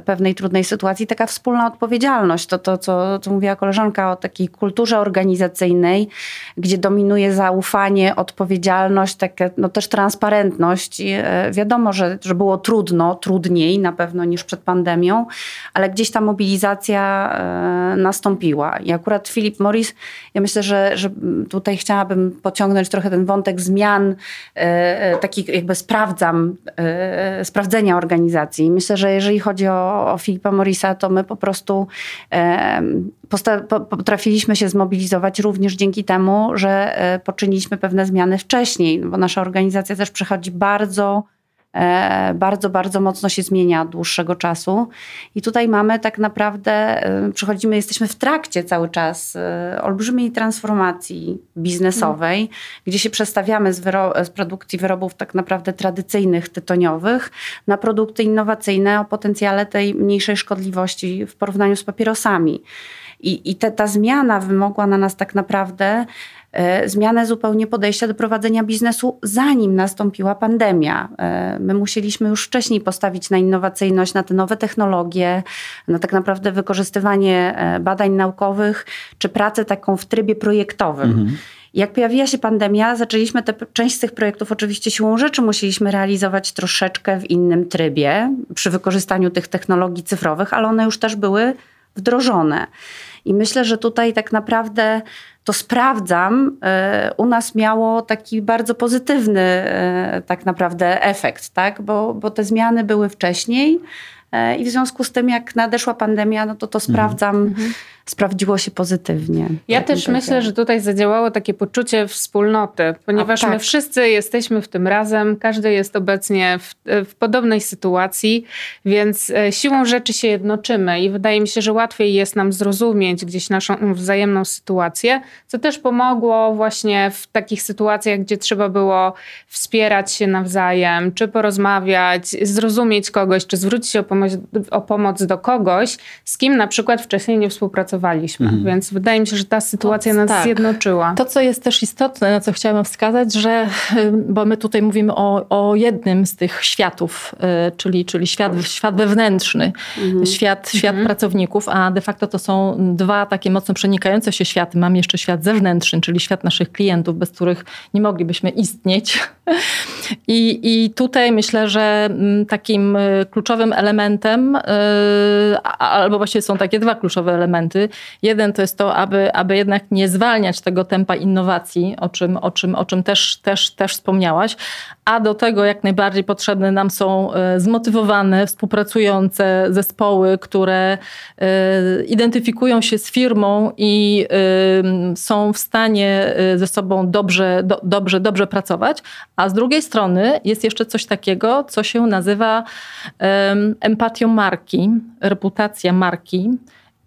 pewnej 0.06 0.36
trudnej 0.36 0.64
sytuacji, 0.64 1.08
taka 1.08 1.26
wspólna 1.26 1.68
odpowiedzialność. 1.68 2.48
To, 2.48 2.58
to 2.60 2.78
co, 2.78 3.20
co 3.20 3.32
mówiła 3.32 3.56
koleżanka 3.56 4.12
o 4.12 4.16
takiej 4.16 4.48
kulturze 4.48 5.00
organizacyjnej, 5.00 6.10
gdzie 6.58 6.78
dominuje 6.78 7.34
zaufanie, 7.34 8.16
odpowiedzialność 8.16 8.47
odpowiedzialność, 8.48 9.16
takie, 9.16 9.50
no 9.58 9.70
też 9.70 9.88
transparentność. 9.88 11.00
I 11.00 11.10
e, 11.10 11.52
wiadomo, 11.52 11.94
że, 11.94 12.18
że 12.22 12.36
było 12.36 12.58
trudno, 12.58 13.16
trudniej 13.16 13.80
na 13.80 13.92
pewno 13.92 14.26
niż 14.26 14.44
przed 14.44 14.60
pandemią, 14.60 15.26
ale 15.74 15.90
gdzieś 15.90 16.12
ta 16.12 16.22
mobilizacja 16.22 17.32
e, 17.34 17.96
nastąpiła. 17.98 18.78
I 18.78 18.92
akurat 18.92 19.28
Philip 19.28 19.60
Morris, 19.60 19.96
ja 20.34 20.42
myślę, 20.42 20.64
że, 20.64 20.98
że 20.98 21.10
tutaj 21.50 21.78
chciałabym 21.78 22.40
pociągnąć 22.44 22.90
trochę 22.90 23.10
ten 23.10 23.26
wątek 23.26 23.62
zmian, 23.62 24.16
e, 24.56 25.18
takich 25.18 25.48
jakby 25.48 25.76
sprawdzam, 25.76 26.56
sprawdzenia 27.44 27.98
organizacji. 27.98 28.72
Myślę, 28.72 28.98
że 28.98 29.12
jeżeli 29.12 29.40
chodzi 29.40 29.68
o, 29.68 30.14
o 30.14 30.18
Philipa 30.18 30.52
Morrisa, 30.52 30.96
to 30.96 31.10
my 31.10 31.24
po 31.24 31.36
prostu 31.36 31.88
potrafiliśmy 33.90 34.56
się 34.56 34.70
zmobilizować 34.70 35.40
również 35.40 35.74
dzięki 35.74 36.04
temu, 36.04 36.52
że 36.54 37.00
poczyniliśmy 37.24 37.78
pewne 37.78 38.06
zmiany 38.06 38.38
wcześniej, 38.38 39.00
bo 39.00 39.18
nasza 39.18 39.42
organizacja 39.42 39.96
też 39.96 40.12
przechodzi 40.12 40.52
bardzo 40.52 41.24
E, 41.78 42.34
bardzo, 42.34 42.70
bardzo 42.70 43.02
mocno 43.02 43.30
się 43.30 43.44
zmienia 43.44 43.82
od 43.82 43.90
dłuższego 43.90 44.36
czasu. 44.36 44.88
I 45.36 45.42
tutaj 45.42 45.68
mamy 45.68 46.00
tak 46.00 46.18
naprawdę, 46.18 46.72
e, 46.72 47.32
przechodzimy, 47.32 47.76
jesteśmy 47.76 48.08
w 48.08 48.16
trakcie 48.16 48.64
cały 48.64 48.90
czas 48.90 49.36
e, 49.36 49.80
olbrzymiej 49.82 50.32
transformacji 50.32 51.38
biznesowej, 51.58 52.40
mm. 52.40 52.52
gdzie 52.86 53.00
się 53.00 53.10
przestawiamy 53.10 53.74
z, 53.74 53.84
z 54.24 54.30
produkcji 54.30 54.80
wyrobów 54.80 55.14
tak 55.14 55.36
naprawdę 55.36 55.74
tradycyjnych, 55.74 56.50
tytoniowych, 56.50 57.32
na 57.68 57.78
produkty 57.78 58.24
innowacyjne 58.24 59.00
o 59.00 59.06
potencjale 59.06 59.66
tej 59.66 59.96
mniejszej 59.96 60.38
szkodliwości 60.38 61.26
w 61.26 61.36
porównaniu 61.36 61.76
z 61.76 61.84
papierosami. 61.84 62.62
I, 63.20 63.52
i 63.52 63.56
te, 63.56 63.72
ta 63.72 63.88
zmiana 63.88 64.40
wymogła 64.40 64.88
na 64.88 64.98
nas 64.98 65.16
tak 65.16 65.36
naprawdę 65.36 66.06
E, 66.52 66.90
zmianę 66.90 67.26
zupełnie 67.26 67.68
podejścia 67.68 68.08
do 68.08 68.14
prowadzenia 68.14 68.64
biznesu, 68.64 69.20
zanim 69.24 69.76
nastąpiła 69.76 70.36
pandemia. 70.36 71.10
E, 71.18 71.60
my 71.60 71.74
musieliśmy 71.74 72.30
już 72.30 72.46
wcześniej 72.46 72.82
postawić 72.82 73.30
na 73.30 73.38
innowacyjność, 73.38 74.14
na 74.14 74.24
te 74.24 74.34
nowe 74.34 74.58
technologie, 74.58 75.44
na 75.88 76.00
tak 76.00 76.14
naprawdę 76.14 76.52
wykorzystywanie 76.52 77.56
e, 77.58 77.80
badań 77.80 78.12
naukowych, 78.12 78.86
czy 79.18 79.30
pracę 79.30 79.66
taką 79.66 79.98
w 79.98 80.06
trybie 80.06 80.36
projektowym. 80.36 81.10
Mhm. 81.10 81.38
Jak 81.74 81.94
pojawiła 81.94 82.28
się 82.28 82.38
pandemia, 82.38 82.96
zaczęliśmy 82.96 83.44
te, 83.44 83.54
część 83.74 83.96
z 83.96 84.00
tych 84.00 84.12
projektów 84.12 84.52
oczywiście 84.52 84.92
siłą 84.92 85.18
rzeczy 85.18 85.42
musieliśmy 85.42 85.92
realizować 85.92 86.52
troszeczkę 86.52 87.20
w 87.20 87.30
innym 87.30 87.70
trybie, 87.70 88.36
przy 88.56 88.70
wykorzystaniu 88.70 89.30
tych 89.30 89.48
technologii 89.48 90.04
cyfrowych, 90.04 90.54
ale 90.54 90.68
one 90.68 90.84
już 90.84 91.00
też 91.00 91.16
były 91.16 91.54
wdrożone. 91.98 92.68
I 93.26 93.34
myślę, 93.34 93.66
że 93.66 93.78
tutaj 93.78 94.14
tak 94.14 94.32
naprawdę 94.32 95.02
to 95.44 95.54
sprawdzam, 95.54 96.58
e, 96.64 97.12
u 97.18 97.26
nas 97.26 97.56
miało 97.56 98.02
taki 98.02 98.42
bardzo 98.42 98.76
pozytywny 98.76 99.42
e, 99.42 100.22
tak 100.26 100.46
naprawdę 100.46 101.04
efekt, 101.04 101.50
tak? 101.50 101.82
bo, 101.82 102.14
bo 102.14 102.32
te 102.32 102.44
zmiany 102.44 102.84
były 102.84 103.10
wcześniej. 103.10 103.80
E, 104.32 104.56
I 104.56 104.66
w 104.66 104.70
związku 104.70 105.04
z 105.04 105.12
tym, 105.12 105.30
jak 105.30 105.56
nadeszła 105.56 105.94
pandemia, 105.94 106.46
no 106.46 106.56
to 106.56 106.68
to 106.68 106.80
mhm. 106.80 106.94
sprawdzam. 106.94 107.36
Mhm 107.36 107.74
sprawdziło 108.10 108.58
się 108.58 108.72
pozytywnie. 108.72 109.48
Ja 109.68 109.82
też 109.82 110.08
myślę, 110.08 110.42
że 110.42 110.54
tutaj 110.54 110.80
zadziałało 110.80 111.32
takie 111.32 111.54
poczucie 111.54 112.08
wspólnoty, 112.08 112.96
ponieważ 113.06 113.42
tak. 113.42 113.50
my 113.50 113.60
wszyscy 113.60 114.10
jesteśmy 114.10 114.62
w 114.62 114.68
tym 114.68 114.88
razem, 114.88 115.38
każdy 115.38 115.72
jest 115.72 115.96
obecnie 115.96 116.60
w, 116.60 116.76
w, 117.10 117.16
podobnej 117.16 117.62
sytuacji, 117.62 118.46
więc 118.86 119.30
e, 119.30 119.52
siłą 119.52 119.86
rzeczy 119.86 120.14
się 120.14 120.28
jednoczymy 120.28 121.02
i 121.02 121.10
wydaje 121.10 121.42
mi 121.42 121.48
się, 121.48 121.62
że 121.62 121.74
łatwiej 121.74 122.14
jest 122.14 122.36
nam 122.36 122.54
zrozumieć 122.54 123.26
gdzieś 123.26 123.50
naszą 123.50 123.94
wzajemną 123.94 124.46
sytuację, 124.46 125.22
co 125.48 125.60
też 125.60 125.80
pomogło 125.80 126.54
właśnie 126.54 127.12
w 127.14 127.28
takich 127.28 127.62
sytuacjach, 127.62 128.20
gdzie 128.20 128.38
trzeba 128.38 128.70
było 128.70 129.14
wspierać 129.48 130.12
się 130.12 130.28
nawzajem, 130.28 131.14
czy 131.14 131.28
porozmawiać, 131.28 132.28
zrozumieć 132.42 133.12
kogoś, 133.12 133.46
czy 133.46 133.58
zwrócić 133.58 133.92
się 133.92 134.00
o 134.00 134.04
pomoc, 134.04 134.17
o 134.72 134.82
pomoc 134.82 135.24
do 135.24 135.38
kogoś, 135.38 135.98
z 136.26 136.38
kim 136.38 136.58
na 136.58 136.68
przykład 136.68 137.02
wcześniej 137.02 137.38
nie 137.38 137.50
współpracowaliśmy 137.50 137.88
pracowaliśmy. 137.88 138.46
Mhm. 138.46 138.66
Więc 138.66 138.94
wydaje 138.94 139.20
mi 139.20 139.28
się, 139.28 139.38
że 139.38 139.46
ta 139.46 139.62
sytuacja 139.62 140.14
to, 140.14 140.18
nas 140.20 140.28
tak. 140.30 140.44
zjednoczyła. 140.44 141.14
To, 141.18 141.26
co 141.26 141.42
jest 141.42 141.64
też 141.64 141.84
istotne, 141.84 142.32
na 142.32 142.40
co 142.40 142.52
chciałam 142.52 142.86
wskazać, 142.86 143.34
że, 143.34 143.68
bo 144.28 144.46
my 144.46 144.58
tutaj 144.58 144.82
mówimy 144.82 145.16
o, 145.16 145.46
o 145.50 145.76
jednym 145.76 146.26
z 146.26 146.36
tych 146.36 146.64
światów, 146.64 147.36
y, 147.68 147.72
czyli, 147.78 148.06
czyli 148.06 148.28
świat, 148.28 148.52
świat 148.64 148.96
wewnętrzny, 148.96 149.72
mhm. 150.04 150.26
świat, 150.26 150.70
świat 150.70 150.90
mhm. 150.90 151.06
pracowników, 151.06 151.70
a 151.70 151.92
de 151.92 152.02
facto 152.02 152.28
to 152.28 152.40
są 152.40 152.78
dwa 152.96 153.26
takie 153.26 153.52
mocno 153.52 153.74
przenikające 153.74 154.32
się 154.32 154.46
światy. 154.46 154.78
Mam 154.78 154.96
jeszcze 154.96 155.18
świat 155.18 155.44
zewnętrzny, 155.44 156.02
czyli 156.02 156.20
świat 156.20 156.44
naszych 156.44 156.72
klientów, 156.72 157.18
bez 157.18 157.32
których 157.32 157.66
nie 157.94 158.02
moglibyśmy 158.02 158.50
istnieć. 158.50 159.20
I, 160.28 160.60
i 160.64 160.90
tutaj 160.90 161.32
myślę, 161.32 161.70
że 161.70 162.08
mm, 162.12 162.46
takim 162.46 162.96
y, 162.96 163.26
kluczowym 163.32 163.74
elementem, 163.74 164.07
y, 164.56 165.58
albo 165.80 166.18
właściwie 166.18 166.42
są 166.42 166.58
takie 166.58 166.80
dwa 166.80 166.96
kluczowe 166.96 167.34
elementy, 167.34 167.90
Jeden 168.22 168.54
to 168.54 168.62
jest 168.62 168.78
to, 168.78 168.96
aby, 168.96 169.34
aby 169.34 169.58
jednak 169.58 169.84
nie 169.92 170.08
zwalniać 170.08 170.62
tego 170.62 170.86
tempa 170.86 171.16
innowacji, 171.16 171.96
o 172.00 172.10
czym, 172.10 172.38
o 172.38 172.52
czym, 172.52 172.76
o 172.76 172.86
czym 172.86 173.04
też, 173.04 173.38
też, 173.38 173.72
też 173.72 173.92
wspomniałaś, 173.92 174.56
a 175.08 175.20
do 175.20 175.34
tego 175.34 175.66
jak 175.66 175.84
najbardziej 175.84 176.24
potrzebne 176.24 176.72
nam 176.72 176.90
są 176.90 177.34
e, 177.34 177.60
zmotywowane, 177.60 178.48
współpracujące 178.48 179.68
zespoły, 179.70 180.38
które 180.38 180.98
e, 181.38 182.04
identyfikują 182.04 182.82
się 182.82 182.98
z 182.98 183.12
firmą 183.12 183.72
i 183.78 184.26
e, 184.30 185.16
są 185.16 185.54
w 185.54 185.58
stanie 185.58 186.36
ze 186.56 186.68
sobą 186.68 187.12
dobrze, 187.12 187.62
do, 187.64 187.80
dobrze, 187.84 188.20
dobrze 188.20 188.48
pracować, 188.48 189.04
a 189.36 189.50
z 189.50 189.54
drugiej 189.54 189.82
strony 189.82 190.40
jest 190.44 190.64
jeszcze 190.64 190.86
coś 190.86 191.06
takiego, 191.06 191.64
co 191.64 191.84
się 191.84 192.02
nazywa 192.02 192.64
empatią 193.80 194.28
marki, 194.28 194.90
reputacja 195.22 195.94
marki 195.94 196.50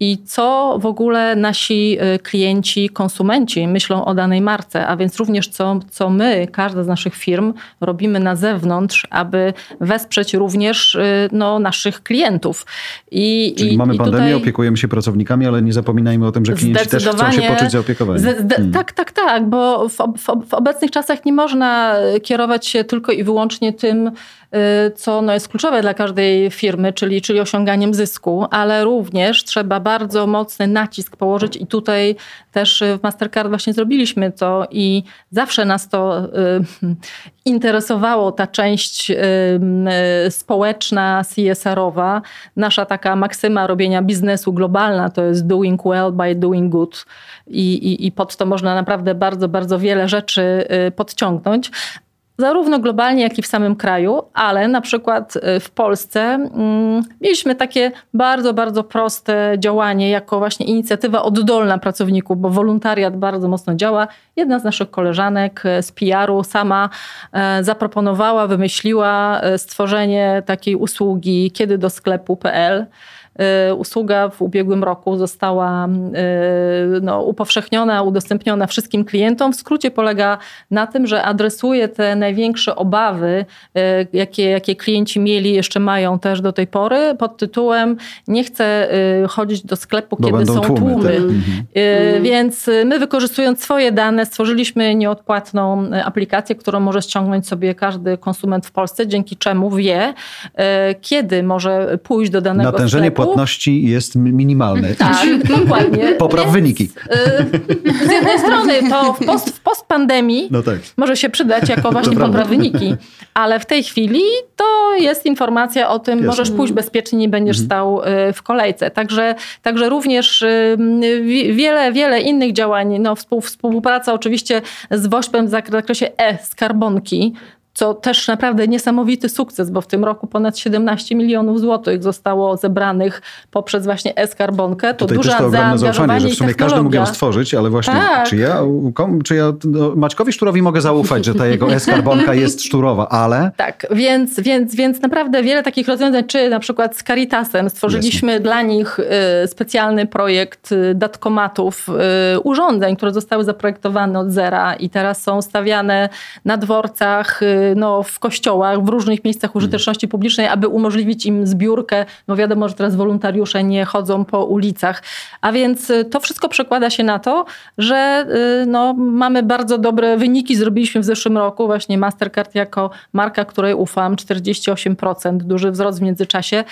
i 0.01 0.17
co 0.25 0.77
w 0.81 0.85
ogóle 0.85 1.35
nasi 1.35 1.97
y, 2.15 2.19
klienci, 2.19 2.89
konsumenci 2.89 3.67
myślą 3.67 4.05
o 4.05 4.13
danej 4.13 4.41
marce, 4.41 4.87
a 4.87 4.97
więc 4.97 5.17
również 5.17 5.47
co, 5.47 5.79
co 5.89 6.09
my, 6.09 6.47
każda 6.51 6.83
z 6.83 6.87
naszych 6.87 7.15
firm 7.15 7.53
robimy 7.81 8.19
na 8.19 8.35
zewnątrz, 8.35 9.07
aby 9.09 9.53
wesprzeć 9.81 10.33
również 10.33 10.95
y, 10.95 11.29
no, 11.31 11.59
naszych 11.59 12.03
klientów. 12.03 12.65
I, 13.11 13.53
Czyli 13.57 13.73
i, 13.73 13.77
mamy 13.77 13.95
i 13.95 13.97
pandemię, 13.97 14.37
opiekujemy 14.37 14.77
się 14.77 14.87
pracownikami, 14.87 15.47
ale 15.47 15.61
nie 15.61 15.73
zapominajmy 15.73 16.27
o 16.27 16.31
tym, 16.31 16.45
że 16.45 16.53
klienci 16.53 16.89
też 16.89 17.07
chcą 17.07 17.31
się 17.31 17.41
poczuć 17.41 17.71
zaopiekowani. 17.71 18.23
Hmm. 18.23 18.71
Tak, 18.71 18.91
tak, 18.91 19.11
tak, 19.11 19.49
bo 19.49 19.89
w, 19.89 19.97
w, 19.97 20.49
w 20.49 20.53
obecnych 20.53 20.91
czasach 20.91 21.25
nie 21.25 21.33
można 21.33 21.95
kierować 22.23 22.67
się 22.67 22.83
tylko 22.83 23.11
i 23.11 23.23
wyłącznie 23.23 23.73
tym, 23.73 24.11
Y, 24.55 24.91
co 24.91 25.21
no 25.21 25.33
jest 25.33 25.47
kluczowe 25.47 25.81
dla 25.81 25.93
każdej 25.93 26.51
firmy, 26.51 26.93
czyli, 26.93 27.21
czyli 27.21 27.39
osiąganiem 27.39 27.93
zysku, 27.93 28.45
ale 28.51 28.83
również 28.83 29.43
trzeba 29.43 29.79
bardzo 29.91 30.27
mocny 30.27 30.67
nacisk 30.67 31.17
położyć 31.17 31.57
i 31.57 31.67
tutaj 31.67 32.15
też 32.51 32.83
w 32.99 33.03
Mastercard 33.03 33.49
właśnie 33.49 33.73
zrobiliśmy 33.73 34.31
to 34.31 34.67
i 34.71 35.03
zawsze 35.31 35.65
nas 35.65 35.89
to 35.89 36.19
y, 36.19 36.25
interesowało, 37.53 38.31
ta 38.31 38.47
część 38.47 39.11
y, 39.11 39.15
społeczna, 40.29 41.21
CSR-owa. 41.23 42.21
Nasza 42.55 42.85
taka 42.85 43.15
maksyma 43.15 43.67
robienia 43.67 44.01
biznesu 44.01 44.53
globalna 44.53 45.09
to 45.09 45.23
jest 45.23 45.47
doing 45.47 45.83
well 45.83 46.11
by 46.11 46.35
doing 46.35 46.71
good 46.71 47.05
i, 47.47 47.73
i, 47.73 48.07
i 48.07 48.11
pod 48.11 48.35
to 48.35 48.45
można 48.45 48.75
naprawdę 48.75 49.15
bardzo, 49.15 49.47
bardzo 49.47 49.79
wiele 49.79 50.07
rzeczy 50.07 50.67
podciągnąć 50.95 51.71
zarówno 52.41 52.79
globalnie, 52.79 53.23
jak 53.23 53.39
i 53.39 53.41
w 53.41 53.47
samym 53.47 53.75
kraju, 53.75 54.21
ale 54.33 54.67
na 54.67 54.81
przykład 54.81 55.35
y, 55.35 55.59
w 55.59 55.69
Polsce 55.69 56.21
mm, 56.21 57.03
mieliśmy 57.21 57.55
takie 57.55 57.91
bardzo, 58.13 58.53
bardzo 58.53 58.83
proste 58.83 59.55
działanie 59.59 60.09
jako 60.09 60.39
właśnie 60.39 60.65
inicjatywa 60.65 61.23
oddolna 61.23 61.77
pracowników, 61.77 62.37
bo 62.37 62.49
wolontariat 62.49 63.17
bardzo 63.17 63.47
mocno 63.47 63.75
działa. 63.75 64.07
Jedna 64.35 64.59
z 64.59 64.63
naszych 64.63 64.91
koleżanek 64.91 65.63
y, 65.65 65.83
z 65.83 65.91
PR-u 65.91 66.43
sama 66.43 66.89
y, 67.59 67.63
zaproponowała, 67.63 68.47
wymyśliła 68.47 69.41
stworzenie 69.57 70.43
takiej 70.45 70.75
usługi 70.75 71.51
kiedy 71.51 71.77
do 71.77 71.89
sklepu.pl. 71.89 72.85
Y, 73.69 73.73
usługa 73.73 74.29
w 74.29 74.41
ubiegłym 74.41 74.83
roku 74.83 75.17
została 75.17 75.87
y, 75.87 77.01
no, 77.01 77.21
upowszechniona, 77.21 78.03
udostępniona 78.03 78.67
wszystkim 78.67 79.05
klientom. 79.05 79.53
W 79.53 79.55
skrócie 79.55 79.91
polega 79.91 80.37
na 80.71 80.87
tym, 80.87 81.07
że 81.07 81.23
adresuje 81.23 81.87
te 81.87 82.15
największe 82.15 82.75
obawy, 82.75 83.45
y, 83.77 84.07
jakie, 84.13 84.43
jakie 84.43 84.75
klienci 84.75 85.19
mieli, 85.19 85.53
jeszcze 85.53 85.79
mają 85.79 86.19
też 86.19 86.41
do 86.41 86.53
tej 86.53 86.67
pory, 86.67 87.15
pod 87.19 87.37
tytułem 87.37 87.97
nie 88.27 88.43
chcę 88.43 88.87
chodzić 89.29 89.65
do 89.65 89.75
sklepu, 89.75 90.17
Bo 90.19 90.27
kiedy 90.27 90.45
są 90.45 90.61
tłumy. 90.61 90.79
tłumy. 90.79 91.03
Tak? 91.03 91.15
Mhm. 91.15 92.23
Więc 92.23 92.69
my 92.85 92.99
wykorzystując 92.99 93.63
swoje 93.63 93.91
dane 93.91 94.25
stworzyliśmy 94.25 94.95
nieodpłatną 94.95 95.89
aplikację, 96.05 96.55
którą 96.55 96.79
może 96.79 97.01
ściągnąć 97.01 97.47
sobie 97.47 97.75
każdy 97.75 98.17
konsument 98.17 98.65
w 98.65 98.71
Polsce, 98.71 99.07
dzięki 99.07 99.37
czemu 99.37 99.71
wie, 99.71 100.13
kiedy 101.01 101.43
może 101.43 101.97
pójść 102.03 102.31
do 102.31 102.41
danego 102.41 102.71
Natężenie 102.71 103.11
sklepu 103.11 103.30
płatności 103.31 103.83
jest 103.83 104.15
minimalny. 104.15 104.95
Tak, 104.95 105.43
dokładnie. 105.43 106.13
Popraw 106.13 106.45
Więc, 106.45 106.55
wyniki. 106.55 106.83
Y, 106.83 108.07
z 108.07 108.11
jednej 108.11 108.39
strony 108.39 108.89
to 108.89 109.13
w, 109.13 109.25
post, 109.25 109.49
w 109.49 109.59
postpandemii 109.59 110.47
no 110.51 110.63
tak. 110.63 110.79
może 110.97 111.17
się 111.17 111.29
przydać 111.29 111.69
jako 111.69 111.91
właśnie 111.91 112.17
popraw 112.17 112.47
wyniki, 112.47 112.95
ale 113.33 113.59
w 113.59 113.65
tej 113.65 113.83
chwili 113.83 114.21
to 114.55 114.95
jest 114.95 115.25
informacja 115.25 115.89
o 115.89 115.99
tym, 115.99 116.13
Jasne. 116.13 116.27
możesz 116.27 116.51
pójść 116.51 116.73
bezpiecznie, 116.73 117.19
nie 117.19 117.29
będziesz 117.29 117.59
mhm. 117.59 117.67
stał 117.67 118.01
y, 118.29 118.33
w 118.33 118.43
kolejce. 118.43 118.91
Także, 118.91 119.35
także 119.61 119.89
również 119.89 120.45
wiele, 121.53 121.91
wiele 121.91 122.21
innych 122.21 122.53
działań, 122.53 122.99
no, 122.99 123.15
współpraca 123.41 124.13
oczywiście 124.13 124.61
z 124.91 125.07
WOŚP-em 125.07 125.47
w 125.47 125.49
zakresie 125.49 126.17
e-skarbonki, 126.17 127.33
co 127.73 127.93
też 127.93 128.27
naprawdę 128.27 128.67
niesamowity 128.67 129.29
sukces, 129.29 129.69
bo 129.69 129.81
w 129.81 129.87
tym 129.87 130.03
roku 130.03 130.27
ponad 130.27 130.57
17 130.57 131.15
milionów 131.15 131.59
złotych 131.59 132.03
zostało 132.03 132.57
zebranych 132.57 133.21
poprzez 133.51 133.85
właśnie 133.85 134.15
e-skarbonkę. 134.15 134.93
To 134.93 135.05
Tutaj 135.05 135.23
też 135.23 135.37
to 135.37 135.47
ogromne 135.47 135.77
zaufanie, 135.77 136.19
że 136.19 136.29
w 136.29 136.33
sumie 136.33 136.53
każdy 136.53 136.81
mógł 136.81 136.95
ją 136.95 137.05
stworzyć, 137.05 137.53
ale 137.53 137.69
właśnie 137.69 137.93
tak. 137.93 138.27
czy 138.27 138.37
ja, 138.37 138.61
czy 139.23 139.35
ja 139.35 139.53
no, 139.63 139.95
Maćkowi 139.95 140.33
Szturowi 140.33 140.61
mogę 140.61 140.81
zaufać, 140.81 141.25
że 141.25 141.35
ta 141.35 141.47
jego 141.47 141.73
e-skarbonka 141.73 142.33
jest 142.33 142.63
szturowa, 142.63 143.09
ale... 143.09 143.51
Tak, 143.57 143.87
więc, 143.91 144.39
więc, 144.39 144.75
więc 144.75 145.01
naprawdę 145.01 145.43
wiele 145.43 145.63
takich 145.63 145.87
rozwiązań, 145.87 146.23
czy 146.23 146.49
na 146.49 146.59
przykład 146.59 146.97
z 146.97 147.03
Caritasem 147.03 147.69
stworzyliśmy 147.69 148.31
Jasne. 148.31 148.43
dla 148.43 148.61
nich 148.61 148.99
y, 149.43 149.47
specjalny 149.47 150.07
projekt 150.07 150.71
y, 150.71 150.95
datkomatów, 150.95 151.89
y, 152.35 152.39
urządzeń, 152.39 152.95
które 152.95 153.13
zostały 153.13 153.43
zaprojektowane 153.43 154.19
od 154.19 154.31
zera 154.31 154.73
i 154.73 154.89
teraz 154.89 155.23
są 155.23 155.41
stawiane 155.41 156.09
na 156.45 156.57
dworcach, 156.57 157.41
no, 157.75 158.03
w 158.03 158.19
kościołach, 158.19 158.83
w 158.83 158.89
różnych 158.89 159.23
miejscach 159.23 159.55
użyteczności 159.55 160.07
publicznej, 160.07 160.47
aby 160.47 160.67
umożliwić 160.67 161.25
im 161.25 161.47
zbiórkę. 161.47 162.05
No 162.27 162.35
wiadomo, 162.35 162.69
że 162.69 162.75
teraz 162.75 162.95
wolontariusze 162.95 163.63
nie 163.63 163.85
chodzą 163.85 164.25
po 164.25 164.45
ulicach. 164.45 165.03
A 165.41 165.51
więc 165.51 165.89
y, 165.89 166.05
to 166.05 166.19
wszystko 166.19 166.49
przekłada 166.49 166.89
się 166.89 167.03
na 167.03 167.19
to, 167.19 167.45
że 167.77 168.25
y, 168.63 168.65
no, 168.65 168.93
mamy 168.93 169.43
bardzo 169.43 169.77
dobre 169.77 170.17
wyniki. 170.17 170.55
Zrobiliśmy 170.55 171.01
w 171.01 171.05
zeszłym 171.05 171.37
roku 171.37 171.65
właśnie 171.65 171.97
Mastercard 171.97 172.55
jako 172.55 172.89
marka, 173.13 173.45
której 173.45 173.73
ufam, 173.73 174.15
48%, 174.15 175.37
duży 175.37 175.71
wzrost 175.71 175.99
w 175.99 176.01
międzyczasie 176.01 176.63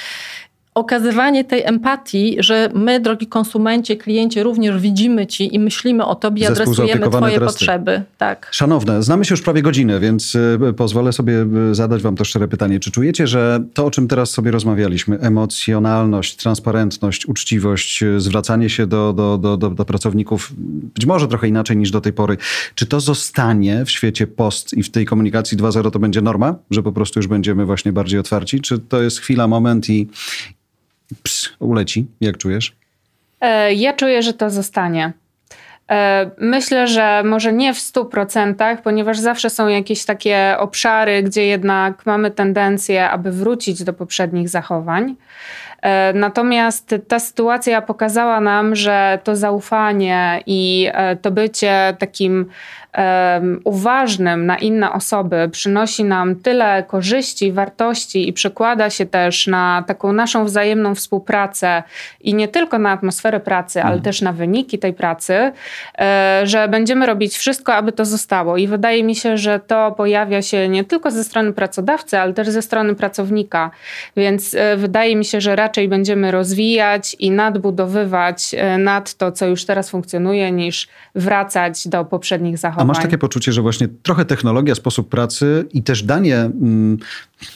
okazywanie 0.73 1.43
tej 1.43 1.63
empatii, 1.65 2.35
że 2.39 2.69
my, 2.73 2.99
drogi 2.99 3.27
konsumencie, 3.27 3.97
kliencie, 3.97 4.43
również 4.43 4.81
widzimy 4.81 5.27
ci 5.27 5.55
i 5.55 5.59
myślimy 5.59 6.05
o 6.05 6.15
tobie, 6.15 6.47
adresujemy 6.47 7.09
twoje 7.09 7.39
potrzeby. 7.39 8.01
Tak. 8.17 8.49
Szanowne, 8.51 9.03
znamy 9.03 9.25
się 9.25 9.33
już 9.33 9.41
prawie 9.41 9.61
godzinę, 9.61 9.99
więc 9.99 10.37
e, 10.69 10.73
pozwolę 10.73 11.13
sobie 11.13 11.45
e, 11.71 11.75
zadać 11.75 12.01
wam 12.01 12.15
to 12.15 12.25
szczere 12.25 12.47
pytanie. 12.47 12.79
Czy 12.79 12.91
czujecie, 12.91 13.27
że 13.27 13.63
to, 13.73 13.85
o 13.85 13.91
czym 13.91 14.07
teraz 14.07 14.31
sobie 14.31 14.51
rozmawialiśmy, 14.51 15.19
emocjonalność, 15.19 16.35
transparentność, 16.35 17.25
uczciwość, 17.25 18.03
e, 18.03 18.19
zwracanie 18.19 18.69
się 18.69 18.87
do, 18.87 19.13
do, 19.13 19.37
do, 19.37 19.57
do, 19.57 19.69
do 19.69 19.85
pracowników 19.85 20.51
być 20.95 21.05
może 21.05 21.27
trochę 21.27 21.47
inaczej 21.47 21.77
niż 21.77 21.91
do 21.91 22.01
tej 22.01 22.13
pory, 22.13 22.37
czy 22.75 22.85
to 22.85 22.99
zostanie 22.99 23.85
w 23.85 23.91
świecie 23.91 24.27
post 24.27 24.73
i 24.73 24.83
w 24.83 24.91
tej 24.91 25.05
komunikacji 25.05 25.57
2.0 25.57 25.91
to 25.91 25.99
będzie 25.99 26.21
norma, 26.21 26.55
że 26.71 26.83
po 26.83 26.91
prostu 26.91 27.19
już 27.19 27.27
będziemy 27.27 27.65
właśnie 27.65 27.93
bardziej 27.93 28.19
otwarci? 28.19 28.61
Czy 28.61 28.79
to 28.79 29.01
jest 29.01 29.19
chwila, 29.19 29.47
moment 29.47 29.89
i, 29.89 30.07
ps, 31.23 31.49
uleci? 31.59 32.07
Jak 32.21 32.37
czujesz? 32.37 32.75
E, 33.41 33.73
ja 33.73 33.93
czuję, 33.93 34.21
że 34.21 34.33
to 34.33 34.49
zostanie. 34.49 35.13
E, 35.91 36.29
myślę, 36.37 36.87
że 36.87 37.23
może 37.25 37.53
nie 37.53 37.73
w 37.73 37.77
100%, 37.77 38.77
ponieważ 38.83 39.19
zawsze 39.19 39.49
są 39.49 39.67
jakieś 39.67 40.05
takie 40.05 40.55
obszary, 40.59 41.23
gdzie 41.23 41.45
jednak 41.45 42.05
mamy 42.05 42.31
tendencję, 42.31 43.09
aby 43.09 43.31
wrócić 43.31 43.83
do 43.83 43.93
poprzednich 43.93 44.49
zachowań. 44.49 45.15
E, 45.81 46.13
natomiast 46.13 46.95
ta 47.07 47.19
sytuacja 47.19 47.81
pokazała 47.81 48.41
nam, 48.41 48.75
że 48.75 49.19
to 49.23 49.35
zaufanie 49.35 50.43
i 50.45 50.89
to 51.21 51.31
bycie 51.31 51.95
takim 51.99 52.45
uważnym 53.63 54.45
na 54.45 54.57
inne 54.57 54.91
osoby 54.91 55.49
przynosi 55.51 56.03
nam 56.03 56.35
tyle 56.35 56.83
korzyści, 56.83 57.51
wartości 57.51 58.29
i 58.29 58.33
przekłada 58.33 58.89
się 58.89 59.05
też 59.05 59.47
na 59.47 59.83
taką 59.87 60.13
naszą 60.13 60.45
wzajemną 60.45 60.95
współpracę 60.95 61.83
i 62.21 62.33
nie 62.33 62.47
tylko 62.47 62.79
na 62.79 62.91
atmosferę 62.91 63.39
pracy, 63.39 63.81
ale 63.81 63.95
mhm. 63.95 64.03
też 64.03 64.21
na 64.21 64.33
wyniki 64.33 64.79
tej 64.79 64.93
pracy, 64.93 65.51
e, 65.99 66.41
że 66.43 66.67
będziemy 66.67 67.05
robić 67.05 67.37
wszystko, 67.37 67.73
aby 67.73 67.91
to 67.91 68.05
zostało. 68.05 68.57
I 68.57 68.67
wydaje 68.67 69.03
mi 69.03 69.15
się, 69.15 69.37
że 69.37 69.59
to 69.59 69.91
pojawia 69.91 70.41
się 70.41 70.69
nie 70.69 70.83
tylko 70.83 71.11
ze 71.11 71.23
strony 71.23 71.53
pracodawcy, 71.53 72.19
ale 72.19 72.33
też 72.33 72.49
ze 72.49 72.61
strony 72.61 72.95
pracownika. 72.95 73.71
Więc 74.17 74.55
e, 74.55 74.77
wydaje 74.77 75.15
mi 75.15 75.25
się, 75.25 75.41
że 75.41 75.55
raczej 75.55 75.87
będziemy 75.87 76.31
rozwijać 76.31 77.15
i 77.19 77.31
nadbudowywać 77.31 78.55
e, 78.57 78.77
nad 78.77 79.13
to, 79.13 79.31
co 79.31 79.45
już 79.45 79.65
teraz 79.65 79.89
funkcjonuje, 79.89 80.51
niż 80.51 80.87
wracać 81.15 81.87
do 81.87 82.05
poprzednich 82.05 82.57
zachowań. 82.57 82.78
A 82.81 82.85
masz 82.85 82.97
takie 82.97 83.17
poczucie, 83.17 83.51
że 83.53 83.61
właśnie 83.61 83.87
trochę 83.87 84.25
technologia, 84.25 84.75
sposób 84.75 85.09
pracy 85.09 85.65
i 85.73 85.83
też 85.83 86.03
danie 86.03 86.37
mm, 86.37 86.97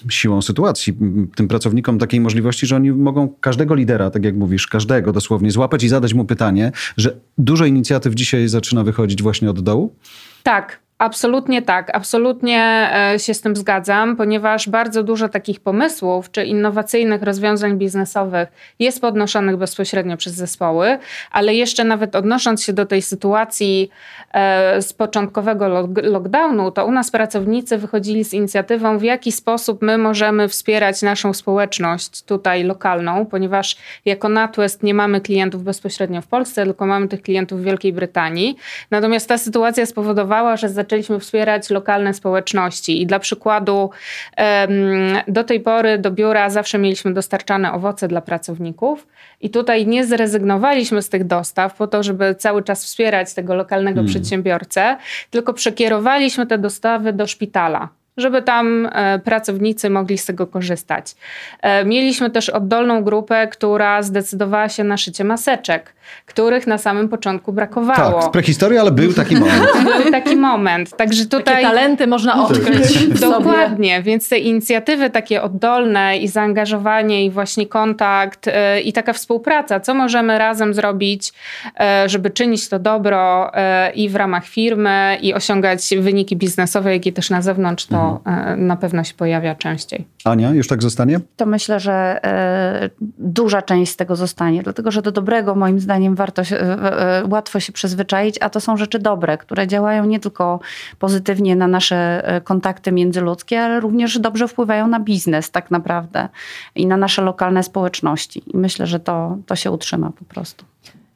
siłą 0.10 0.42
sytuacji 0.42 0.98
mm, 1.02 1.28
tym 1.36 1.48
pracownikom 1.48 2.00
takiej 2.00 2.20
możliwości, 2.20 2.68
że 2.68 2.76
oni 2.76 2.92
mogą 2.92 3.30
każdego 3.40 3.76
lidera, 3.76 4.10
tak 4.10 4.26
jak 4.26 4.36
mówisz, 4.36 4.68
każdego 4.68 5.12
dosłownie 5.12 5.52
złapać 5.52 5.84
i 5.84 5.90
zadać 5.90 6.14
mu 6.14 6.26
pytanie, 6.26 6.72
że 6.98 7.16
dużo 7.38 7.66
inicjatyw 7.66 8.14
dzisiaj 8.14 8.48
zaczyna 8.48 8.84
wychodzić 8.84 9.24
właśnie 9.24 9.50
od 9.50 9.60
dołu? 9.60 9.96
Tak, 10.44 10.83
Absolutnie 10.98 11.62
tak, 11.62 11.96
absolutnie 11.96 12.90
e, 13.14 13.20
się 13.20 13.34
z 13.34 13.42
tym 13.42 13.56
zgadzam, 13.56 14.16
ponieważ 14.16 14.70
bardzo 14.70 15.04
dużo 15.04 15.30
takich 15.30 15.60
pomysłów 15.60 16.32
czy 16.32 16.44
innowacyjnych 16.44 17.24
rozwiązań 17.24 17.78
biznesowych 17.78 18.50
jest 18.80 19.02
podnoszonych 19.02 19.58
bezpośrednio 19.58 20.18
przez 20.18 20.34
zespoły, 20.34 20.98
ale 21.32 21.56
jeszcze 21.56 21.84
nawet 21.84 22.16
odnosząc 22.16 22.64
się 22.64 22.74
do 22.74 22.86
tej 22.86 23.02
sytuacji 23.02 23.90
e, 24.34 24.82
z 24.82 24.94
początkowego 24.94 25.68
lockdownu, 26.04 26.72
to 26.72 26.86
u 26.86 26.92
nas 26.92 27.12
pracownicy 27.12 27.78
wychodzili 27.78 28.24
z 28.24 28.34
inicjatywą, 28.34 28.98
w 28.98 29.04
jaki 29.04 29.32
sposób 29.32 29.82
my 29.82 29.98
możemy 29.98 30.48
wspierać 30.48 31.02
naszą 31.02 31.34
społeczność 31.34 32.24
tutaj 32.24 32.64
lokalną, 32.64 33.26
ponieważ 33.26 33.78
jako 34.06 34.30
NatWest 34.30 34.84
nie 34.84 34.94
mamy 34.94 35.22
klientów 35.22 35.64
bezpośrednio 35.64 36.22
w 36.22 36.28
Polsce, 36.28 36.64
tylko 36.66 36.86
mamy 36.86 37.08
tych 37.08 37.22
klientów 37.22 37.62
w 37.62 37.64
Wielkiej 37.64 37.94
Brytanii. 37.94 38.56
Natomiast 38.92 39.30
ta 39.30 39.38
sytuacja 39.38 39.86
spowodowała, 39.86 40.58
że 40.58 40.70
zaczęliśmy 40.84 41.20
wspierać 41.20 41.70
lokalne 41.70 42.14
społeczności. 42.14 43.02
I 43.02 43.06
dla 43.06 43.20
przykładu, 43.20 43.90
do 45.28 45.44
tej 45.44 45.60
pory 45.60 45.98
do 45.98 46.12
biura 46.12 46.50
zawsze 46.50 46.78
mieliśmy 46.78 47.14
dostarczane 47.14 47.74
owoce 47.74 48.08
dla 48.08 48.22
pracowników. 48.22 49.08
I 49.42 49.50
tutaj 49.50 49.88
nie 49.88 50.06
zrezygnowaliśmy 50.06 51.02
z 51.02 51.10
tych 51.10 51.24
dostaw 51.24 51.76
po 51.76 51.88
to, 51.88 52.04
żeby 52.04 52.36
cały 52.36 52.64
czas 52.64 52.86
wspierać 52.86 53.34
tego 53.34 53.56
lokalnego 53.56 53.96
hmm. 53.96 54.10
przedsiębiorcę, 54.10 54.98
tylko 55.30 55.54
przekierowaliśmy 55.54 56.48
te 56.48 56.58
dostawy 56.58 57.14
do 57.14 57.28
szpitala 57.28 57.90
żeby 58.18 58.42
tam 58.42 58.90
e, 58.92 59.20
pracownicy 59.20 59.90
mogli 59.90 60.18
z 60.18 60.26
tego 60.26 60.48
korzystać. 60.48 61.16
E, 61.62 61.86
mieliśmy 61.86 62.30
też 62.30 62.50
oddolną 62.50 63.04
grupę, 63.04 63.48
która 63.48 64.02
zdecydowała 64.02 64.70
się 64.70 64.84
na 64.84 64.98
szycie 64.98 65.24
maseczek, 65.24 65.94
których 66.26 66.68
na 66.68 66.78
samym 66.78 67.10
początku 67.10 67.54
brakowało. 67.54 68.22
Tak, 68.22 68.30
w 68.30 68.32
prehistorii, 68.32 68.78
ale 68.78 68.92
był 68.92 69.14
taki 69.14 69.36
moment. 69.36 69.72
był 70.04 70.12
taki 70.12 70.36
moment. 70.36 70.98
Także 70.98 71.26
tutaj... 71.26 71.56
Takie 71.56 71.68
talenty 71.68 72.08
można 72.08 72.46
odkryć 72.46 73.08
Dokładnie, 73.08 74.02
więc 74.02 74.30
te 74.30 74.38
inicjatywy 74.38 75.10
takie 75.10 75.42
oddolne 75.42 76.18
i 76.18 76.28
zaangażowanie 76.28 77.26
i 77.26 77.32
właśnie 77.32 77.68
kontakt 77.68 78.48
e, 78.48 78.82
i 78.82 78.94
taka 78.94 79.14
współpraca, 79.14 79.80
co 79.80 79.94
możemy 79.94 80.38
razem 80.38 80.74
zrobić, 80.74 81.34
żeby 82.06 82.30
czynić 82.30 82.70
to 82.70 82.80
dobro 82.80 83.52
i 83.96 84.10
w 84.10 84.16
ramach 84.16 84.46
firmy 84.46 85.18
i 85.22 85.34
osiągać 85.34 85.90
wyniki 86.00 86.36
biznesowe, 86.36 86.94
jak 86.94 87.06
i 87.06 87.14
też 87.14 87.30
na 87.30 87.42
zewnątrz, 87.42 87.86
to 87.86 88.03
E, 88.26 88.56
na 88.56 88.76
pewno 88.76 89.04
się 89.04 89.14
pojawia 89.14 89.56
częściej. 89.56 90.08
Ania, 90.26 90.54
już 90.54 90.68
tak 90.68 90.82
zostanie? 90.82 91.20
To 91.36 91.46
myślę, 91.46 91.80
że 91.80 92.26
e, 92.26 92.90
duża 93.18 93.62
część 93.62 93.92
z 93.92 93.96
tego 93.96 94.16
zostanie, 94.16 94.64
dlatego 94.64 94.92
że 94.92 95.02
do 95.02 95.12
dobrego 95.12 95.56
moim 95.56 95.80
zdaniem 95.80 96.16
warto 96.16 96.44
się, 96.44 96.58
e, 96.58 97.24
łatwo 97.30 97.60
się 97.60 97.74
przyzwyczaić, 97.74 98.38
a 98.42 98.50
to 98.50 98.60
są 98.60 98.78
rzeczy 98.78 99.00
dobre, 99.00 99.38
które 99.38 99.68
działają 99.68 100.06
nie 100.06 100.20
tylko 100.20 100.60
pozytywnie 101.00 101.56
na 101.56 101.68
nasze 101.68 102.24
kontakty 102.44 102.92
międzyludzkie, 102.92 103.62
ale 103.62 103.80
również 103.80 104.20
dobrze 104.20 104.48
wpływają 104.48 104.88
na 104.88 105.00
biznes 105.00 105.52
tak 105.52 105.72
naprawdę 105.72 106.30
i 106.76 106.88
na 106.88 106.98
nasze 106.98 107.22
lokalne 107.22 107.64
społeczności. 107.64 108.44
I 108.54 108.58
myślę, 108.58 108.88
że 108.88 109.00
to, 109.00 109.38
to 109.46 109.56
się 109.56 109.72
utrzyma 109.72 110.12
po 110.20 110.26
prostu. 110.26 110.66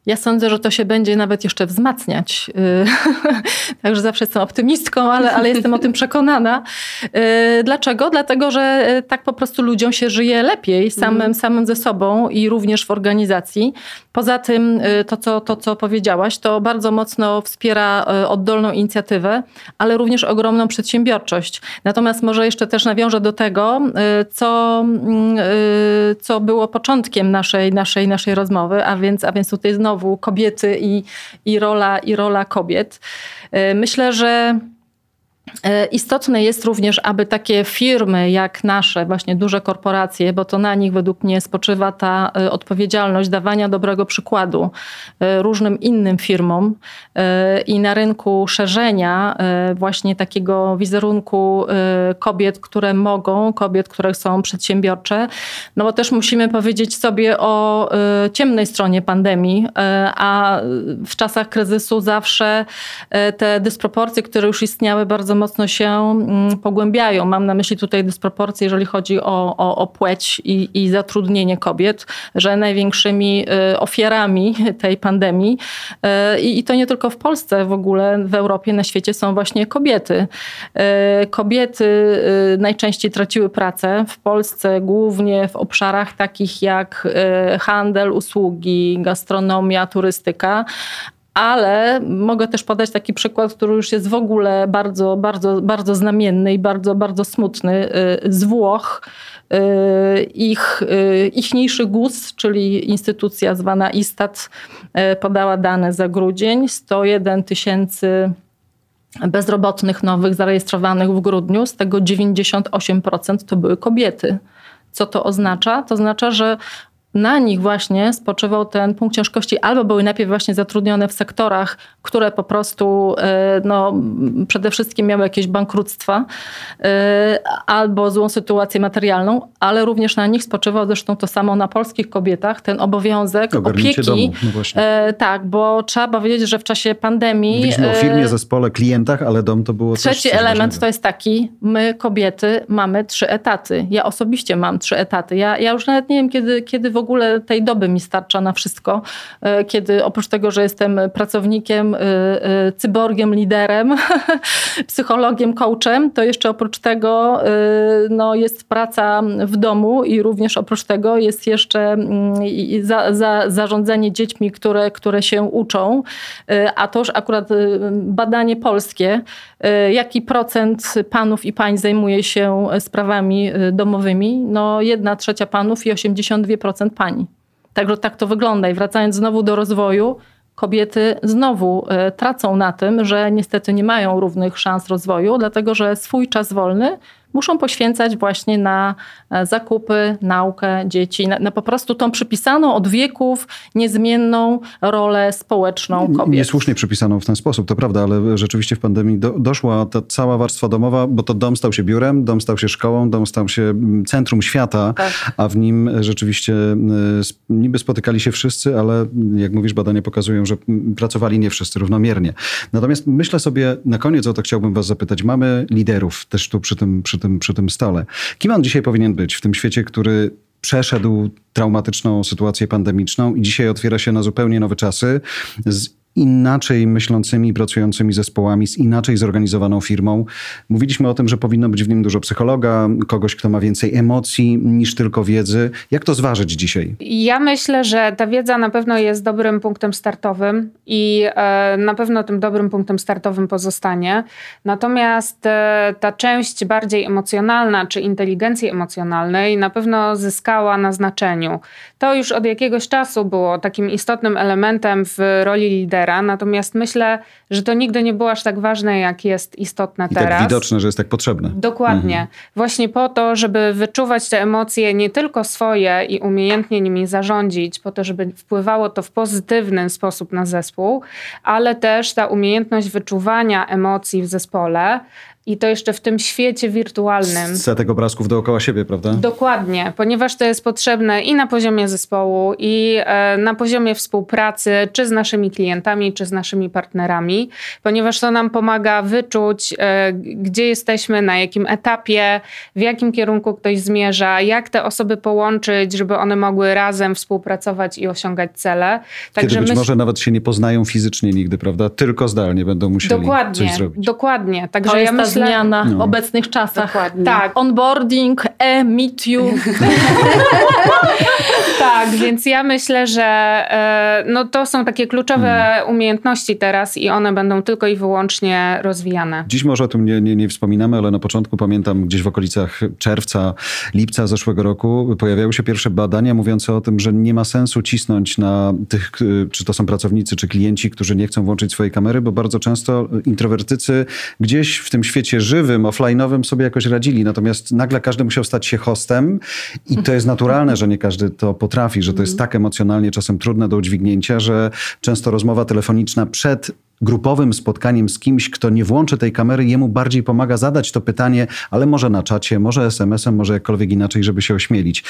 Ja 0.08 0.16
sądzę, 0.16 0.50
że 0.50 0.60
to 0.60 0.72
się 0.72 0.86
będzie 0.86 1.16
nawet 1.16 1.44
jeszcze 1.44 1.66
wzmacniać. 1.66 2.52
Y, 2.58 2.86
także 3.82 4.02
zawsze 4.02 4.26
jestem 4.26 4.44
optymistką, 4.44 5.12
ale, 5.12 5.32
ale 5.32 5.50
jestem 5.50 5.74
o 5.74 5.80
tym 5.80 5.94
przekonana. 5.94 6.64
Y, 7.60 7.64
dlaczego? 7.64 8.10
Dlatego, 8.10 8.52
że 8.52 8.88
y, 8.98 9.02
tak 9.02 9.24
po 9.24 9.34
prostu 9.34 9.62
ludziom 9.62 9.94
się 9.94 10.10
żyje 10.10 10.44
lepiej 10.44 10.92
samym, 10.92 11.22
mm. 11.22 11.34
samym 11.34 11.66
ze 11.66 11.76
sobą 11.76 12.30
i 12.30 12.50
również 12.50 12.86
w 12.86 12.92
organizacji. 12.92 13.74
Poza 14.12 14.40
tym 14.40 14.82
to 15.08 15.18
co, 15.18 15.42
to, 15.42 15.56
co 15.56 15.76
powiedziałaś, 15.76 16.38
to 16.38 16.62
bardzo 16.62 16.92
mocno 16.92 17.42
wspiera 17.42 18.06
oddolną 18.28 18.72
inicjatywę, 18.72 19.44
ale 19.78 19.98
również 19.98 20.24
ogromną 20.24 20.68
przedsiębiorczość. 20.68 21.62
Natomiast 21.84 22.24
może 22.24 22.46
jeszcze 22.46 22.68
też 22.68 22.86
nawiążę 22.86 23.22
do 23.22 23.34
tego, 23.34 23.82
co, 24.32 24.80
mm, 24.80 25.38
co 26.22 26.40
było 26.40 26.68
początkiem 26.68 27.32
naszej, 27.32 27.74
naszej, 27.74 28.08
naszej 28.08 28.36
rozmowy, 28.36 28.86
a 28.86 28.98
więc, 28.98 29.24
a 29.24 29.32
więc 29.32 29.50
tutaj 29.50 29.74
znowu 29.74 29.97
znowu 29.98 30.18
kobiety 30.18 30.78
i, 30.82 31.04
i, 31.46 31.60
rola, 31.60 32.00
i 32.00 32.16
rola 32.16 32.46
kobiet. 32.46 33.00
E, 33.52 33.74
myślę, 33.74 34.14
że 34.14 34.60
istotne 35.92 36.44
jest 36.44 36.66
również, 36.66 37.02
aby 37.04 37.26
takie 37.26 37.64
firmy 37.64 38.32
jak 38.32 38.64
nasze, 38.64 39.06
właśnie 39.06 39.36
duże 39.36 39.62
korporacje, 39.62 40.34
bo 40.34 40.46
to 40.46 40.58
na 40.58 40.76
nich 40.76 40.94
według 40.94 41.24
mnie 41.24 41.42
spoczywa 41.42 41.92
ta 41.92 42.32
e, 42.38 42.52
odpowiedzialność 42.52 43.30
dawania 43.30 43.70
dobrego 43.70 44.06
przykładu 44.06 44.70
e, 45.20 45.42
różnym 45.42 45.80
innym 45.80 46.18
firmom 46.18 46.76
i 47.68 47.80
na 47.80 47.94
rynku 47.94 48.48
szerzenia 48.48 49.38
właśnie 49.76 50.16
takiego 50.16 50.78
wizerunku 50.78 51.66
kobiet, 52.20 52.60
które 52.60 52.94
mogą, 52.94 53.54
kobiet, 53.54 53.90
które 53.90 54.14
są 54.14 54.42
przedsiębiorcze. 54.42 55.28
No 55.76 55.84
bo 55.84 55.94
też 55.94 56.12
musimy 56.12 56.50
powiedzieć 56.50 56.98
sobie 56.98 57.38
o 57.38 57.90
ciemnej 58.34 58.66
stronie 58.66 59.02
pandemii, 59.02 59.68
a 60.16 60.60
w 61.06 61.16
czasach 61.16 61.50
kryzysu 61.50 62.02
zawsze 62.02 62.66
te 63.38 63.60
dysproporcje, 63.60 64.24
które 64.24 64.48
już 64.48 64.64
istniały, 64.64 65.06
bardzo 65.06 65.36
mocno 65.38 65.68
się 65.68 65.90
mm, 65.90 66.58
pogłębiają. 66.58 67.26
Mam 67.26 67.46
na 67.46 67.54
myśli 67.54 67.78
tutaj 67.78 68.04
dysproporcje, 68.04 68.66
jeżeli 68.66 68.86
chodzi 68.86 69.22
o, 69.22 69.56
o, 69.58 69.76
o 69.76 69.88
płeć 69.88 70.42
i, 70.46 70.70
i 70.74 70.90
zatrudnienie 70.90 71.58
kobiet, 71.58 72.06
że 72.36 72.58
największymi 72.58 73.46
y, 73.74 73.80
ofiarami 73.80 74.56
tej 74.82 74.98
pandemii 74.98 75.58
y, 76.36 76.42
i, 76.42 76.60
i 76.60 76.64
to 76.64 76.76
nie 76.76 76.88
tylko 76.88 77.10
w 77.10 77.18
Polsce, 77.18 77.66
w 77.66 77.72
ogóle 77.72 78.20
w 78.26 78.36
Europie, 78.36 78.74
na 78.74 78.84
świecie 78.84 79.14
są 79.14 79.34
właśnie 79.34 79.66
kobiety. 79.66 80.28
Y, 81.24 81.28
kobiety 81.28 81.88
najczęściej 82.58 83.12
traciły 83.12 83.50
pracę 83.50 84.06
w 84.08 84.20
Polsce, 84.20 84.82
głównie 84.82 85.48
w 85.48 85.56
obszarach 85.56 86.14
takich 86.14 86.62
jak 86.62 87.08
handel, 87.60 88.12
usługi, 88.12 88.98
gastronomia, 89.02 89.88
turystyka, 89.88 90.66
ale 91.38 92.00
mogę 92.00 92.48
też 92.48 92.64
podać 92.64 92.90
taki 92.90 93.14
przykład, 93.14 93.54
który 93.54 93.74
już 93.74 93.92
jest 93.92 94.08
w 94.08 94.14
ogóle 94.14 94.68
bardzo, 94.68 95.18
bardzo, 95.18 95.62
bardzo 95.62 95.96
znamienny 95.96 96.54
i 96.54 96.60
bardzo, 96.60 96.96
bardzo 96.96 97.26
smutny 97.26 97.90
y, 98.26 98.34
z 98.34 98.44
Włoch. 98.44 99.02
Y, 99.54 100.24
ich, 100.24 100.82
y, 100.82 101.28
ichniejszy 101.28 101.86
GUS, 101.86 102.36
czyli 102.36 102.90
instytucja 102.90 103.56
zwana 103.56 103.90
ISTAT, 103.90 104.50
podała 105.20 105.58
dane 105.58 105.94
za 105.94 106.08
grudzień. 106.10 106.70
101 106.70 107.44
tysięcy 107.44 108.32
bezrobotnych 109.28 110.04
nowych 110.04 110.36
zarejestrowanych 110.36 111.10
w 111.10 111.22
grudniu, 111.22 111.66
z 111.66 111.76
tego 111.76 111.98
98% 111.98 113.46
to 113.46 113.56
były 113.56 113.78
kobiety. 113.78 114.38
Co 114.92 115.06
to 115.06 115.24
oznacza? 115.24 115.84
To 115.84 115.94
oznacza, 115.94 116.32
że 116.32 116.58
na 117.14 117.40
nich 117.40 117.62
właśnie 117.62 118.14
spoczywał 118.14 118.66
ten 118.66 118.96
punkt 118.96 119.16
ciężkości, 119.16 119.60
albo 119.60 119.86
były 119.86 120.04
najpierw 120.04 120.30
właśnie 120.30 120.54
zatrudnione 120.54 121.08
w 121.08 121.12
sektorach, 121.12 121.78
które 122.02 122.32
po 122.32 122.44
prostu 122.44 123.16
e, 123.18 123.62
no, 123.66 123.94
przede 124.48 124.72
wszystkim 124.72 125.08
miały 125.08 125.24
jakieś 125.24 125.48
bankructwa 125.48 126.26
e, 126.84 127.40
albo 127.66 128.12
złą 128.12 128.30
sytuację 128.30 128.80
materialną, 128.80 129.42
ale 129.60 129.86
również 129.86 130.16
na 130.16 130.28
nich 130.28 130.44
spoczywał 130.44 130.88
zresztą 130.88 131.16
to 131.16 131.28
samo 131.28 131.56
na 131.56 131.68
polskich 131.68 132.10
kobietach, 132.10 132.62
ten 132.62 132.82
obowiązek 132.82 133.56
Ogarnięcie 133.56 134.02
opieki. 134.02 134.32
Domu. 134.32 134.64
No 134.76 134.82
e, 134.82 135.14
tak, 135.14 135.46
bo 135.46 135.84
trzeba 135.84 136.08
powiedzieć, 136.08 136.50
że 136.50 136.60
w 136.60 136.64
czasie 136.64 136.96
pandemii... 136.96 137.56
Mówiliśmy 137.56 137.90
o 137.90 137.94
firmie, 137.94 138.28
zespole, 138.28 138.72
klientach, 138.72 139.22
ale 139.22 139.44
dom 139.44 139.64
to 139.64 139.74
było 139.74 139.96
Trzeci 139.96 140.32
element 140.32 140.58
ważnego. 140.58 140.80
to 140.80 140.86
jest 140.88 141.04
taki, 141.04 141.52
my 141.62 141.94
kobiety 141.94 142.66
mamy 142.68 143.06
trzy 143.06 143.30
etaty. 143.30 143.88
Ja 143.90 144.04
osobiście 144.04 144.56
mam 144.56 144.80
trzy 144.80 144.98
etaty. 144.98 145.36
Ja, 145.36 145.58
ja 145.58 145.72
już 145.72 145.88
nawet 145.88 146.10
nie 146.10 146.16
wiem, 146.16 146.30
kiedy, 146.30 146.62
kiedy 146.62 146.92
w 146.92 146.98
ogóle 146.98 147.07
tej 147.46 147.64
doby 147.64 147.90
mi 147.90 148.00
starcza 148.00 148.42
na 148.42 148.54
wszystko, 148.54 149.02
e, 149.42 149.66
kiedy 149.66 150.06
oprócz 150.06 150.28
tego, 150.28 150.52
że 150.52 150.64
jestem 150.64 151.00
pracownikiem, 151.14 151.96
e, 151.96 152.00
e, 152.00 152.72
cyborgiem, 152.72 153.36
liderem, 153.36 153.96
psychologiem, 154.88 155.54
coachem, 155.54 156.12
to 156.12 156.24
jeszcze 156.24 156.50
oprócz 156.50 156.80
tego 156.80 157.42
no, 158.10 158.36
jest 158.36 158.70
praca 158.70 159.22
w 159.40 159.58
domu 159.58 160.04
i 160.04 160.22
również 160.22 160.58
oprócz 160.58 160.84
tego 160.84 161.18
jest 161.18 161.48
jeszcze 161.48 161.92
mm, 161.92 162.34
za, 162.82 163.14
za, 163.14 163.44
zarządzanie 163.48 164.12
dziećmi, 164.12 164.52
które, 164.52 164.92
które 164.92 165.22
się 165.22 165.42
uczą, 165.42 166.04
a 166.76 166.88
to 166.88 167.00
już 167.00 167.10
akurat 167.14 167.50
badanie 167.92 168.56
polskie, 168.56 169.22
jaki 169.92 170.22
procent 170.22 170.94
panów 171.10 171.46
i 171.46 171.54
pań 171.54 171.78
zajmuje 171.78 172.24
się 172.24 172.68
sprawami 172.80 173.52
domowymi, 173.72 174.38
no 174.38 174.82
jedna 174.82 175.16
trzecia 175.16 175.46
panów 175.46 175.86
i 175.86 175.94
82% 175.94 176.87
pani. 176.90 177.26
Także 177.74 177.98
tak 177.98 178.16
to 178.16 178.28
wygląda. 178.28 178.70
I 178.70 178.74
wracając 178.74 179.16
znowu 179.16 179.44
do 179.44 179.56
rozwoju, 179.56 180.18
kobiety 180.56 181.16
znowu 181.24 181.86
e, 181.90 182.12
tracą 182.12 182.56
na 182.56 182.74
tym, 182.74 183.06
że 183.06 183.32
niestety 183.32 183.74
nie 183.74 183.84
mają 183.84 184.20
równych 184.20 184.60
szans 184.60 184.88
rozwoju, 184.88 185.38
dlatego 185.38 185.76
że 185.76 185.96
swój 185.96 186.28
czas 186.28 186.54
wolny 186.54 186.98
muszą 187.38 187.58
poświęcać 187.58 188.18
właśnie 188.18 188.58
na 188.58 188.96
e, 189.30 189.46
zakupy, 189.46 190.18
naukę 190.22 190.84
dzieci, 190.88 191.28
na, 191.28 191.40
na, 191.40 191.52
po 191.52 191.62
prostu 191.62 191.96
tą 191.96 192.12
przypisaną 192.12 192.74
od 192.74 192.88
wieków 192.88 193.48
niezmienną 193.76 194.60
rolę 194.82 195.34
społeczną 195.34 196.14
kobiet. 196.14 196.36
Niesłusznie 196.36 196.76
przypisaną 196.76 197.20
w 197.20 197.26
ten 197.26 197.36
sposób, 197.36 197.68
to 197.68 197.76
prawda, 197.76 198.04
ale 198.04 198.38
rzeczywiście 198.38 198.76
w 198.76 198.80
pandemii 198.80 199.18
do, 199.18 199.30
doszła 199.30 199.86
ta 199.86 200.02
cała 200.08 200.38
warstwa 200.38 200.68
domowa, 200.68 201.08
bo 201.08 201.24
to 201.24 201.34
dom 201.34 201.58
stał 201.58 201.74
się 201.74 201.84
biurem, 201.84 202.26
dom 202.26 202.42
stał 202.42 202.58
się 202.58 202.70
szkołą, 202.70 203.10
dom 203.10 203.28
stał 203.28 203.50
się 203.50 203.62
mm, 203.62 204.06
centrum 204.06 204.42
świata, 204.42 204.94
tak. 204.94 205.32
a 205.38 205.48
w 205.48 205.58
nim 205.58 205.90
rzeczywiście 206.00 206.54
e, 206.54 206.76
niby 207.50 207.80
spotykali 207.80 208.20
się 208.20 208.32
wszyscy, 208.32 208.80
ale 208.80 209.06
jak 209.36 209.54
mówisz, 209.54 209.74
badania 209.74 210.02
pokazują, 210.02 210.46
że 210.46 210.56
mm, 210.70 210.96
pracowali 210.96 211.40
nie 211.40 211.50
wszyscy 211.50 211.80
równomiernie. 211.80 212.34
Natomiast 212.74 213.08
myślę 213.08 213.40
sobie, 213.40 213.78
na 213.86 213.98
koniec 213.98 214.28
o 214.28 214.34
to 214.34 214.42
chciałbym 214.42 214.74
was 214.74 214.86
zapytać, 214.86 215.24
mamy 215.24 215.66
liderów 215.70 216.26
też 216.26 216.50
tu 216.50 216.60
przy 216.60 216.76
tym, 216.76 217.04
przy 217.04 217.18
tym 217.18 217.27
tym, 217.28 217.40
przy 217.40 217.54
tym 217.54 217.70
stole. 217.70 218.06
Kim 218.38 218.52
on 218.52 218.64
dzisiaj 218.64 218.82
powinien 218.82 219.16
być 219.16 219.36
w 219.36 219.42
tym 219.42 219.54
świecie, 219.54 219.84
który 219.84 220.32
przeszedł 220.62 221.30
traumatyczną 221.54 222.24
sytuację 222.24 222.68
pandemiczną 222.68 223.36
i 223.36 223.42
dzisiaj 223.42 223.70
otwiera 223.70 224.00
się 224.00 224.12
na 224.12 224.24
zupełnie 224.24 224.60
nowe 224.60 224.76
czasy 224.76 225.22
z 225.66 225.90
inaczej 226.18 226.88
myślącymi, 226.88 227.54
pracującymi 227.54 228.14
zespołami, 228.14 228.68
z 228.68 228.78
inaczej 228.78 229.18
zorganizowaną 229.18 229.82
firmą. 229.82 230.26
Mówiliśmy 230.70 231.10
o 231.10 231.14
tym, 231.14 231.28
że 231.28 231.38
powinno 231.38 231.70
być 231.70 231.84
w 231.84 231.90
nim 231.90 232.04
dużo 232.04 232.20
psychologa, 232.20 232.90
kogoś, 233.08 233.36
kto 233.36 233.50
ma 233.50 233.60
więcej 233.60 233.96
emocji 233.96 234.58
niż 234.58 234.96
tylko 234.96 235.24
wiedzy. 235.24 235.70
Jak 235.92 236.06
to 236.06 236.14
zważyć 236.14 236.52
dzisiaj? 236.52 236.96
Ja 237.00 237.40
myślę, 237.40 237.84
że 237.84 238.14
ta 238.18 238.28
wiedza 238.28 238.58
na 238.58 238.70
pewno 238.70 238.98
jest 238.98 239.24
dobrym 239.24 239.60
punktem 239.60 239.94
startowym 239.94 240.70
i 240.86 241.24
e, 241.36 241.78
na 241.78 241.94
pewno 241.94 242.24
tym 242.24 242.40
dobrym 242.40 242.70
punktem 242.70 243.00
startowym 243.00 243.48
pozostanie. 243.48 244.24
Natomiast 244.66 245.46
e, 245.46 245.96
ta 246.00 246.12
część 246.12 246.66
bardziej 246.66 247.04
emocjonalna 247.04 247.86
czy 247.86 248.02
inteligencji 248.02 248.70
emocjonalnej 248.70 249.58
na 249.58 249.70
pewno 249.70 250.16
zyskała 250.16 250.78
na 250.78 250.92
znaczeniu. 250.92 251.60
To 252.00 252.16
już 252.16 252.32
od 252.32 252.46
jakiegoś 252.46 252.88
czasu 252.88 253.26
było 253.26 253.58
takim 253.58 253.90
istotnym 253.90 254.38
elementem 254.38 255.06
w 255.06 255.18
roli 255.44 255.70
lidera 255.70 256.07
natomiast 256.08 256.76
myślę, 256.76 257.20
że 257.52 257.64
to 257.64 257.74
nigdy 257.74 258.04
nie 258.04 258.14
było 258.14 258.32
aż 258.32 258.44
tak 258.44 258.60
ważne, 258.60 259.00
jak 259.00 259.26
jest 259.26 259.60
istotne 259.60 260.08
I 260.12 260.16
teraz. 260.16 260.30
tak 260.30 260.50
widoczne, 260.50 260.80
że 260.80 260.88
jest 260.88 260.98
tak 260.98 261.08
potrzebne. 261.08 261.50
Dokładnie. 261.56 262.20
Mhm. 262.22 262.28
Właśnie 262.56 262.90
po 262.90 263.10
to, 263.10 263.36
żeby 263.36 263.74
wyczuwać 263.74 264.30
te 264.30 264.42
emocje 264.42 264.94
nie 264.94 265.10
tylko 265.10 265.44
swoje 265.44 266.06
i 266.10 266.20
umiejętnie 266.20 266.82
nimi 266.82 267.08
zarządzić, 267.08 267.80
po 267.80 267.92
to, 267.92 268.04
żeby 268.04 268.32
wpływało 268.36 268.90
to 268.90 269.02
w 269.02 269.12
pozytywny 269.12 269.90
sposób 269.90 270.32
na 270.32 270.46
zespół, 270.46 271.02
ale 271.44 271.76
też 271.76 272.14
ta 272.14 272.28
umiejętność 272.28 272.90
wyczuwania 272.90 273.68
emocji 273.68 274.22
w 274.22 274.28
zespole 274.28 275.00
i 275.48 275.58
to 275.58 275.68
jeszcze 275.68 275.94
w 275.94 276.02
tym 276.02 276.20
świecie 276.20 276.70
wirtualnym. 276.70 277.58
Setek 277.58 277.90
obrazków 277.90 278.28
dookoła 278.28 278.60
siebie, 278.60 278.86
prawda? 278.86 279.14
Dokładnie, 279.14 279.94
ponieważ 279.98 280.38
to 280.38 280.46
jest 280.46 280.64
potrzebne 280.64 281.22
i 281.22 281.36
na 281.36 281.48
poziomie 281.48 281.88
zespołu, 281.88 282.54
i 282.60 282.98
e, 283.00 283.38
na 283.38 283.56
poziomie 283.56 283.96
współpracy, 283.96 284.72
czy 284.94 285.08
z 285.08 285.12
naszymi 285.12 285.52
klientami, 285.52 286.14
czy 286.14 286.26
z 286.26 286.32
naszymi 286.32 286.70
partnerami, 286.70 287.50
ponieważ 287.84 288.20
to 288.20 288.32
nam 288.32 288.50
pomaga 288.50 289.02
wyczuć, 289.02 289.74
e, 289.80 290.14
gdzie 290.14 290.68
jesteśmy, 290.68 291.22
na 291.22 291.38
jakim 291.38 291.68
etapie, 291.68 292.42
w 292.76 292.80
jakim 292.80 293.12
kierunku 293.12 293.54
ktoś 293.54 293.80
zmierza, 293.80 294.42
jak 294.42 294.70
te 294.70 294.84
osoby 294.84 295.18
połączyć, 295.18 295.94
żeby 295.94 296.18
one 296.18 296.36
mogły 296.36 296.74
razem 296.74 297.16
współpracować 297.16 297.98
i 297.98 298.08
osiągać 298.08 298.52
cele. 298.54 299.00
Także 299.34 299.50
Kiedy 299.50 299.62
być 299.62 299.70
myśl... 299.70 299.80
może 299.80 299.96
nawet 299.96 300.20
się 300.20 300.32
nie 300.32 300.42
poznają 300.42 300.86
fizycznie 300.86 301.32
nigdy, 301.32 301.58
prawda? 301.58 301.90
Tylko 301.90 302.28
zdalnie 302.28 302.66
będą 302.66 302.90
musieli 302.90 303.22
dokładnie, 303.22 303.68
coś 303.68 303.78
zrobić. 303.78 304.06
Dokładnie, 304.06 304.70
także 304.72 305.02
ja 305.02 305.12
myślę 305.12 305.37
zmiana 305.46 305.84
w 305.84 305.92
no. 305.92 306.04
obecnych 306.04 306.50
czasach. 306.50 306.86
Dokładnie. 306.88 307.24
Tak. 307.24 307.52
Onboarding, 307.56 308.44
e, 308.60 308.84
meet 308.84 309.28
you. 309.28 309.44
tak, 311.80 312.10
więc 312.10 312.46
ja 312.46 312.64
myślę, 312.64 313.08
że 313.08 313.24
e, 313.24 314.24
no 314.28 314.46
to 314.46 314.66
są 314.66 314.86
takie 314.86 315.08
kluczowe 315.08 315.48
hmm. 315.48 315.90
umiejętności 315.90 316.58
teraz 316.58 316.98
i 316.98 317.10
one 317.10 317.34
będą 317.34 317.64
tylko 317.64 317.88
i 317.88 317.96
wyłącznie 317.96 318.80
rozwijane. 318.82 319.46
Dziś 319.48 319.64
może 319.64 319.84
o 319.84 319.88
tym 319.88 320.06
nie, 320.06 320.22
nie, 320.22 320.36
nie 320.36 320.50
wspominamy, 320.50 320.98
ale 320.98 321.12
na 321.12 321.20
początku 321.20 321.58
pamiętam 321.58 322.06
gdzieś 322.06 322.22
w 322.22 322.28
okolicach 322.28 322.80
czerwca, 322.98 323.54
lipca 323.94 324.28
zeszłego 324.28 324.64
roku 324.64 325.16
pojawiały 325.20 325.54
się 325.54 325.64
pierwsze 325.64 325.90
badania 325.90 326.34
mówiące 326.34 326.74
o 326.74 326.82
tym, 326.82 327.00
że 327.00 327.14
nie 327.14 327.34
ma 327.34 327.44
sensu 327.44 327.82
cisnąć 327.82 328.38
na 328.38 328.74
tych, 328.90 329.12
czy 329.52 329.66
to 329.66 329.74
są 329.74 329.86
pracownicy, 329.86 330.36
czy 330.36 330.48
klienci, 330.48 330.90
którzy 330.90 331.16
nie 331.16 331.28
chcą 331.28 331.44
włączyć 331.44 331.72
swojej 331.72 331.92
kamery, 331.92 332.22
bo 332.22 332.32
bardzo 332.32 332.60
często 332.60 333.08
introwertycy 333.26 334.06
gdzieś 334.40 334.78
w 334.78 334.90
tym 334.90 335.04
świecie 335.04 335.27
żywym, 335.34 335.84
offline'owym 335.84 336.44
sobie 336.44 336.64
jakoś 336.64 336.86
radzili. 336.86 337.24
Natomiast 337.24 337.72
nagle 337.72 338.02
każdy 338.02 338.24
musiał 338.24 338.44
stać 338.44 338.66
się 338.66 338.78
hostem 338.78 339.40
i 339.90 339.98
to 339.98 340.14
jest 340.14 340.28
naturalne, 340.28 340.78
że 340.78 340.88
nie 340.88 340.98
każdy 340.98 341.30
to 341.30 341.54
potrafi, 341.54 342.02
że 342.02 342.14
to 342.14 342.22
jest 342.22 342.38
tak 342.38 342.56
emocjonalnie 342.56 343.12
czasem 343.12 343.40
trudne 343.40 343.70
do 343.70 343.78
udźwignięcia, 343.78 344.40
że 344.40 344.72
często 345.02 345.32
rozmowa 345.32 345.66
telefoniczna 345.66 346.26
przed 346.26 346.72
grupowym 347.02 347.54
spotkaniem 347.54 348.10
z 348.10 348.20
kimś, 348.20 348.50
kto 348.50 348.70
nie 348.70 348.84
włączy 348.84 349.18
tej 349.18 349.32
kamery, 349.32 349.66
jemu 349.66 349.90
bardziej 349.90 350.24
pomaga 350.24 350.58
zadać 350.58 350.92
to 350.92 351.02
pytanie, 351.02 351.48
ale 351.72 351.86
może 351.86 352.10
na 352.10 352.24
czacie, 352.24 352.60
może 352.60 352.86
SMS-em, 352.86 353.36
może 353.36 353.54
jakkolwiek 353.54 353.92
inaczej, 353.92 354.24
żeby 354.24 354.42
się 354.42 354.54
ośmielić. 354.54 355.04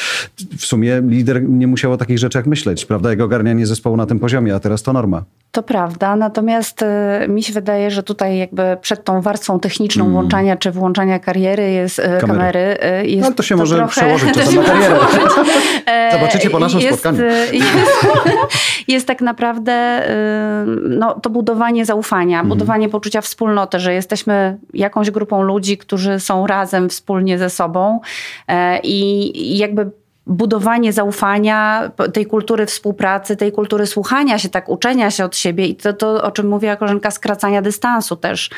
W 0.58 0.66
sumie 0.66 1.02
lider 1.08 1.50
nie 1.50 1.68
musiał 1.68 1.92
o 1.92 1.98
takich 1.98 2.20
rzeczach 2.20 2.46
myśleć, 2.46 2.86
prawda? 2.86 3.10
Jego 3.10 3.24
ogarnianie 3.24 3.66
zespołu 3.66 3.98
na 3.98 4.06
tym 4.06 4.20
poziomie, 4.20 4.56
a 4.56 4.60
teraz 4.60 4.84
to 4.84 4.94
norma. 4.94 5.24
To 5.52 5.64
prawda, 5.64 6.16
natomiast 6.16 6.82
y, 6.82 7.28
mi 7.28 7.44
się 7.44 7.54
wydaje, 7.54 7.92
że 7.92 8.04
tutaj 8.04 8.38
jakby 8.38 8.78
przed 8.82 9.04
tą 9.04 9.22
warstwą 9.22 9.60
techniczną 9.60 10.04
mm. 10.04 10.14
włączania 10.14 10.58
czy 10.58 10.72
włączania 10.72 11.20
kariery 11.20 11.72
jest 11.72 12.00
y, 12.00 12.02
kamery. 12.02 12.22
kamery 12.28 12.78
y, 13.04 13.08
jest 13.08 13.30
no 13.30 13.36
to 13.36 13.44
się 13.44 13.56
to 13.56 13.60
może 13.60 13.76
trochę... 13.76 13.92
przełożyć 13.92 14.34
czasem 14.34 14.56
na 14.64 14.64
karierę. 14.64 15.00
Zobaczycie 16.14 16.50
po 16.50 16.60
naszym 16.60 16.80
jest, 16.80 17.00
spotkaniu. 17.00 17.30
Jest, 17.52 18.08
jest 18.88 19.08
tak 19.08 19.22
naprawdę 19.22 20.04
no, 20.90 21.20
to 21.20 21.30
budowanie 21.30 21.77
zaufania, 21.86 22.40
mm. 22.40 22.50
budowanie 22.50 22.90
poczucia 22.90 23.22
wspólnoty, 23.22 23.80
że 23.80 23.94
jesteśmy 23.94 24.58
jakąś 24.74 25.12
grupą 25.12 25.42
ludzi, 25.42 25.78
którzy 25.78 26.20
są 26.20 26.48
razem 26.48 26.90
wspólnie 26.90 27.38
ze 27.38 27.50
sobą 27.50 28.00
i 28.84 29.58
jakby 29.58 29.92
budowanie 30.28 30.94
zaufania, 30.94 31.92
tej 32.14 32.26
kultury 32.26 32.66
współpracy, 32.66 33.36
tej 33.36 33.52
kultury 33.52 33.86
słuchania 33.86 34.40
się, 34.40 34.50
tak 34.50 34.70
uczenia 34.70 35.12
się 35.12 35.26
od 35.26 35.36
siebie 35.36 35.68
i 35.68 35.76
to, 35.76 35.94
to 35.94 36.24
o 36.24 36.32
czym 36.32 36.48
mówiła 36.48 36.76
koleżanka, 36.76 37.12
skracania 37.12 37.62
dystansu 37.62 38.16
też. 38.16 38.50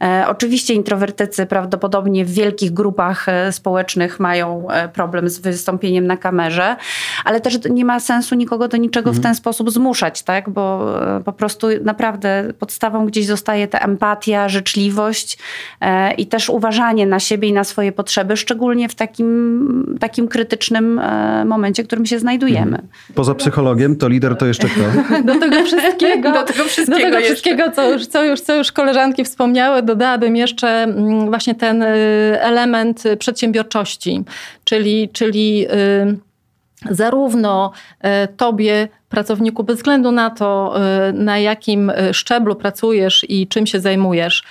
E, 0.00 0.24
oczywiście 0.28 0.74
introwertycy 0.74 1.46
prawdopodobnie 1.46 2.24
w 2.24 2.30
wielkich 2.30 2.72
grupach 2.72 3.28
e, 3.28 3.52
społecznych 3.52 4.20
mają 4.20 4.70
e, 4.70 4.88
problem 4.88 5.28
z 5.28 5.38
wystąpieniem 5.38 6.06
na 6.06 6.16
kamerze, 6.16 6.76
ale 7.24 7.40
też 7.40 7.58
nie 7.70 7.84
ma 7.84 8.00
sensu 8.00 8.34
nikogo 8.34 8.68
do 8.68 8.76
niczego 8.76 9.10
mhm. 9.10 9.22
w 9.22 9.24
ten 9.24 9.34
sposób 9.34 9.70
zmuszać, 9.70 10.22
tak? 10.22 10.50
bo 10.50 10.94
e, 11.16 11.20
po 11.20 11.32
prostu 11.32 11.66
naprawdę 11.84 12.44
podstawą 12.58 13.06
gdzieś 13.06 13.26
zostaje 13.26 13.68
ta 13.68 13.78
empatia, 13.78 14.48
życzliwość 14.48 15.38
e, 15.80 16.14
i 16.14 16.26
też 16.26 16.50
uważanie 16.50 17.06
na 17.06 17.20
siebie 17.20 17.48
i 17.48 17.52
na 17.52 17.64
swoje 17.64 17.92
potrzeby, 17.92 18.36
szczególnie 18.36 18.88
w 18.88 18.94
takim, 18.94 19.96
takim 20.00 20.28
krytycznym 20.28 21.00
momencie, 21.46 21.84
w 21.84 21.86
którym 21.86 22.06
się 22.06 22.18
znajdujemy. 22.18 22.78
Poza 23.14 23.34
psychologiem, 23.34 23.96
to 23.96 24.08
lider 24.08 24.36
to 24.36 24.46
jeszcze 24.46 24.68
kto? 24.68 24.82
Do 25.32 25.40
tego 25.40 25.64
wszystkiego, 25.64 26.32
do 26.32 26.42
tego 26.42 26.64
wszystkiego, 26.64 27.10
do 27.10 27.16
tego 27.16 27.24
wszystkiego 27.24 27.70
co, 27.70 27.92
już, 27.92 28.06
co, 28.06 28.24
już, 28.24 28.40
co 28.40 28.54
już 28.56 28.72
koleżanki 28.72 29.24
wspomniały, 29.24 29.82
dodałabym 29.82 30.36
jeszcze 30.36 30.68
mm, 30.68 31.26
właśnie 31.26 31.54
ten 31.54 31.82
y, 31.82 31.86
element 32.40 33.04
przedsiębiorczości, 33.18 34.24
czyli, 34.64 35.08
czyli 35.08 35.66
y, 35.66 36.94
zarówno 36.94 37.72
y, 38.04 38.28
tobie, 38.36 38.88
pracowniku, 39.08 39.64
bez 39.64 39.76
względu 39.76 40.12
na 40.12 40.30
to, 40.30 40.74
na 41.14 41.38
jakim 41.38 41.92
szczeblu 42.12 42.54
pracujesz 42.54 43.26
i 43.28 43.46
czym 43.46 43.66
się 43.66 43.80
zajmujesz, 43.80 44.42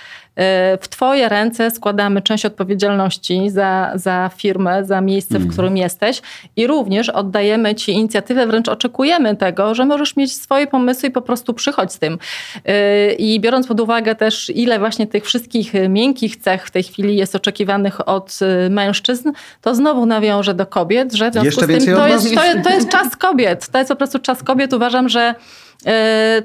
w 0.81 0.87
Twoje 0.89 1.29
ręce 1.29 1.71
składamy 1.71 2.21
część 2.21 2.45
odpowiedzialności 2.45 3.49
za, 3.49 3.91
za 3.95 4.29
firmę, 4.37 4.85
za 4.85 5.01
miejsce, 5.01 5.33
w 5.33 5.41
mm. 5.41 5.53
którym 5.53 5.77
jesteś 5.77 6.21
i 6.55 6.67
również 6.67 7.09
oddajemy 7.09 7.75
Ci 7.75 7.91
inicjatywę, 7.91 8.47
wręcz 8.47 8.69
oczekujemy 8.69 9.35
tego, 9.35 9.75
że 9.75 9.85
możesz 9.85 10.15
mieć 10.15 10.35
swoje 10.35 10.67
pomysły 10.67 11.09
i 11.09 11.11
po 11.11 11.21
prostu 11.21 11.53
przychodź 11.53 11.93
z 11.93 11.99
tym. 11.99 12.17
E, 12.65 13.13
I 13.13 13.39
biorąc 13.39 13.67
pod 13.67 13.79
uwagę 13.79 14.15
też, 14.15 14.51
ile 14.55 14.79
właśnie 14.79 15.07
tych 15.07 15.25
wszystkich 15.25 15.73
miękkich 15.89 16.35
cech 16.35 16.67
w 16.67 16.71
tej 16.71 16.83
chwili 16.83 17.15
jest 17.15 17.35
oczekiwanych 17.35 18.09
od 18.09 18.39
e, 18.41 18.69
mężczyzn, 18.69 19.31
to 19.61 19.75
znowu 19.75 20.05
nawiążę 20.05 20.53
do 20.53 20.65
kobiet, 20.65 21.13
że 21.13 21.29
w 21.29 21.33
związku 21.33 21.61
Jeszcze 21.61 21.81
z 21.81 21.85
tym 21.85 21.95
to 21.95 22.07
jest, 22.07 22.35
to, 22.35 22.45
jest, 22.45 22.63
to 22.63 22.69
jest 22.69 22.89
czas 22.89 23.15
kobiet. 23.15 23.69
To 23.69 23.77
jest 23.77 23.89
po 23.89 23.95
prostu 23.95 24.19
czas 24.19 24.43
kobiet. 24.43 24.73
Uważam, 24.73 25.09
że 25.09 25.35
E, 25.70 25.70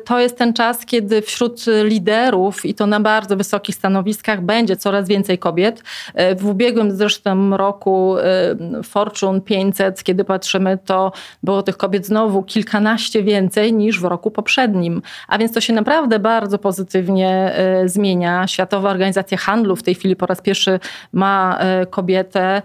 to 0.04 0.20
jest 0.20 0.38
ten 0.38 0.52
czas, 0.52 0.86
kiedy 0.86 1.22
wśród 1.22 1.64
liderów 1.84 2.64
i 2.64 2.74
to 2.74 2.86
na 2.86 3.00
bardzo 3.00 3.36
wysokich 3.36 3.74
stanowiskach 3.74 4.40
będzie 4.40 4.76
coraz 4.76 5.08
więcej 5.08 5.38
kobiet. 5.38 5.82
E, 6.14 6.34
w 6.34 6.46
ubiegłym 6.46 6.96
zresztą 6.96 7.56
roku 7.56 8.16
e, 8.18 8.82
Fortune 8.82 9.40
500, 9.40 10.02
kiedy 10.02 10.24
patrzymy, 10.24 10.78
to 10.84 11.12
było 11.42 11.62
tych 11.62 11.76
kobiet 11.76 12.06
znowu 12.06 12.42
kilkanaście 12.42 13.22
więcej 13.22 13.72
niż 13.72 14.00
w 14.00 14.04
roku 14.04 14.30
poprzednim. 14.30 15.02
A 15.28 15.38
więc 15.38 15.52
to 15.52 15.60
się 15.60 15.72
naprawdę 15.72 16.18
bardzo 16.18 16.58
pozytywnie 16.58 17.54
zmienia. 17.84 18.46
Światowa 18.46 18.90
Organizacja 18.90 19.38
Handlu 19.38 19.76
w 19.76 19.82
tej 19.82 19.94
chwili 19.94 20.16
po 20.16 20.26
raz 20.26 20.40
pierwszy 20.40 20.80
ma 21.12 21.58
kobietę 21.90 22.62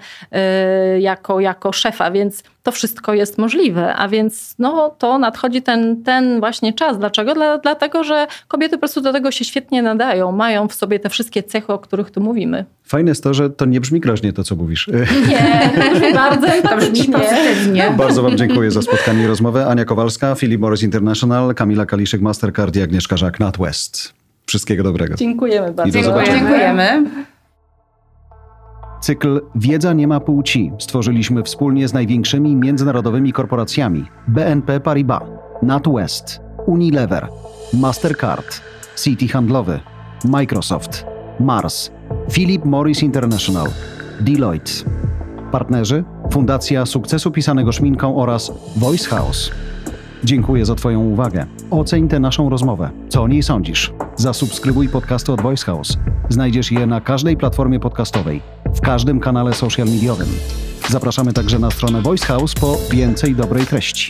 jako, 0.99 1.39
jako 1.39 1.71
szefa, 1.71 2.11
więc 2.11 2.43
to 2.63 2.71
wszystko 2.71 3.13
jest 3.13 3.37
możliwe. 3.37 3.95
A 3.95 4.07
więc 4.07 4.55
no, 4.59 4.95
to 4.97 5.17
nadchodzi 5.17 5.61
ten, 5.61 6.03
ten 6.03 6.39
właśnie 6.39 6.73
czas. 6.73 6.99
Dlaczego? 6.99 7.33
Dla, 7.33 7.57
dlatego, 7.57 8.03
że 8.03 8.27
kobiety 8.47 8.75
po 8.75 8.79
prostu 8.79 9.01
do 9.01 9.13
tego 9.13 9.31
się 9.31 9.45
świetnie 9.45 9.81
nadają. 9.81 10.31
Mają 10.31 10.67
w 10.67 10.73
sobie 10.73 10.99
te 10.99 11.09
wszystkie 11.09 11.43
cechy, 11.43 11.73
o 11.73 11.79
których 11.79 12.11
tu 12.11 12.21
mówimy. 12.21 12.65
Fajne 12.83 13.11
jest 13.11 13.23
to, 13.23 13.33
że 13.33 13.49
to 13.49 13.65
nie 13.65 13.81
brzmi 13.81 13.99
groźnie 13.99 14.33
to, 14.33 14.43
co 14.43 14.55
mówisz. 14.55 14.87
Nie, 15.29 15.71
brzmi 15.93 16.13
bardzo 16.13 16.47
to 16.69 16.77
brzmi 16.77 17.13
pozytywnie. 17.13 17.93
Bardzo 17.97 18.23
wam 18.23 18.37
dziękuję 18.37 18.71
za 18.71 18.81
spotkanie 18.81 19.23
i 19.23 19.27
rozmowę. 19.27 19.67
Ania 19.67 19.85
Kowalska, 19.85 20.35
Philip 20.35 20.61
Morris 20.61 20.83
International, 20.83 21.55
Kamila 21.55 21.85
Kaliszyk, 21.85 22.21
Mastercard 22.21 22.75
i 22.75 22.81
Agnieszka 22.81 23.17
Żak, 23.17 23.39
NatWest. 23.39 24.13
Wszystkiego 24.45 24.83
dobrego. 24.83 25.15
Dziękujemy 25.15 25.71
bardzo. 25.73 25.99
Dziękujemy. 26.25 27.03
Cykl 29.01 29.41
Wiedza 29.55 29.93
nie 29.93 30.07
ma 30.07 30.19
płci 30.19 30.71
stworzyliśmy 30.79 31.43
wspólnie 31.43 31.87
z 31.87 31.93
największymi 31.93 32.55
międzynarodowymi 32.55 33.33
korporacjami 33.33 34.05
BNP 34.27 34.79
Paribas, 34.79 35.23
NatWest, 35.61 36.41
Unilever, 36.65 37.27
Mastercard, 37.73 38.61
City 39.03 39.27
Handlowy, 39.27 39.79
Microsoft, 40.25 41.05
Mars, 41.39 41.91
Philip 42.31 42.65
Morris 42.65 43.03
International, 43.03 43.67
Deloitte. 44.19 44.71
Partnerzy 45.51 46.03
Fundacja 46.31 46.85
Sukcesu 46.85 47.31
Pisanego 47.31 47.71
Szminką 47.71 48.17
oraz 48.17 48.51
Voice 48.77 49.09
House. 49.09 49.51
Dziękuję 50.23 50.65
za 50.65 50.75
Twoją 50.75 50.99
uwagę. 50.99 51.45
Oceń 51.71 52.07
tę 52.07 52.19
naszą 52.19 52.49
rozmowę. 52.49 52.89
Co 53.09 53.23
o 53.23 53.27
niej 53.27 53.43
sądzisz? 53.43 53.93
Zasubskrybuj 54.15 54.89
podcasty 54.89 55.31
od 55.31 55.41
Voice 55.41 55.65
House. 55.65 55.97
Znajdziesz 56.29 56.71
je 56.71 56.87
na 56.87 57.01
każdej 57.01 57.37
platformie 57.37 57.79
podcastowej, 57.79 58.41
w 58.75 58.81
każdym 58.81 59.19
kanale 59.19 59.53
social 59.53 59.87
mediowym. 59.87 60.29
Zapraszamy 60.89 61.33
także 61.33 61.59
na 61.59 61.71
stronę 61.71 62.01
Voice 62.01 62.25
House 62.25 62.53
po 62.53 62.77
więcej 62.91 63.35
dobrej 63.35 63.65
treści. 63.65 64.09